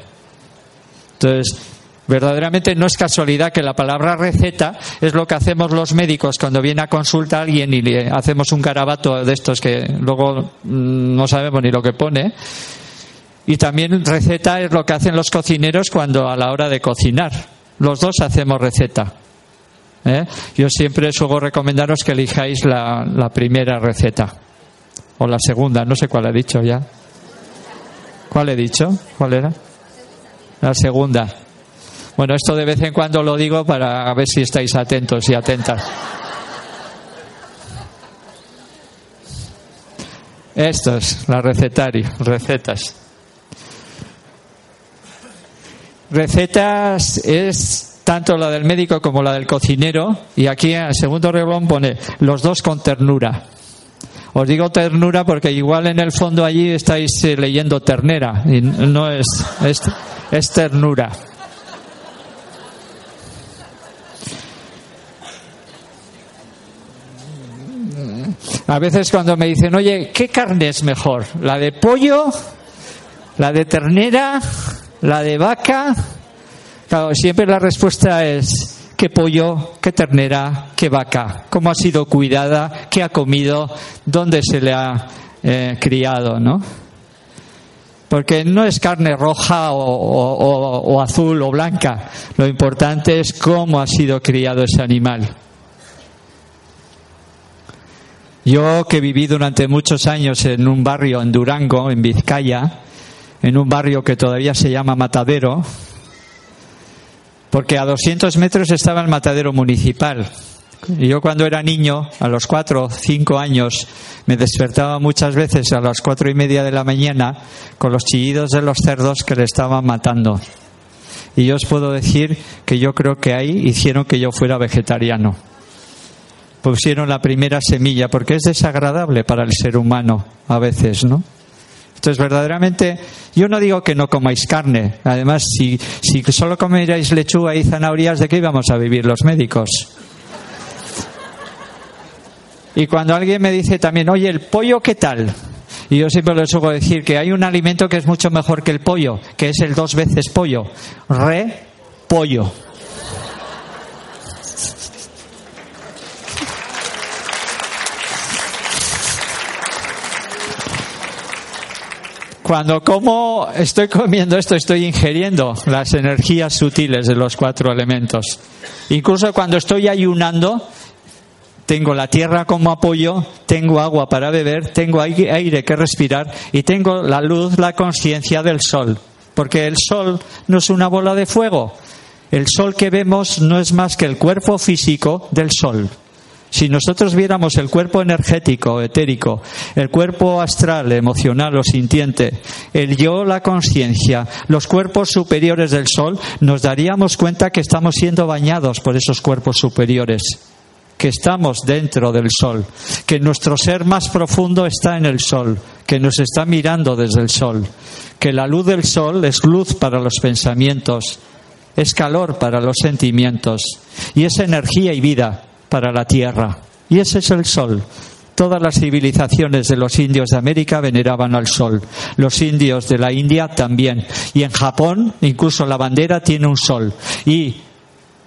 Entonces, 1.13 1.76
Verdaderamente 2.07 2.73
no 2.73 2.85
es 2.85 2.95
casualidad 2.95 3.51
que 3.51 3.61
la 3.61 3.73
palabra 3.73 4.15
receta 4.15 4.77
es 5.01 5.13
lo 5.13 5.27
que 5.27 5.35
hacemos 5.35 5.71
los 5.71 5.93
médicos 5.93 6.37
cuando 6.39 6.61
viene 6.61 6.81
a 6.81 6.87
consulta 6.87 7.41
alguien 7.41 7.73
y 7.73 7.81
le 7.81 8.09
hacemos 8.09 8.51
un 8.53 8.61
carabato 8.61 9.25
de 9.25 9.33
estos 9.33 9.59
que 9.59 9.85
luego 9.99 10.51
mm, 10.63 11.15
no 11.15 11.27
sabemos 11.27 11.61
ni 11.61 11.69
lo 11.69 11.81
que 11.81 11.93
pone. 11.93 12.33
Y 13.45 13.57
también 13.57 14.05
receta 14.05 14.61
es 14.61 14.71
lo 14.71 14.85
que 14.85 14.93
hacen 14.93 15.15
los 15.15 15.29
cocineros 15.29 15.89
cuando 15.89 16.29
a 16.29 16.37
la 16.37 16.51
hora 16.51 16.69
de 16.69 16.79
cocinar. 16.79 17.31
Los 17.79 17.99
dos 17.99 18.15
hacemos 18.21 18.59
receta. 18.59 19.13
¿eh? 20.05 20.25
Yo 20.55 20.69
siempre 20.69 21.11
suelo 21.11 21.39
recomendaros 21.39 21.99
que 22.05 22.13
elijáis 22.13 22.65
la, 22.65 23.05
la 23.05 23.29
primera 23.29 23.79
receta. 23.79 24.33
O 25.17 25.27
la 25.27 25.37
segunda, 25.39 25.83
no 25.83 25.95
sé 25.95 26.07
cuál 26.07 26.27
he 26.27 26.33
dicho 26.33 26.61
ya. 26.61 26.81
¿Cuál 28.29 28.49
he 28.49 28.55
dicho? 28.55 28.97
¿Cuál 29.17 29.33
era? 29.33 29.51
La 30.61 30.73
segunda. 30.73 31.46
Bueno, 32.17 32.33
esto 32.33 32.55
de 32.55 32.65
vez 32.65 32.81
en 32.81 32.93
cuando 32.93 33.21
lo 33.21 33.37
digo 33.37 33.63
para 33.63 34.11
ver 34.15 34.25
si 34.27 34.41
estáis 34.41 34.73
atentos 34.75 35.29
y 35.29 35.35
atentas. 35.35 35.87
Esto 40.55 40.97
es 40.97 41.29
la 41.29 41.39
recetario, 41.39 42.09
recetas. 42.17 42.95
Recetas 46.09 47.19
es 47.19 48.01
tanto 48.03 48.35
la 48.35 48.49
del 48.49 48.63
médico 48.63 48.99
como 48.99 49.21
la 49.21 49.33
del 49.33 49.45
cocinero 49.45 50.17
y 50.35 50.47
aquí 50.47 50.73
en 50.73 50.87
el 50.87 50.95
segundo 50.95 51.31
reglón 51.31 51.67
pone 51.67 51.97
los 52.21 52.41
dos 52.41 52.63
con 52.63 52.81
ternura. 52.81 53.43
Os 54.33 54.47
digo 54.47 54.71
ternura 54.71 55.23
porque 55.23 55.51
igual 55.51 55.85
en 55.85 55.99
el 55.99 56.11
fondo 56.11 56.43
allí 56.43 56.71
estáis 56.71 57.23
eh, 57.25 57.37
leyendo 57.37 57.79
ternera 57.81 58.41
y 58.47 58.61
no 58.61 59.11
es, 59.11 59.27
es, 59.63 59.81
es 60.31 60.51
ternura. 60.51 61.11
A 68.67 68.79
veces 68.79 69.09
cuando 69.11 69.37
me 69.37 69.47
dicen, 69.47 69.73
oye, 69.75 70.11
¿qué 70.13 70.29
carne 70.29 70.69
es 70.69 70.83
mejor? 70.83 71.25
¿La 71.41 71.57
de 71.57 71.71
pollo? 71.71 72.25
¿La 73.37 73.51
de 73.51 73.65
ternera? 73.65 74.41
¿La 75.01 75.21
de 75.21 75.37
vaca? 75.37 75.95
Claro, 76.87 77.11
siempre 77.13 77.45
la 77.45 77.59
respuesta 77.59 78.25
es, 78.25 78.91
¿qué 78.95 79.09
pollo? 79.09 79.73
¿Qué 79.81 79.91
ternera? 79.91 80.67
¿Qué 80.75 80.89
vaca? 80.89 81.45
¿Cómo 81.49 81.69
ha 81.69 81.75
sido 81.75 82.05
cuidada? 82.05 82.87
¿Qué 82.89 83.03
ha 83.03 83.09
comido? 83.09 83.69
¿Dónde 84.05 84.41
se 84.41 84.61
le 84.61 84.73
ha 84.73 85.07
eh, 85.43 85.77
criado? 85.79 86.39
¿No? 86.39 86.61
Porque 88.09 88.45
no 88.45 88.63
es 88.63 88.79
carne 88.79 89.15
roja 89.17 89.71
o 89.73 91.01
azul 91.01 91.41
o 91.41 91.51
blanca. 91.51 92.09
Lo 92.37 92.47
importante 92.47 93.19
es 93.19 93.33
cómo 93.33 93.81
ha 93.81 93.87
sido 93.87 94.21
criado 94.21 94.63
ese 94.63 94.81
animal. 94.81 95.27
Yo 98.47 98.85
que 98.87 99.01
viví 99.01 99.27
durante 99.27 99.67
muchos 99.67 100.07
años 100.07 100.45
en 100.45 100.69
un 100.69 100.81
barrio 100.81 101.21
en 101.21 101.33
Durango, 101.33 101.91
en 101.91 102.01
Vizcaya, 102.01 102.79
en 103.41 103.57
un 103.57 103.67
barrio 103.67 104.05
que 104.05 104.15
todavía 104.15 104.53
se 104.53 104.71
llama 104.71 104.95
Matadero, 104.95 105.65
porque 107.49 107.77
a 107.77 107.83
200 107.83 108.37
metros 108.37 108.71
estaba 108.71 109.01
el 109.01 109.09
matadero 109.09 109.51
municipal. 109.51 110.25
Y 110.97 111.09
yo 111.09 111.19
cuando 111.19 111.45
era 111.45 111.61
niño, 111.61 112.07
a 112.21 112.29
los 112.29 112.47
cuatro 112.47 112.85
o 112.85 112.89
cinco 112.89 113.37
años, 113.37 113.85
me 114.27 114.37
despertaba 114.37 114.97
muchas 114.97 115.35
veces 115.35 115.73
a 115.73 115.81
las 115.81 115.99
cuatro 115.99 116.29
y 116.29 116.33
media 116.33 116.63
de 116.63 116.71
la 116.71 116.85
mañana 116.85 117.37
con 117.77 117.91
los 117.91 118.05
chillidos 118.05 118.51
de 118.51 118.61
los 118.61 118.77
cerdos 118.81 119.25
que 119.27 119.35
le 119.35 119.43
estaban 119.43 119.85
matando. 119.85 120.39
Y 121.35 121.47
yo 121.47 121.57
os 121.57 121.65
puedo 121.65 121.91
decir 121.91 122.37
que 122.63 122.79
yo 122.79 122.95
creo 122.95 123.17
que 123.17 123.33
ahí 123.33 123.67
hicieron 123.67 124.05
que 124.05 124.21
yo 124.21 124.31
fuera 124.31 124.57
vegetariano. 124.57 125.35
Pusieron 126.67 127.07
la 127.07 127.21
primera 127.21 127.59
semilla, 127.61 128.09
porque 128.09 128.35
es 128.35 128.41
desagradable 128.41 129.23
para 129.23 129.45
el 129.45 129.53
ser 129.53 129.77
humano 129.77 130.25
a 130.49 130.59
veces, 130.59 131.05
¿no? 131.05 131.23
Entonces, 131.95 132.17
verdaderamente, 132.17 132.99
yo 133.33 133.47
no 133.47 133.61
digo 133.61 133.81
que 133.81 133.95
no 133.95 134.09
comáis 134.09 134.45
carne. 134.45 134.95
Además, 135.05 135.45
si, 135.47 135.79
si 136.01 136.21
solo 136.29 136.57
comierais 136.57 137.13
lechuga 137.13 137.55
y 137.55 137.63
zanahorias, 137.63 138.19
¿de 138.19 138.27
qué 138.27 138.39
íbamos 138.39 138.65
a 138.69 138.77
vivir 138.77 139.05
los 139.05 139.23
médicos? 139.23 139.69
Y 142.75 142.85
cuando 142.85 143.15
alguien 143.15 143.41
me 143.41 143.53
dice 143.53 143.79
también, 143.79 144.09
oye, 144.09 144.27
¿el 144.27 144.41
pollo 144.41 144.81
qué 144.81 144.95
tal? 144.95 145.33
Y 145.89 145.99
yo 145.99 146.09
siempre 146.09 146.35
les 146.35 146.49
suelo 146.49 146.71
decir 146.71 147.01
que 147.01 147.17
hay 147.17 147.31
un 147.31 147.45
alimento 147.45 147.87
que 147.87 147.95
es 147.95 148.05
mucho 148.05 148.29
mejor 148.29 148.61
que 148.61 148.71
el 148.71 148.81
pollo, 148.81 149.21
que 149.37 149.51
es 149.51 149.61
el 149.61 149.73
dos 149.73 149.95
veces 149.95 150.27
pollo. 150.33 150.65
Re 151.07 151.61
pollo. 152.09 152.51
Cuando 162.47 162.81
como 162.81 163.49
estoy 163.53 163.89
comiendo 163.89 164.37
esto, 164.37 164.55
estoy 164.55 164.85
ingiriendo 164.85 165.53
las 165.65 165.93
energías 165.93 166.53
sutiles 166.53 167.05
de 167.05 167.13
los 167.13 167.35
cuatro 167.35 167.73
elementos. 167.73 168.39
Incluso 168.87 169.33
cuando 169.33 169.57
estoy 169.57 169.89
ayunando, 169.89 170.65
tengo 171.65 171.93
la 171.93 172.07
tierra 172.07 172.45
como 172.45 172.71
apoyo, 172.71 173.21
tengo 173.45 173.81
agua 173.81 174.07
para 174.07 174.29
beber, 174.29 174.69
tengo 174.69 175.01
aire 175.01 175.65
que 175.65 175.75
respirar 175.75 176.31
y 176.53 176.63
tengo 176.63 177.01
la 177.01 177.19
luz, 177.19 177.59
la 177.59 177.73
conciencia 177.73 178.41
del 178.41 178.61
sol. 178.61 178.97
Porque 179.33 179.67
el 179.67 179.75
sol 179.77 180.17
no 180.47 180.59
es 180.59 180.69
una 180.69 180.87
bola 180.87 181.15
de 181.15 181.25
fuego. 181.25 181.73
El 182.31 182.47
sol 182.47 182.75
que 182.75 182.89
vemos 182.89 183.41
no 183.41 183.59
es 183.59 183.73
más 183.73 183.97
que 183.97 184.05
el 184.05 184.17
cuerpo 184.17 184.57
físico 184.57 185.27
del 185.31 185.49
sol. 185.51 185.89
Si 186.49 186.69
nosotros 186.69 187.13
viéramos 187.13 187.55
el 187.57 187.69
cuerpo 187.69 188.01
energético, 188.01 188.81
etérico, 188.81 189.41
el 189.75 189.89
cuerpo 189.89 190.41
astral, 190.41 190.91
emocional 190.91 191.57
o 191.57 191.63
sintiente, 191.63 192.39
el 192.73 192.95
yo, 192.95 193.25
la 193.25 193.41
conciencia, 193.41 194.27
los 194.47 194.65
cuerpos 194.67 195.09
superiores 195.09 195.71
del 195.71 195.87
sol, 195.87 196.17
nos 196.39 196.61
daríamos 196.61 197.17
cuenta 197.17 197.49
que 197.49 197.61
estamos 197.61 197.95
siendo 197.95 198.27
bañados 198.27 198.79
por 198.79 198.95
esos 198.95 199.21
cuerpos 199.21 199.57
superiores 199.57 200.21
que 200.97 201.09
estamos 201.09 201.59
dentro 201.63 202.11
del 202.11 202.27
sol, 202.31 202.65
que 203.05 203.19
nuestro 203.19 203.55
ser 203.55 203.85
más 203.85 204.09
profundo 204.09 204.65
está 204.65 204.97
en 204.97 205.05
el 205.05 205.19
sol, 205.19 205.59
que 205.85 205.99
nos 205.99 206.19
está 206.19 206.43
mirando 206.45 206.95
desde 206.95 207.21
el 207.21 207.29
sol, 207.29 207.67
que 208.17 208.33
la 208.33 208.47
luz 208.47 208.65
del 208.65 208.83
sol 208.83 209.23
es 209.23 209.43
luz 209.43 209.75
para 209.75 209.99
los 209.99 210.15
pensamientos, 210.19 211.19
es 211.75 211.93
calor 211.93 212.39
para 212.39 212.59
los 212.59 212.77
sentimientos 212.81 213.61
y 214.15 214.23
es 214.23 214.39
energía 214.39 214.91
y 214.93 215.01
vida 215.01 215.46
para 215.69 215.91
la 215.91 216.05
tierra. 216.05 216.57
Y 216.89 216.99
ese 216.99 217.19
es 217.19 217.31
el 217.31 217.45
sol. 217.45 217.83
Todas 218.35 218.61
las 218.61 218.79
civilizaciones 218.79 219.67
de 219.67 219.77
los 219.77 219.97
indios 219.97 220.29
de 220.29 220.37
América 220.37 220.79
veneraban 220.79 221.33
al 221.33 221.47
sol. 221.47 221.81
Los 222.17 222.41
indios 222.41 222.87
de 222.87 222.99
la 222.99 223.11
India 223.11 223.47
también. 223.47 224.05
Y 224.33 224.43
en 224.43 224.51
Japón, 224.51 225.13
incluso 225.21 225.65
la 225.65 225.77
bandera 225.77 226.19
tiene 226.21 226.45
un 226.45 226.55
sol. 226.55 226.93
Y 227.25 227.55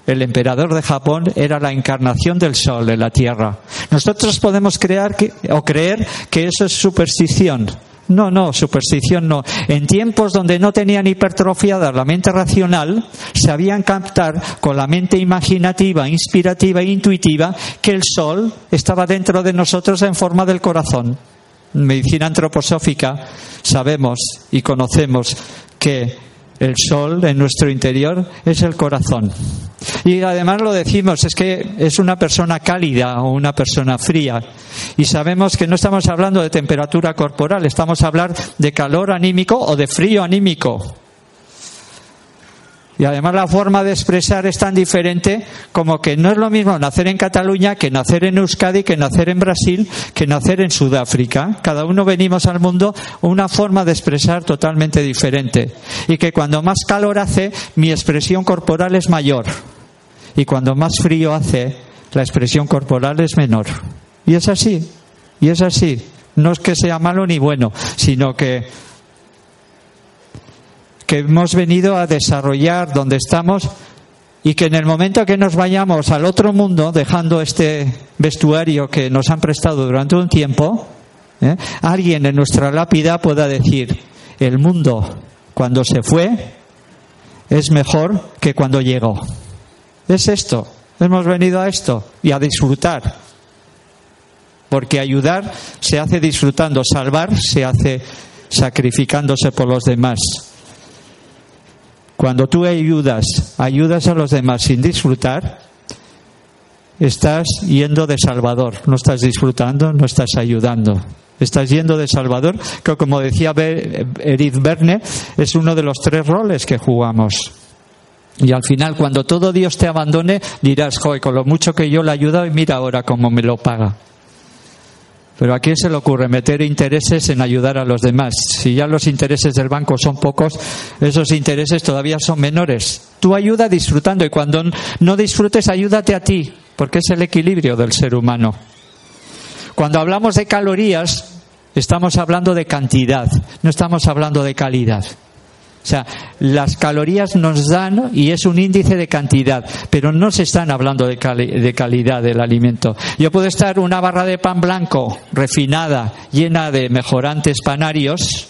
el 0.07 0.23
emperador 0.23 0.75
de 0.75 0.83
Japón 0.83 1.25
era 1.37 1.61
la 1.61 1.71
encarnación 1.71 2.39
del 2.41 2.57
sol 2.57 2.89
en 2.91 2.99
la 2.99 3.11
tierra. 3.11 3.61
Nosotros 3.93 4.41
podemos 4.41 4.79
crear 4.79 5.17
o 5.51 5.65
creer 5.65 6.05
que 6.29 6.49
eso 6.49 6.65
es 6.65 6.73
superstición. 6.73 7.69
No, 8.11 8.29
no, 8.29 8.53
superstición 8.53 9.29
no. 9.29 9.45
En 9.69 9.87
tiempos 9.87 10.33
donde 10.33 10.59
no 10.59 10.73
tenían 10.73 11.07
hipertrofiada 11.07 11.93
la 11.93 12.05
mente 12.05 12.33
racional, 12.33 13.07
sabían 13.35 13.85
captar 13.85 14.35
con 14.61 14.77
la 14.77 14.89
mente 14.89 15.17
imaginativa, 15.17 16.09
inspirativa 16.09 16.81
e 16.81 16.87
intuitiva 16.87 17.55
que 17.81 17.93
el 17.93 18.03
sol 18.03 18.53
estaba 18.69 19.07
dentro 19.07 19.45
de 19.45 19.53
nosotros 19.53 20.03
en 20.03 20.17
forma 20.17 20.45
del 20.45 20.61
corazón. 20.61 21.17
En 21.73 21.87
medicina 21.87 22.27
antroposófica 22.27 23.29
sabemos 23.63 24.19
y 24.51 24.61
conocemos 24.61 25.37
que 25.79 26.30
el 26.61 26.75
sol 26.77 27.25
en 27.25 27.39
nuestro 27.39 27.71
interior 27.71 28.25
es 28.45 28.63
el 28.63 28.77
corazón. 28.77 29.33
Y 30.05 30.21
además 30.21 30.61
lo 30.61 30.73
decimos, 30.73 31.25
es 31.25 31.35
que 31.35 31.75
es 31.79 31.99
una 31.99 32.17
persona 32.17 32.61
cálida 32.61 33.21
o 33.23 33.33
una 33.33 33.55
persona 33.55 33.99
fría. 33.99 34.41
Y 34.97 35.05
sabemos 35.07 35.57
que 35.57 35.67
no 35.67 35.75
estamos 35.75 36.07
hablando 36.07 36.43
de 36.43 36.51
temperatura 36.51 37.15
corporal, 37.15 37.65
estamos 37.67 38.03
hablando 38.03 38.35
de 38.59 38.73
calor 38.73 39.11
anímico 39.11 39.59
o 39.59 39.75
de 39.75 39.87
frío 39.87 40.23
anímico. 40.23 40.95
Y 43.01 43.07
además 43.07 43.33
la 43.33 43.47
forma 43.47 43.83
de 43.83 43.93
expresar 43.93 44.45
es 44.45 44.59
tan 44.59 44.75
diferente 44.75 45.43
como 45.73 46.03
que 46.03 46.19
no 46.19 46.31
es 46.31 46.37
lo 46.37 46.51
mismo 46.51 46.79
nacer 46.79 47.09
en 47.09 47.17
Cataluña 47.17 47.75
que 47.75 47.91
nacer 47.91 48.27
en 48.27 48.37
Euskadi, 48.37 48.83
que 48.83 48.99
nacer 48.99 49.31
en 49.31 49.39
Brasil, 49.39 49.89
que 50.13 50.27
nacer 50.27 50.61
en 50.61 50.71
Sudáfrica. 50.71 51.57
Cada 51.63 51.87
uno 51.87 52.05
venimos 52.05 52.45
al 52.45 52.61
mundo 52.61 52.95
una 53.23 53.49
forma 53.49 53.87
de 53.87 53.93
expresar 53.93 54.45
totalmente 54.45 55.01
diferente. 55.01 55.73
Y 56.09 56.19
que 56.19 56.31
cuando 56.31 56.63
más 56.63 56.81
calor 56.87 57.19
hace, 57.19 57.53
mi 57.75 57.91
expresión 57.91 58.45
corporal 58.45 58.95
es 58.95 59.09
mayor. 59.09 59.47
Y 60.37 60.45
cuando 60.45 60.75
más 60.75 60.93
frío 61.01 61.33
hace, 61.33 61.75
la 62.13 62.21
expresión 62.21 62.67
corporal 62.67 63.19
es 63.21 63.35
menor. 63.39 63.65
Y 64.27 64.35
es 64.35 64.47
así. 64.47 64.87
Y 65.41 65.49
es 65.49 65.63
así. 65.63 66.03
No 66.37 66.53
es 66.53 66.59
que 66.59 66.77
sea 66.77 66.99
malo 66.99 67.27
ni 67.27 67.39
bueno, 67.39 67.73
sino 67.97 68.37
que 68.37 68.67
que 71.11 71.19
hemos 71.19 71.57
venido 71.57 71.97
a 71.97 72.07
desarrollar 72.07 72.93
donde 72.93 73.17
estamos 73.17 73.69
y 74.45 74.55
que 74.55 74.67
en 74.67 74.77
el 74.77 74.87
momento 74.87 75.27
que 75.27 75.37
nos 75.37 75.57
vayamos 75.57 76.09
al 76.13 76.25
otro 76.25 76.53
mundo, 76.53 76.93
dejando 76.93 77.41
este 77.41 77.93
vestuario 78.19 78.87
que 78.87 79.11
nos 79.11 79.29
han 79.29 79.41
prestado 79.41 79.87
durante 79.87 80.15
un 80.15 80.29
tiempo, 80.29 80.87
¿eh? 81.41 81.57
alguien 81.83 82.27
en 82.27 82.37
nuestra 82.37 82.71
lápida 82.71 83.21
pueda 83.21 83.49
decir, 83.49 83.99
el 84.39 84.61
mundo 84.61 85.19
cuando 85.53 85.83
se 85.83 86.01
fue 86.05 86.31
es 87.49 87.73
mejor 87.73 88.31
que 88.39 88.55
cuando 88.55 88.81
llegó. 88.81 89.21
Es 90.07 90.29
esto, 90.29 90.69
hemos 91.01 91.27
venido 91.27 91.61
a 91.61 91.67
esto 91.67 92.05
y 92.23 92.31
a 92.31 92.39
disfrutar. 92.39 93.17
Porque 94.69 95.01
ayudar 95.01 95.53
se 95.81 95.99
hace 95.99 96.21
disfrutando, 96.21 96.83
salvar 96.85 97.37
se 97.37 97.65
hace 97.65 98.01
sacrificándose 98.49 99.51
por 99.51 99.67
los 99.67 99.83
demás. 99.83 100.50
Cuando 102.21 102.49
tú 102.49 102.67
ayudas, 102.67 103.55
ayudas 103.57 104.07
a 104.07 104.15
los 104.15 104.31
demás 104.31 104.61
sin 104.61 104.83
disfrutar, 104.83 105.59
estás 106.99 107.47
yendo 107.67 108.07
de 108.07 108.17
Salvador, 108.23 108.75
no 108.85 108.97
estás 108.97 109.23
disfrutando, 109.23 109.91
no 109.95 110.05
estás 110.05 110.29
ayudando. 110.37 111.01
Estás 111.41 111.71
yendo 111.71 111.97
de 111.97 112.07
Salvador, 112.07 112.57
que 112.83 112.95
como 112.99 113.21
decía 113.21 113.55
Edith 113.57 114.57
Verne, 114.61 115.01
es 115.39 115.55
uno 115.55 115.75
de 115.75 115.83
los 115.83 115.97
tres 116.05 116.27
roles 116.27 116.67
que 116.67 116.77
jugamos. 116.77 117.53
Y 118.37 118.53
al 118.53 118.65
final, 118.69 118.97
cuando 118.97 119.25
todo 119.25 119.51
Dios 119.51 119.79
te 119.79 119.89
abandone, 119.89 120.43
dirás, 120.61 120.99
joder, 120.99 121.23
con 121.23 121.35
lo 121.35 121.47
mucho 121.47 121.73
que 121.73 121.89
yo 121.89 122.03
le 122.03 122.11
ayudo 122.11 122.45
y 122.45 122.51
mira 122.51 122.75
ahora 122.75 123.03
cómo 123.03 123.31
me 123.31 123.41
lo 123.41 123.57
paga. 123.57 123.97
Pero 125.41 125.55
a 125.55 125.59
quién 125.59 125.75
se 125.75 125.89
le 125.89 125.97
ocurre 125.97 126.29
meter 126.29 126.61
intereses 126.61 127.31
en 127.31 127.41
ayudar 127.41 127.79
a 127.79 127.85
los 127.87 128.03
demás. 128.03 128.35
Si 128.59 128.75
ya 128.75 128.87
los 128.87 129.07
intereses 129.07 129.55
del 129.55 129.71
banco 129.71 129.97
son 129.97 130.21
pocos, 130.21 130.61
esos 131.01 131.33
intereses 131.33 131.83
todavía 131.83 132.19
son 132.21 132.41
menores. 132.41 133.09
Tú 133.21 133.35
ayuda 133.35 133.67
disfrutando 133.67 134.23
y 134.23 134.29
cuando 134.29 134.63
no 134.99 135.17
disfrutes, 135.17 135.69
ayúdate 135.69 136.15
a 136.15 136.21
ti, 136.21 136.53
porque 136.77 136.99
es 136.99 137.09
el 137.09 137.23
equilibrio 137.23 137.75
del 137.75 137.93
ser 137.93 138.15
humano. 138.15 138.55
Cuando 139.75 139.99
hablamos 139.99 140.35
de 140.35 140.45
calorías, 140.45 141.41
estamos 141.75 142.19
hablando 142.19 142.53
de 142.53 142.67
cantidad, 142.67 143.27
no 143.63 143.71
estamos 143.71 144.09
hablando 144.09 144.43
de 144.45 144.55
calidad. 144.55 145.07
O 145.83 145.87
sea, 145.87 146.07
las 146.41 146.77
calorías 146.77 147.37
nos 147.37 147.67
dan 147.69 148.11
y 148.13 148.31
es 148.31 148.45
un 148.45 148.59
índice 148.59 148.97
de 148.97 149.09
cantidad, 149.09 149.65
pero 149.89 150.13
no 150.13 150.31
se 150.31 150.43
están 150.43 150.71
hablando 150.71 151.07
de, 151.07 151.17
calidad 151.17 152.23
del 152.23 152.41
alimento. 152.41 152.97
Yo 153.19 153.31
puedo 153.31 153.47
estar 153.47 153.79
una 153.79 154.01
barra 154.01 154.25
de 154.25 154.39
pan 154.39 154.61
blanco 154.61 155.19
refinada, 155.33 156.13
llena 156.33 156.71
de 156.71 156.91
mejorantes 156.91 157.59
panarios, 157.65 158.49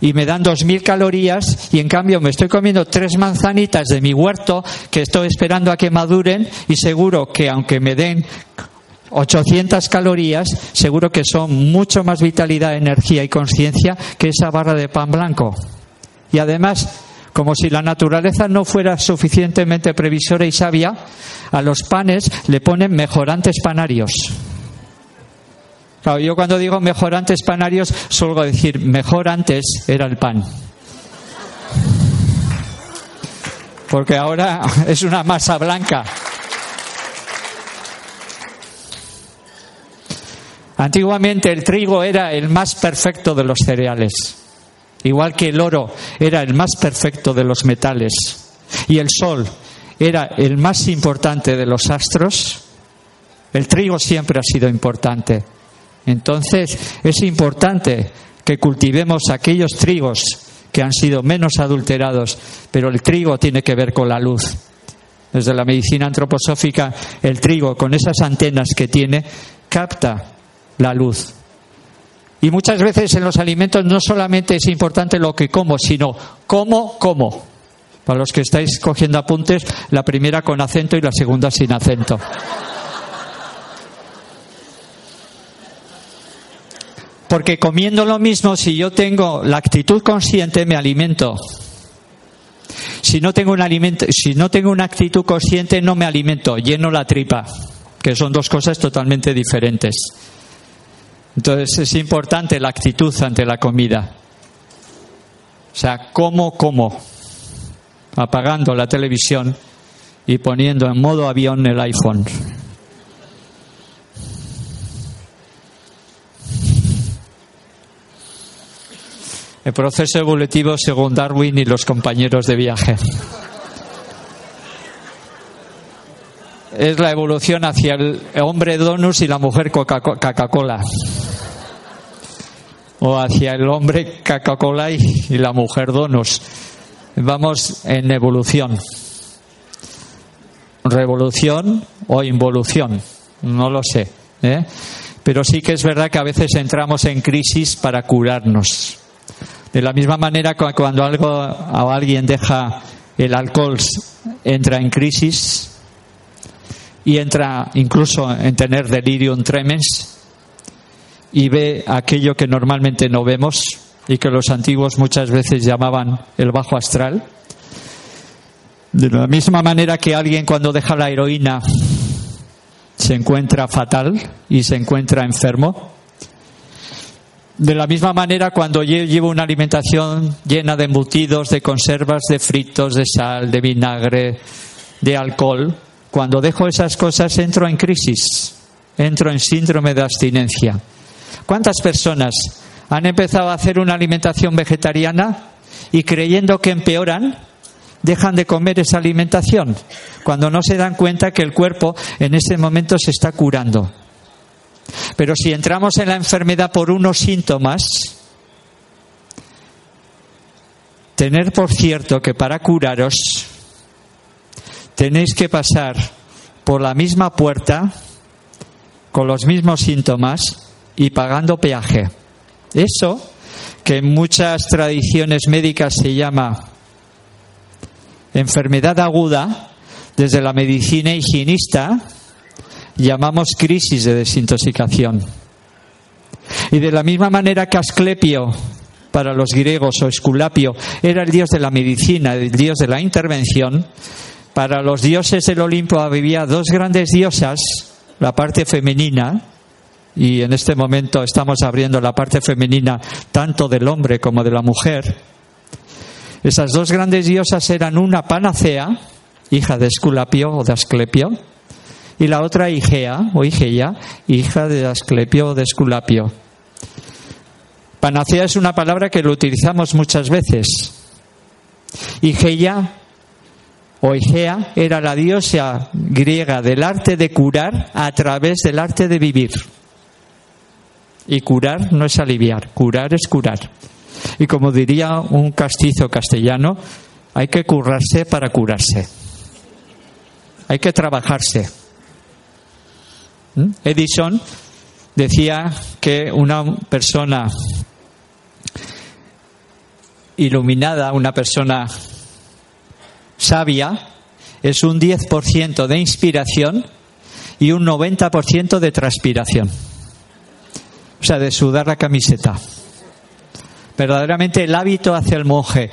y 0.00 0.12
me 0.12 0.26
dan 0.26 0.42
dos 0.42 0.64
mil 0.64 0.82
calorías 0.82 1.72
y 1.72 1.80
en 1.80 1.88
cambio 1.88 2.20
me 2.20 2.30
estoy 2.30 2.48
comiendo 2.48 2.84
tres 2.84 3.16
manzanitas 3.16 3.88
de 3.88 4.02
mi 4.02 4.12
huerto 4.12 4.62
que 4.90 5.00
estoy 5.00 5.26
esperando 5.26 5.72
a 5.72 5.76
que 5.76 5.90
maduren 5.90 6.46
y 6.68 6.76
seguro 6.76 7.32
que 7.32 7.48
aunque 7.48 7.80
me 7.80 7.94
den 7.94 8.24
800 9.10 9.88
calorías, 9.88 10.48
seguro 10.72 11.10
que 11.10 11.22
son 11.24 11.72
mucho 11.72 12.04
más 12.04 12.20
vitalidad, 12.20 12.76
energía 12.76 13.24
y 13.24 13.28
conciencia 13.28 13.96
que 14.18 14.28
esa 14.28 14.50
barra 14.50 14.74
de 14.74 14.88
pan 14.88 15.10
blanco. 15.10 15.54
Y 16.36 16.38
además, 16.38 16.86
como 17.32 17.54
si 17.54 17.70
la 17.70 17.80
naturaleza 17.80 18.46
no 18.46 18.66
fuera 18.66 18.98
suficientemente 18.98 19.94
previsora 19.94 20.44
y 20.44 20.52
sabia, 20.52 20.92
a 21.50 21.62
los 21.62 21.82
panes 21.84 22.30
le 22.48 22.60
ponen 22.60 22.92
mejorantes 22.92 23.56
panarios. 23.64 24.10
Claro, 26.02 26.18
yo 26.18 26.36
cuando 26.36 26.58
digo 26.58 26.78
mejorantes 26.78 27.42
panarios, 27.42 27.88
suelo 28.10 28.42
decir 28.42 28.80
mejor 28.80 29.30
antes 29.30 29.64
era 29.88 30.04
el 30.04 30.18
pan. 30.18 30.44
Porque 33.88 34.18
ahora 34.18 34.60
es 34.86 35.02
una 35.04 35.24
masa 35.24 35.56
blanca. 35.56 36.04
Antiguamente 40.76 41.50
el 41.50 41.64
trigo 41.64 42.02
era 42.02 42.30
el 42.34 42.50
más 42.50 42.74
perfecto 42.74 43.34
de 43.34 43.44
los 43.44 43.56
cereales, 43.64 44.45
igual 45.06 45.34
que 45.34 45.48
el 45.48 45.60
oro 45.60 45.92
era 46.18 46.42
el 46.42 46.54
más 46.54 46.70
perfecto 46.80 47.32
de 47.32 47.44
los 47.44 47.64
metales 47.64 48.12
y 48.88 48.98
el 48.98 49.08
sol 49.10 49.46
era 49.98 50.30
el 50.36 50.56
más 50.56 50.88
importante 50.88 51.56
de 51.56 51.66
los 51.66 51.88
astros, 51.90 52.62
el 53.52 53.66
trigo 53.68 53.98
siempre 53.98 54.38
ha 54.38 54.42
sido 54.42 54.68
importante. 54.68 55.42
Entonces 56.04 56.98
es 57.02 57.22
importante 57.22 58.10
que 58.44 58.58
cultivemos 58.58 59.22
aquellos 59.30 59.72
trigos 59.72 60.22
que 60.70 60.82
han 60.82 60.92
sido 60.92 61.22
menos 61.22 61.54
adulterados, 61.58 62.36
pero 62.70 62.90
el 62.90 63.02
trigo 63.02 63.38
tiene 63.38 63.62
que 63.62 63.74
ver 63.74 63.92
con 63.92 64.08
la 64.08 64.20
luz. 64.20 64.54
Desde 65.32 65.54
la 65.54 65.64
medicina 65.64 66.06
antroposófica, 66.06 66.94
el 67.22 67.40
trigo, 67.40 67.76
con 67.76 67.94
esas 67.94 68.20
antenas 68.22 68.68
que 68.76 68.88
tiene, 68.88 69.24
capta 69.68 70.32
la 70.78 70.94
luz. 70.94 71.34
Y 72.46 72.50
muchas 72.52 72.80
veces 72.80 73.12
en 73.16 73.24
los 73.24 73.38
alimentos 73.38 73.84
no 73.84 73.98
solamente 74.00 74.54
es 74.54 74.68
importante 74.68 75.18
lo 75.18 75.34
que 75.34 75.48
como, 75.48 75.76
sino 75.80 76.16
cómo 76.46 76.96
como. 76.96 77.44
Para 78.04 78.20
los 78.20 78.30
que 78.30 78.42
estáis 78.42 78.78
cogiendo 78.78 79.18
apuntes, 79.18 79.64
la 79.90 80.04
primera 80.04 80.42
con 80.42 80.60
acento 80.60 80.96
y 80.96 81.00
la 81.00 81.10
segunda 81.10 81.50
sin 81.50 81.72
acento. 81.72 82.20
Porque 87.26 87.58
comiendo 87.58 88.04
lo 88.04 88.20
mismo, 88.20 88.56
si 88.56 88.76
yo 88.76 88.92
tengo 88.92 89.42
la 89.42 89.56
actitud 89.56 90.00
consciente, 90.04 90.64
me 90.66 90.76
alimento. 90.76 91.34
Si 93.02 93.20
no 93.20 93.34
tengo 93.34 93.54
un 93.54 93.60
alimento, 93.60 94.06
si 94.08 94.36
no 94.36 94.52
tengo 94.52 94.70
una 94.70 94.84
actitud 94.84 95.24
consciente, 95.24 95.82
no 95.82 95.96
me 95.96 96.04
alimento, 96.04 96.58
lleno 96.58 96.92
la 96.92 97.04
tripa, 97.06 97.44
que 98.00 98.14
son 98.14 98.32
dos 98.32 98.48
cosas 98.48 98.78
totalmente 98.78 99.34
diferentes. 99.34 100.35
Entonces 101.36 101.78
es 101.78 101.94
importante 101.94 102.58
la 102.58 102.68
actitud 102.68 103.14
ante 103.22 103.44
la 103.44 103.58
comida. 103.58 104.10
O 105.72 105.78
sea, 105.78 106.10
cómo 106.12 106.52
como, 106.52 106.98
apagando 108.16 108.74
la 108.74 108.86
televisión 108.86 109.54
y 110.26 110.38
poniendo 110.38 110.86
en 110.86 111.00
modo 111.00 111.28
avión 111.28 111.66
el 111.66 111.78
iPhone. 111.78 112.24
El 119.66 119.72
proceso 119.72 120.20
evolutivo 120.20 120.76
según 120.78 121.14
Darwin 121.14 121.58
y 121.58 121.64
los 121.64 121.84
compañeros 121.84 122.46
de 122.46 122.56
viaje. 122.56 122.96
Es 126.78 126.98
la 126.98 127.10
evolución 127.10 127.64
hacia 127.64 127.94
el 127.94 128.20
hombre 128.42 128.76
donus 128.76 129.22
y 129.22 129.28
la 129.28 129.38
mujer 129.38 129.70
Coca-Cola 129.70 130.82
o 132.98 133.18
hacia 133.18 133.52
el 133.52 133.66
hombre 133.68 134.20
Coca-Cola 134.26 134.90
y, 134.90 135.38
la 135.38 135.52
mujer 135.52 135.90
Donos. 135.92 136.42
Vamos 137.16 137.84
en 137.86 138.10
evolución. 138.10 138.76
Revolución 140.84 141.82
o 142.08 142.22
involución, 142.22 143.00
no 143.40 143.70
lo 143.70 143.80
sé. 143.82 144.08
¿eh? 144.42 144.64
Pero 145.22 145.44
sí 145.44 145.62
que 145.62 145.72
es 145.72 145.82
verdad 145.82 146.10
que 146.10 146.18
a 146.18 146.24
veces 146.24 146.54
entramos 146.56 147.06
en 147.06 147.22
crisis 147.22 147.76
para 147.76 148.02
curarnos. 148.02 148.98
De 149.72 149.80
la 149.80 149.94
misma 149.94 150.18
manera 150.18 150.54
cuando 150.54 151.04
algo 151.04 151.26
o 151.26 151.90
alguien 151.90 152.26
deja 152.26 152.82
el 153.16 153.34
alcohol 153.34 153.78
entra 154.44 154.76
en 154.76 154.90
crisis 154.90 155.65
y 157.06 157.18
entra 157.18 157.70
incluso 157.74 158.28
en 158.30 158.56
tener 158.56 158.88
delirium 158.88 159.44
tremens, 159.44 160.18
y 161.32 161.48
ve 161.48 161.84
aquello 161.86 162.34
que 162.34 162.48
normalmente 162.48 163.08
no 163.08 163.22
vemos 163.22 163.62
y 164.08 164.18
que 164.18 164.28
los 164.28 164.50
antiguos 164.50 164.98
muchas 164.98 165.30
veces 165.30 165.64
llamaban 165.64 166.18
el 166.36 166.50
bajo 166.50 166.76
astral. 166.76 167.22
De 168.92 169.08
la 169.08 169.28
misma 169.28 169.62
manera 169.62 169.98
que 169.98 170.16
alguien 170.16 170.44
cuando 170.44 170.72
deja 170.72 170.96
la 170.96 171.08
heroína 171.08 171.62
se 172.96 173.14
encuentra 173.14 173.68
fatal 173.68 174.20
y 174.48 174.64
se 174.64 174.74
encuentra 174.74 175.24
enfermo. 175.24 175.92
De 177.56 177.74
la 177.74 177.86
misma 177.86 178.12
manera 178.14 178.50
cuando 178.50 178.82
llevo 178.82 179.28
una 179.28 179.44
alimentación 179.44 180.36
llena 180.44 180.76
de 180.76 180.84
embutidos, 180.84 181.50
de 181.50 181.60
conservas, 181.60 182.22
de 182.28 182.40
fritos, 182.40 182.94
de 182.94 183.04
sal, 183.06 183.50
de 183.50 183.60
vinagre, 183.60 184.40
de 185.00 185.16
alcohol, 185.16 185.74
cuando 186.16 186.40
dejo 186.40 186.66
esas 186.66 186.96
cosas 186.96 187.36
entro 187.36 187.68
en 187.68 187.76
crisis, 187.76 188.54
entro 188.96 189.30
en 189.30 189.38
síndrome 189.38 189.92
de 189.92 190.00
abstinencia. 190.00 190.80
¿Cuántas 191.44 191.76
personas 191.82 192.32
han 192.88 193.04
empezado 193.04 193.50
a 193.50 193.52
hacer 193.52 193.78
una 193.78 193.92
alimentación 193.92 194.56
vegetariana 194.56 195.50
y 195.92 196.04
creyendo 196.04 196.58
que 196.58 196.70
empeoran, 196.70 197.36
dejan 198.00 198.34
de 198.34 198.46
comer 198.46 198.80
esa 198.80 198.96
alimentación 198.96 199.76
cuando 200.24 200.50
no 200.50 200.62
se 200.62 200.78
dan 200.78 200.94
cuenta 200.94 201.32
que 201.32 201.42
el 201.42 201.52
cuerpo 201.52 201.94
en 202.18 202.34
ese 202.34 202.56
momento 202.56 202.96
se 202.98 203.10
está 203.10 203.32
curando? 203.32 203.92
Pero 205.16 205.34
si 205.36 205.52
entramos 205.52 205.98
en 205.98 206.08
la 206.08 206.16
enfermedad 206.16 206.72
por 206.72 206.90
unos 206.90 207.18
síntomas, 207.18 207.82
tener 211.14 211.52
por 211.52 211.70
cierto 211.70 212.22
que 212.22 212.32
para 212.32 212.60
curaros 212.60 213.52
tenéis 214.96 215.34
que 215.34 215.48
pasar 215.48 215.96
por 216.64 216.82
la 216.82 216.94
misma 216.94 217.30
puerta 217.30 217.92
con 219.12 219.28
los 219.28 219.46
mismos 219.46 219.80
síntomas 219.80 220.40
y 220.96 221.10
pagando 221.10 221.58
peaje. 221.58 222.10
Eso, 222.74 223.30
que 223.84 223.98
en 223.98 224.12
muchas 224.12 224.66
tradiciones 224.66 225.42
médicas 225.48 225.94
se 226.02 226.14
llama 226.14 226.64
enfermedad 228.34 228.98
aguda, 228.98 229.70
desde 230.16 230.40
la 230.40 230.52
medicina 230.52 231.14
higienista 231.14 232.02
llamamos 232.96 233.50
crisis 233.56 234.04
de 234.04 234.14
desintoxicación. 234.14 235.22
Y 236.70 236.78
de 236.78 236.92
la 236.92 237.02
misma 237.02 237.30
manera 237.30 237.66
que 237.68 237.78
Asclepio 237.78 238.52
para 239.10 239.34
los 239.34 239.50
griegos 239.50 239.96
o 240.02 240.08
Esculapio 240.08 240.74
era 241.02 241.22
el 241.22 241.30
dios 241.30 241.50
de 241.50 241.60
la 241.60 241.70
medicina, 241.70 242.34
el 242.34 242.50
dios 242.50 242.76
de 242.78 242.88
la 242.88 243.00
intervención, 243.00 243.86
para 244.56 244.80
los 244.80 245.02
dioses 245.02 245.44
del 245.44 245.60
Olimpo 245.60 246.00
había 246.00 246.46
dos 246.46 246.68
grandes 246.72 247.10
diosas, 247.10 247.60
la 248.18 248.34
parte 248.34 248.64
femenina, 248.64 249.42
y 250.16 250.40
en 250.40 250.54
este 250.54 250.74
momento 250.74 251.22
estamos 251.22 251.58
abriendo 251.62 252.00
la 252.00 252.14
parte 252.14 252.40
femenina 252.40 252.98
tanto 253.30 253.68
del 253.68 253.86
hombre 253.86 254.18
como 254.18 254.42
de 254.42 254.50
la 254.50 254.62
mujer. 254.62 255.14
Esas 256.42 256.70
dos 256.72 256.90
grandes 256.90 257.26
diosas 257.26 257.68
eran 257.68 257.98
una 257.98 258.22
Panacea, 258.22 258.98
hija 259.50 259.76
de 259.76 259.88
Esculapio 259.88 260.50
o 260.50 260.64
de 260.64 260.72
Asclepio, 260.72 261.32
y 262.18 262.26
la 262.26 262.40
otra 262.40 262.70
Igea 262.70 263.32
o 263.34 263.44
Igeia, 263.44 263.92
hija 264.26 264.68
de 264.68 264.86
Asclepio 264.86 265.48
o 265.48 265.54
de 265.54 265.64
Esculapio. 265.64 266.32
Panacea 268.00 268.44
es 268.44 268.56
una 268.56 268.74
palabra 268.74 269.10
que 269.10 269.22
lo 269.22 269.32
utilizamos 269.32 269.94
muchas 269.94 270.30
veces. 270.30 270.94
Igeia 272.22 273.02
o 274.06 274.14
Igea 274.14 274.72
era 274.76 275.00
la 275.00 275.16
diosa 275.16 275.90
griega 275.92 276.62
del 276.62 276.84
arte 276.84 277.16
de 277.16 277.30
curar 277.30 277.90
a 277.92 278.12
través 278.12 278.58
del 278.62 278.78
arte 278.78 279.08
de 279.08 279.18
vivir. 279.18 279.50
Y 281.26 281.40
curar 281.40 281.92
no 281.92 282.04
es 282.04 282.16
aliviar, 282.20 282.70
curar 282.72 283.12
es 283.14 283.26
curar. 283.26 283.58
Y 284.38 284.46
como 284.46 284.70
diría 284.70 285.18
un 285.18 285.50
castizo 285.50 286.08
castellano, 286.08 286.76
hay 287.34 287.48
que 287.48 287.64
currarse 287.64 288.26
para 288.26 288.50
curarse. 288.50 289.08
Hay 290.68 290.78
que 290.78 290.92
trabajarse. 290.92 291.68
¿Mm? 293.56 293.70
Edison 293.84 294.40
decía 295.16 295.72
que 296.00 296.30
una 296.30 296.76
persona 296.88 297.48
iluminada, 300.36 301.12
una 301.12 301.32
persona 301.32 301.86
sabia, 303.36 304.08
es 304.62 304.82
un 304.82 305.00
10% 305.00 305.86
de 305.86 305.98
inspiración 305.98 306.86
y 307.58 307.72
un 307.72 307.84
90% 307.86 308.78
de 308.78 308.92
transpiración. 308.92 309.70
O 311.20 311.24
sea, 311.24 311.38
de 311.38 311.50
sudar 311.50 311.86
la 311.86 311.96
camiseta. 311.96 312.58
Verdaderamente 313.96 314.64
el 314.64 314.74
hábito 314.74 315.14
hacia 315.14 315.36
el 315.36 315.44
monje. 315.44 315.90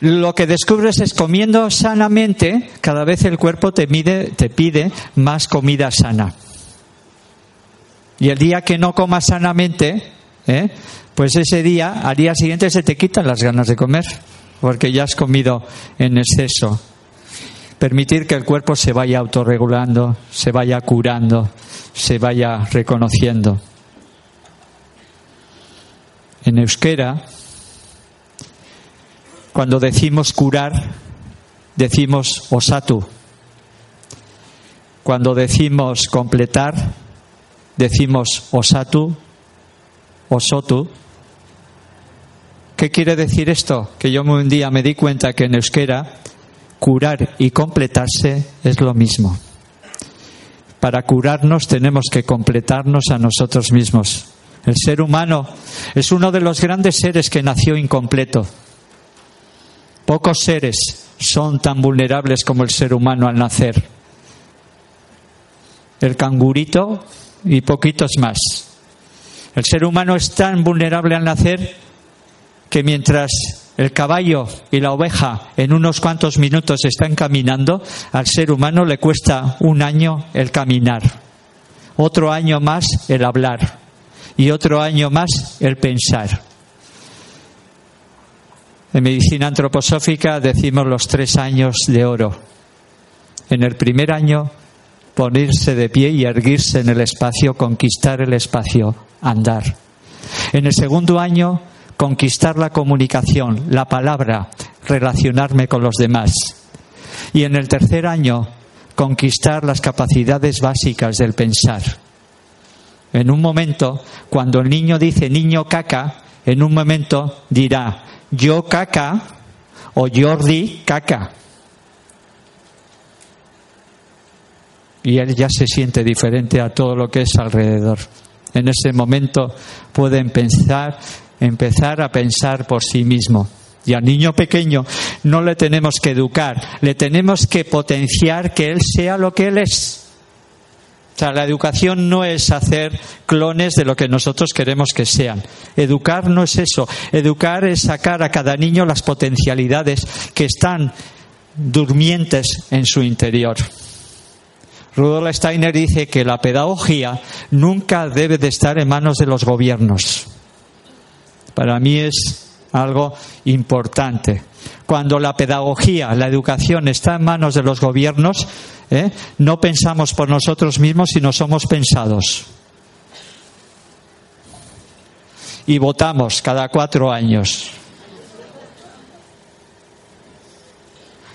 Lo 0.00 0.34
que 0.34 0.46
descubres 0.46 1.00
es 1.00 1.14
comiendo 1.14 1.70
sanamente, 1.70 2.70
cada 2.80 3.04
vez 3.04 3.24
el 3.24 3.38
cuerpo 3.38 3.72
te, 3.72 3.86
te 3.86 4.50
pide 4.50 4.90
más 5.14 5.46
comida 5.48 5.90
sana. 5.90 6.34
Y 8.18 8.30
el 8.30 8.38
día 8.38 8.62
que 8.62 8.78
no 8.78 8.94
comas 8.94 9.26
sanamente, 9.26 10.02
¿eh? 10.46 10.70
pues 11.14 11.36
ese 11.36 11.62
día, 11.62 12.02
al 12.02 12.16
día 12.16 12.34
siguiente 12.34 12.70
se 12.70 12.82
te 12.82 12.96
quitan 12.96 13.26
las 13.26 13.42
ganas 13.42 13.66
de 13.66 13.76
comer, 13.76 14.04
porque 14.62 14.92
ya 14.92 15.02
has 15.02 15.16
comido 15.16 15.66
en 15.98 16.18
exceso. 16.18 16.80
Permitir 17.80 18.28
que 18.28 18.36
el 18.36 18.44
cuerpo 18.44 18.76
se 18.76 18.92
vaya 18.92 19.18
autorregulando, 19.18 20.16
se 20.30 20.52
vaya 20.52 20.80
curando, 20.80 21.50
se 21.92 22.18
vaya 22.18 22.64
reconociendo. 22.70 23.60
En 26.44 26.58
euskera, 26.58 27.24
cuando 29.52 29.80
decimos 29.80 30.32
curar, 30.32 30.72
decimos 31.74 32.44
osatu. 32.50 33.04
Cuando 35.02 35.34
decimos 35.34 36.06
completar, 36.06 36.76
decimos 37.76 38.44
osatu, 38.52 39.16
osotu. 40.28 40.88
¿Qué 42.82 42.90
quiere 42.90 43.14
decir 43.14 43.48
esto? 43.48 43.90
Que 43.96 44.10
yo 44.10 44.22
un 44.22 44.48
día 44.48 44.68
me 44.68 44.82
di 44.82 44.96
cuenta 44.96 45.34
que 45.34 45.44
en 45.44 45.54
euskera 45.54 46.14
curar 46.80 47.36
y 47.38 47.52
completarse 47.52 48.44
es 48.64 48.80
lo 48.80 48.92
mismo. 48.92 49.38
Para 50.80 51.04
curarnos 51.04 51.68
tenemos 51.68 52.06
que 52.10 52.24
completarnos 52.24 53.04
a 53.12 53.18
nosotros 53.18 53.70
mismos. 53.70 54.24
El 54.66 54.74
ser 54.76 55.00
humano 55.00 55.46
es 55.94 56.10
uno 56.10 56.32
de 56.32 56.40
los 56.40 56.60
grandes 56.60 56.96
seres 56.96 57.30
que 57.30 57.40
nació 57.40 57.76
incompleto. 57.76 58.44
Pocos 60.04 60.40
seres 60.40 61.06
son 61.20 61.60
tan 61.60 61.80
vulnerables 61.80 62.42
como 62.44 62.64
el 62.64 62.70
ser 62.70 62.94
humano 62.94 63.28
al 63.28 63.38
nacer. 63.38 63.80
El 66.00 66.16
cangurito 66.16 67.04
y 67.44 67.60
poquitos 67.60 68.10
más. 68.18 68.38
El 69.54 69.64
ser 69.64 69.84
humano 69.84 70.16
es 70.16 70.32
tan 70.32 70.64
vulnerable 70.64 71.14
al 71.14 71.22
nacer 71.22 71.91
que 72.72 72.82
mientras 72.82 73.30
el 73.76 73.92
caballo 73.92 74.48
y 74.70 74.80
la 74.80 74.92
oveja 74.92 75.50
en 75.58 75.74
unos 75.74 76.00
cuantos 76.00 76.38
minutos 76.38 76.80
están 76.86 77.14
caminando, 77.14 77.82
al 78.12 78.26
ser 78.26 78.50
humano 78.50 78.86
le 78.86 78.96
cuesta 78.96 79.58
un 79.60 79.82
año 79.82 80.24
el 80.32 80.50
caminar, 80.50 81.02
otro 81.96 82.32
año 82.32 82.60
más 82.60 82.86
el 83.10 83.26
hablar 83.26 83.78
y 84.38 84.50
otro 84.50 84.80
año 84.80 85.10
más 85.10 85.58
el 85.60 85.76
pensar. 85.76 86.40
En 88.94 89.02
medicina 89.02 89.48
antroposófica 89.48 90.40
decimos 90.40 90.86
los 90.86 91.06
tres 91.06 91.36
años 91.36 91.76
de 91.88 92.06
oro. 92.06 92.34
En 93.50 93.64
el 93.64 93.76
primer 93.76 94.14
año, 94.14 94.50
ponerse 95.12 95.74
de 95.74 95.90
pie 95.90 96.08
y 96.08 96.24
erguirse 96.24 96.80
en 96.80 96.88
el 96.88 97.02
espacio, 97.02 97.52
conquistar 97.52 98.22
el 98.22 98.32
espacio, 98.32 98.94
andar. 99.20 99.76
En 100.54 100.64
el 100.64 100.72
segundo 100.72 101.20
año, 101.20 101.60
conquistar 102.02 102.58
la 102.58 102.70
comunicación, 102.70 103.66
la 103.68 103.84
palabra, 103.84 104.50
relacionarme 104.88 105.68
con 105.68 105.84
los 105.84 105.94
demás. 105.94 106.32
Y 107.32 107.44
en 107.44 107.54
el 107.54 107.68
tercer 107.68 108.08
año, 108.08 108.48
conquistar 108.96 109.62
las 109.62 109.80
capacidades 109.80 110.58
básicas 110.60 111.18
del 111.18 111.34
pensar. 111.34 111.80
En 113.12 113.30
un 113.30 113.40
momento, 113.40 114.02
cuando 114.28 114.58
el 114.58 114.68
niño 114.68 114.98
dice 114.98 115.30
niño 115.30 115.66
caca, 115.66 116.24
en 116.44 116.64
un 116.64 116.74
momento 116.74 117.44
dirá 117.48 118.02
yo 118.32 118.64
caca 118.64 119.22
o 119.94 120.08
Jordi 120.12 120.82
caca. 120.84 121.30
Y 125.04 125.18
él 125.18 125.36
ya 125.36 125.46
se 125.48 125.68
siente 125.68 126.02
diferente 126.02 126.60
a 126.60 126.74
todo 126.74 126.96
lo 126.96 127.08
que 127.08 127.20
es 127.20 127.30
alrededor. 127.38 128.00
En 128.54 128.68
ese 128.68 128.92
momento 128.92 129.54
puede 129.92 130.18
empezar, 130.18 130.98
empezar 131.44 132.00
a 132.00 132.10
pensar 132.10 132.66
por 132.66 132.82
sí 132.82 133.04
mismo. 133.04 133.48
Y 133.84 133.94
al 133.94 134.04
niño 134.04 134.32
pequeño 134.32 134.84
no 135.24 135.42
le 135.42 135.56
tenemos 135.56 135.96
que 136.00 136.10
educar, 136.10 136.78
le 136.80 136.94
tenemos 136.94 137.46
que 137.46 137.64
potenciar 137.64 138.54
que 138.54 138.70
él 138.70 138.78
sea 138.80 139.18
lo 139.18 139.34
que 139.34 139.48
él 139.48 139.58
es. 139.58 139.98
O 141.14 141.18
sea, 141.18 141.32
la 141.32 141.44
educación 141.44 142.08
no 142.08 142.24
es 142.24 142.50
hacer 142.50 142.98
clones 143.26 143.74
de 143.74 143.84
lo 143.84 143.96
que 143.96 144.08
nosotros 144.08 144.52
queremos 144.54 144.90
que 144.94 145.04
sean. 145.04 145.42
Educar 145.76 146.28
no 146.28 146.42
es 146.42 146.56
eso. 146.56 146.88
Educar 147.12 147.64
es 147.64 147.82
sacar 147.82 148.22
a 148.22 148.30
cada 148.30 148.56
niño 148.56 148.86
las 148.86 149.02
potencialidades 149.02 150.06
que 150.32 150.46
están 150.46 150.92
durmientes 151.54 152.64
en 152.70 152.86
su 152.86 153.02
interior. 153.02 153.56
Rudolf 154.96 155.34
Steiner 155.36 155.72
dice 155.72 156.06
que 156.06 156.24
la 156.24 156.38
pedagogía 156.38 157.20
nunca 157.50 158.08
debe 158.08 158.38
de 158.38 158.48
estar 158.48 158.78
en 158.78 158.88
manos 158.88 159.16
de 159.18 159.26
los 159.26 159.44
gobiernos. 159.44 160.26
Para 161.54 161.78
mí 161.80 161.98
es 161.98 162.50
algo 162.72 163.14
importante. 163.44 164.42
Cuando 164.86 165.18
la 165.18 165.34
pedagogía, 165.34 166.14
la 166.14 166.26
educación 166.26 166.88
está 166.88 167.16
en 167.16 167.24
manos 167.24 167.54
de 167.54 167.62
los 167.62 167.80
gobiernos, 167.80 168.46
¿eh? 168.90 169.10
no 169.38 169.60
pensamos 169.60 170.14
por 170.14 170.28
nosotros 170.28 170.78
mismos, 170.78 171.10
sino 171.12 171.32
somos 171.32 171.66
pensados. 171.66 172.46
Y 175.66 175.78
votamos 175.78 176.42
cada 176.42 176.68
cuatro 176.68 177.12
años. 177.12 177.70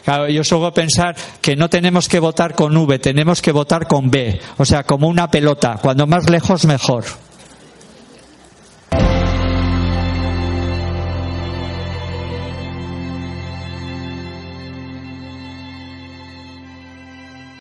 Claro, 0.03 0.29
yo 0.29 0.43
suelo 0.43 0.73
pensar 0.73 1.15
que 1.41 1.57
no 1.57 1.69
tenemos 1.69 2.07
que 2.07 2.19
votar 2.19 2.55
con 2.55 2.75
V, 2.77 2.99
tenemos 2.99 3.41
que 3.41 3.51
votar 3.51 3.87
con 3.87 4.09
B, 4.09 4.39
o 4.57 4.63
sea, 4.63 4.83
como 4.83 5.09
una 5.09 5.29
pelota, 5.29 5.79
cuando 5.81 6.07
más 6.07 6.29
lejos 6.29 6.65
mejor. 6.65 7.03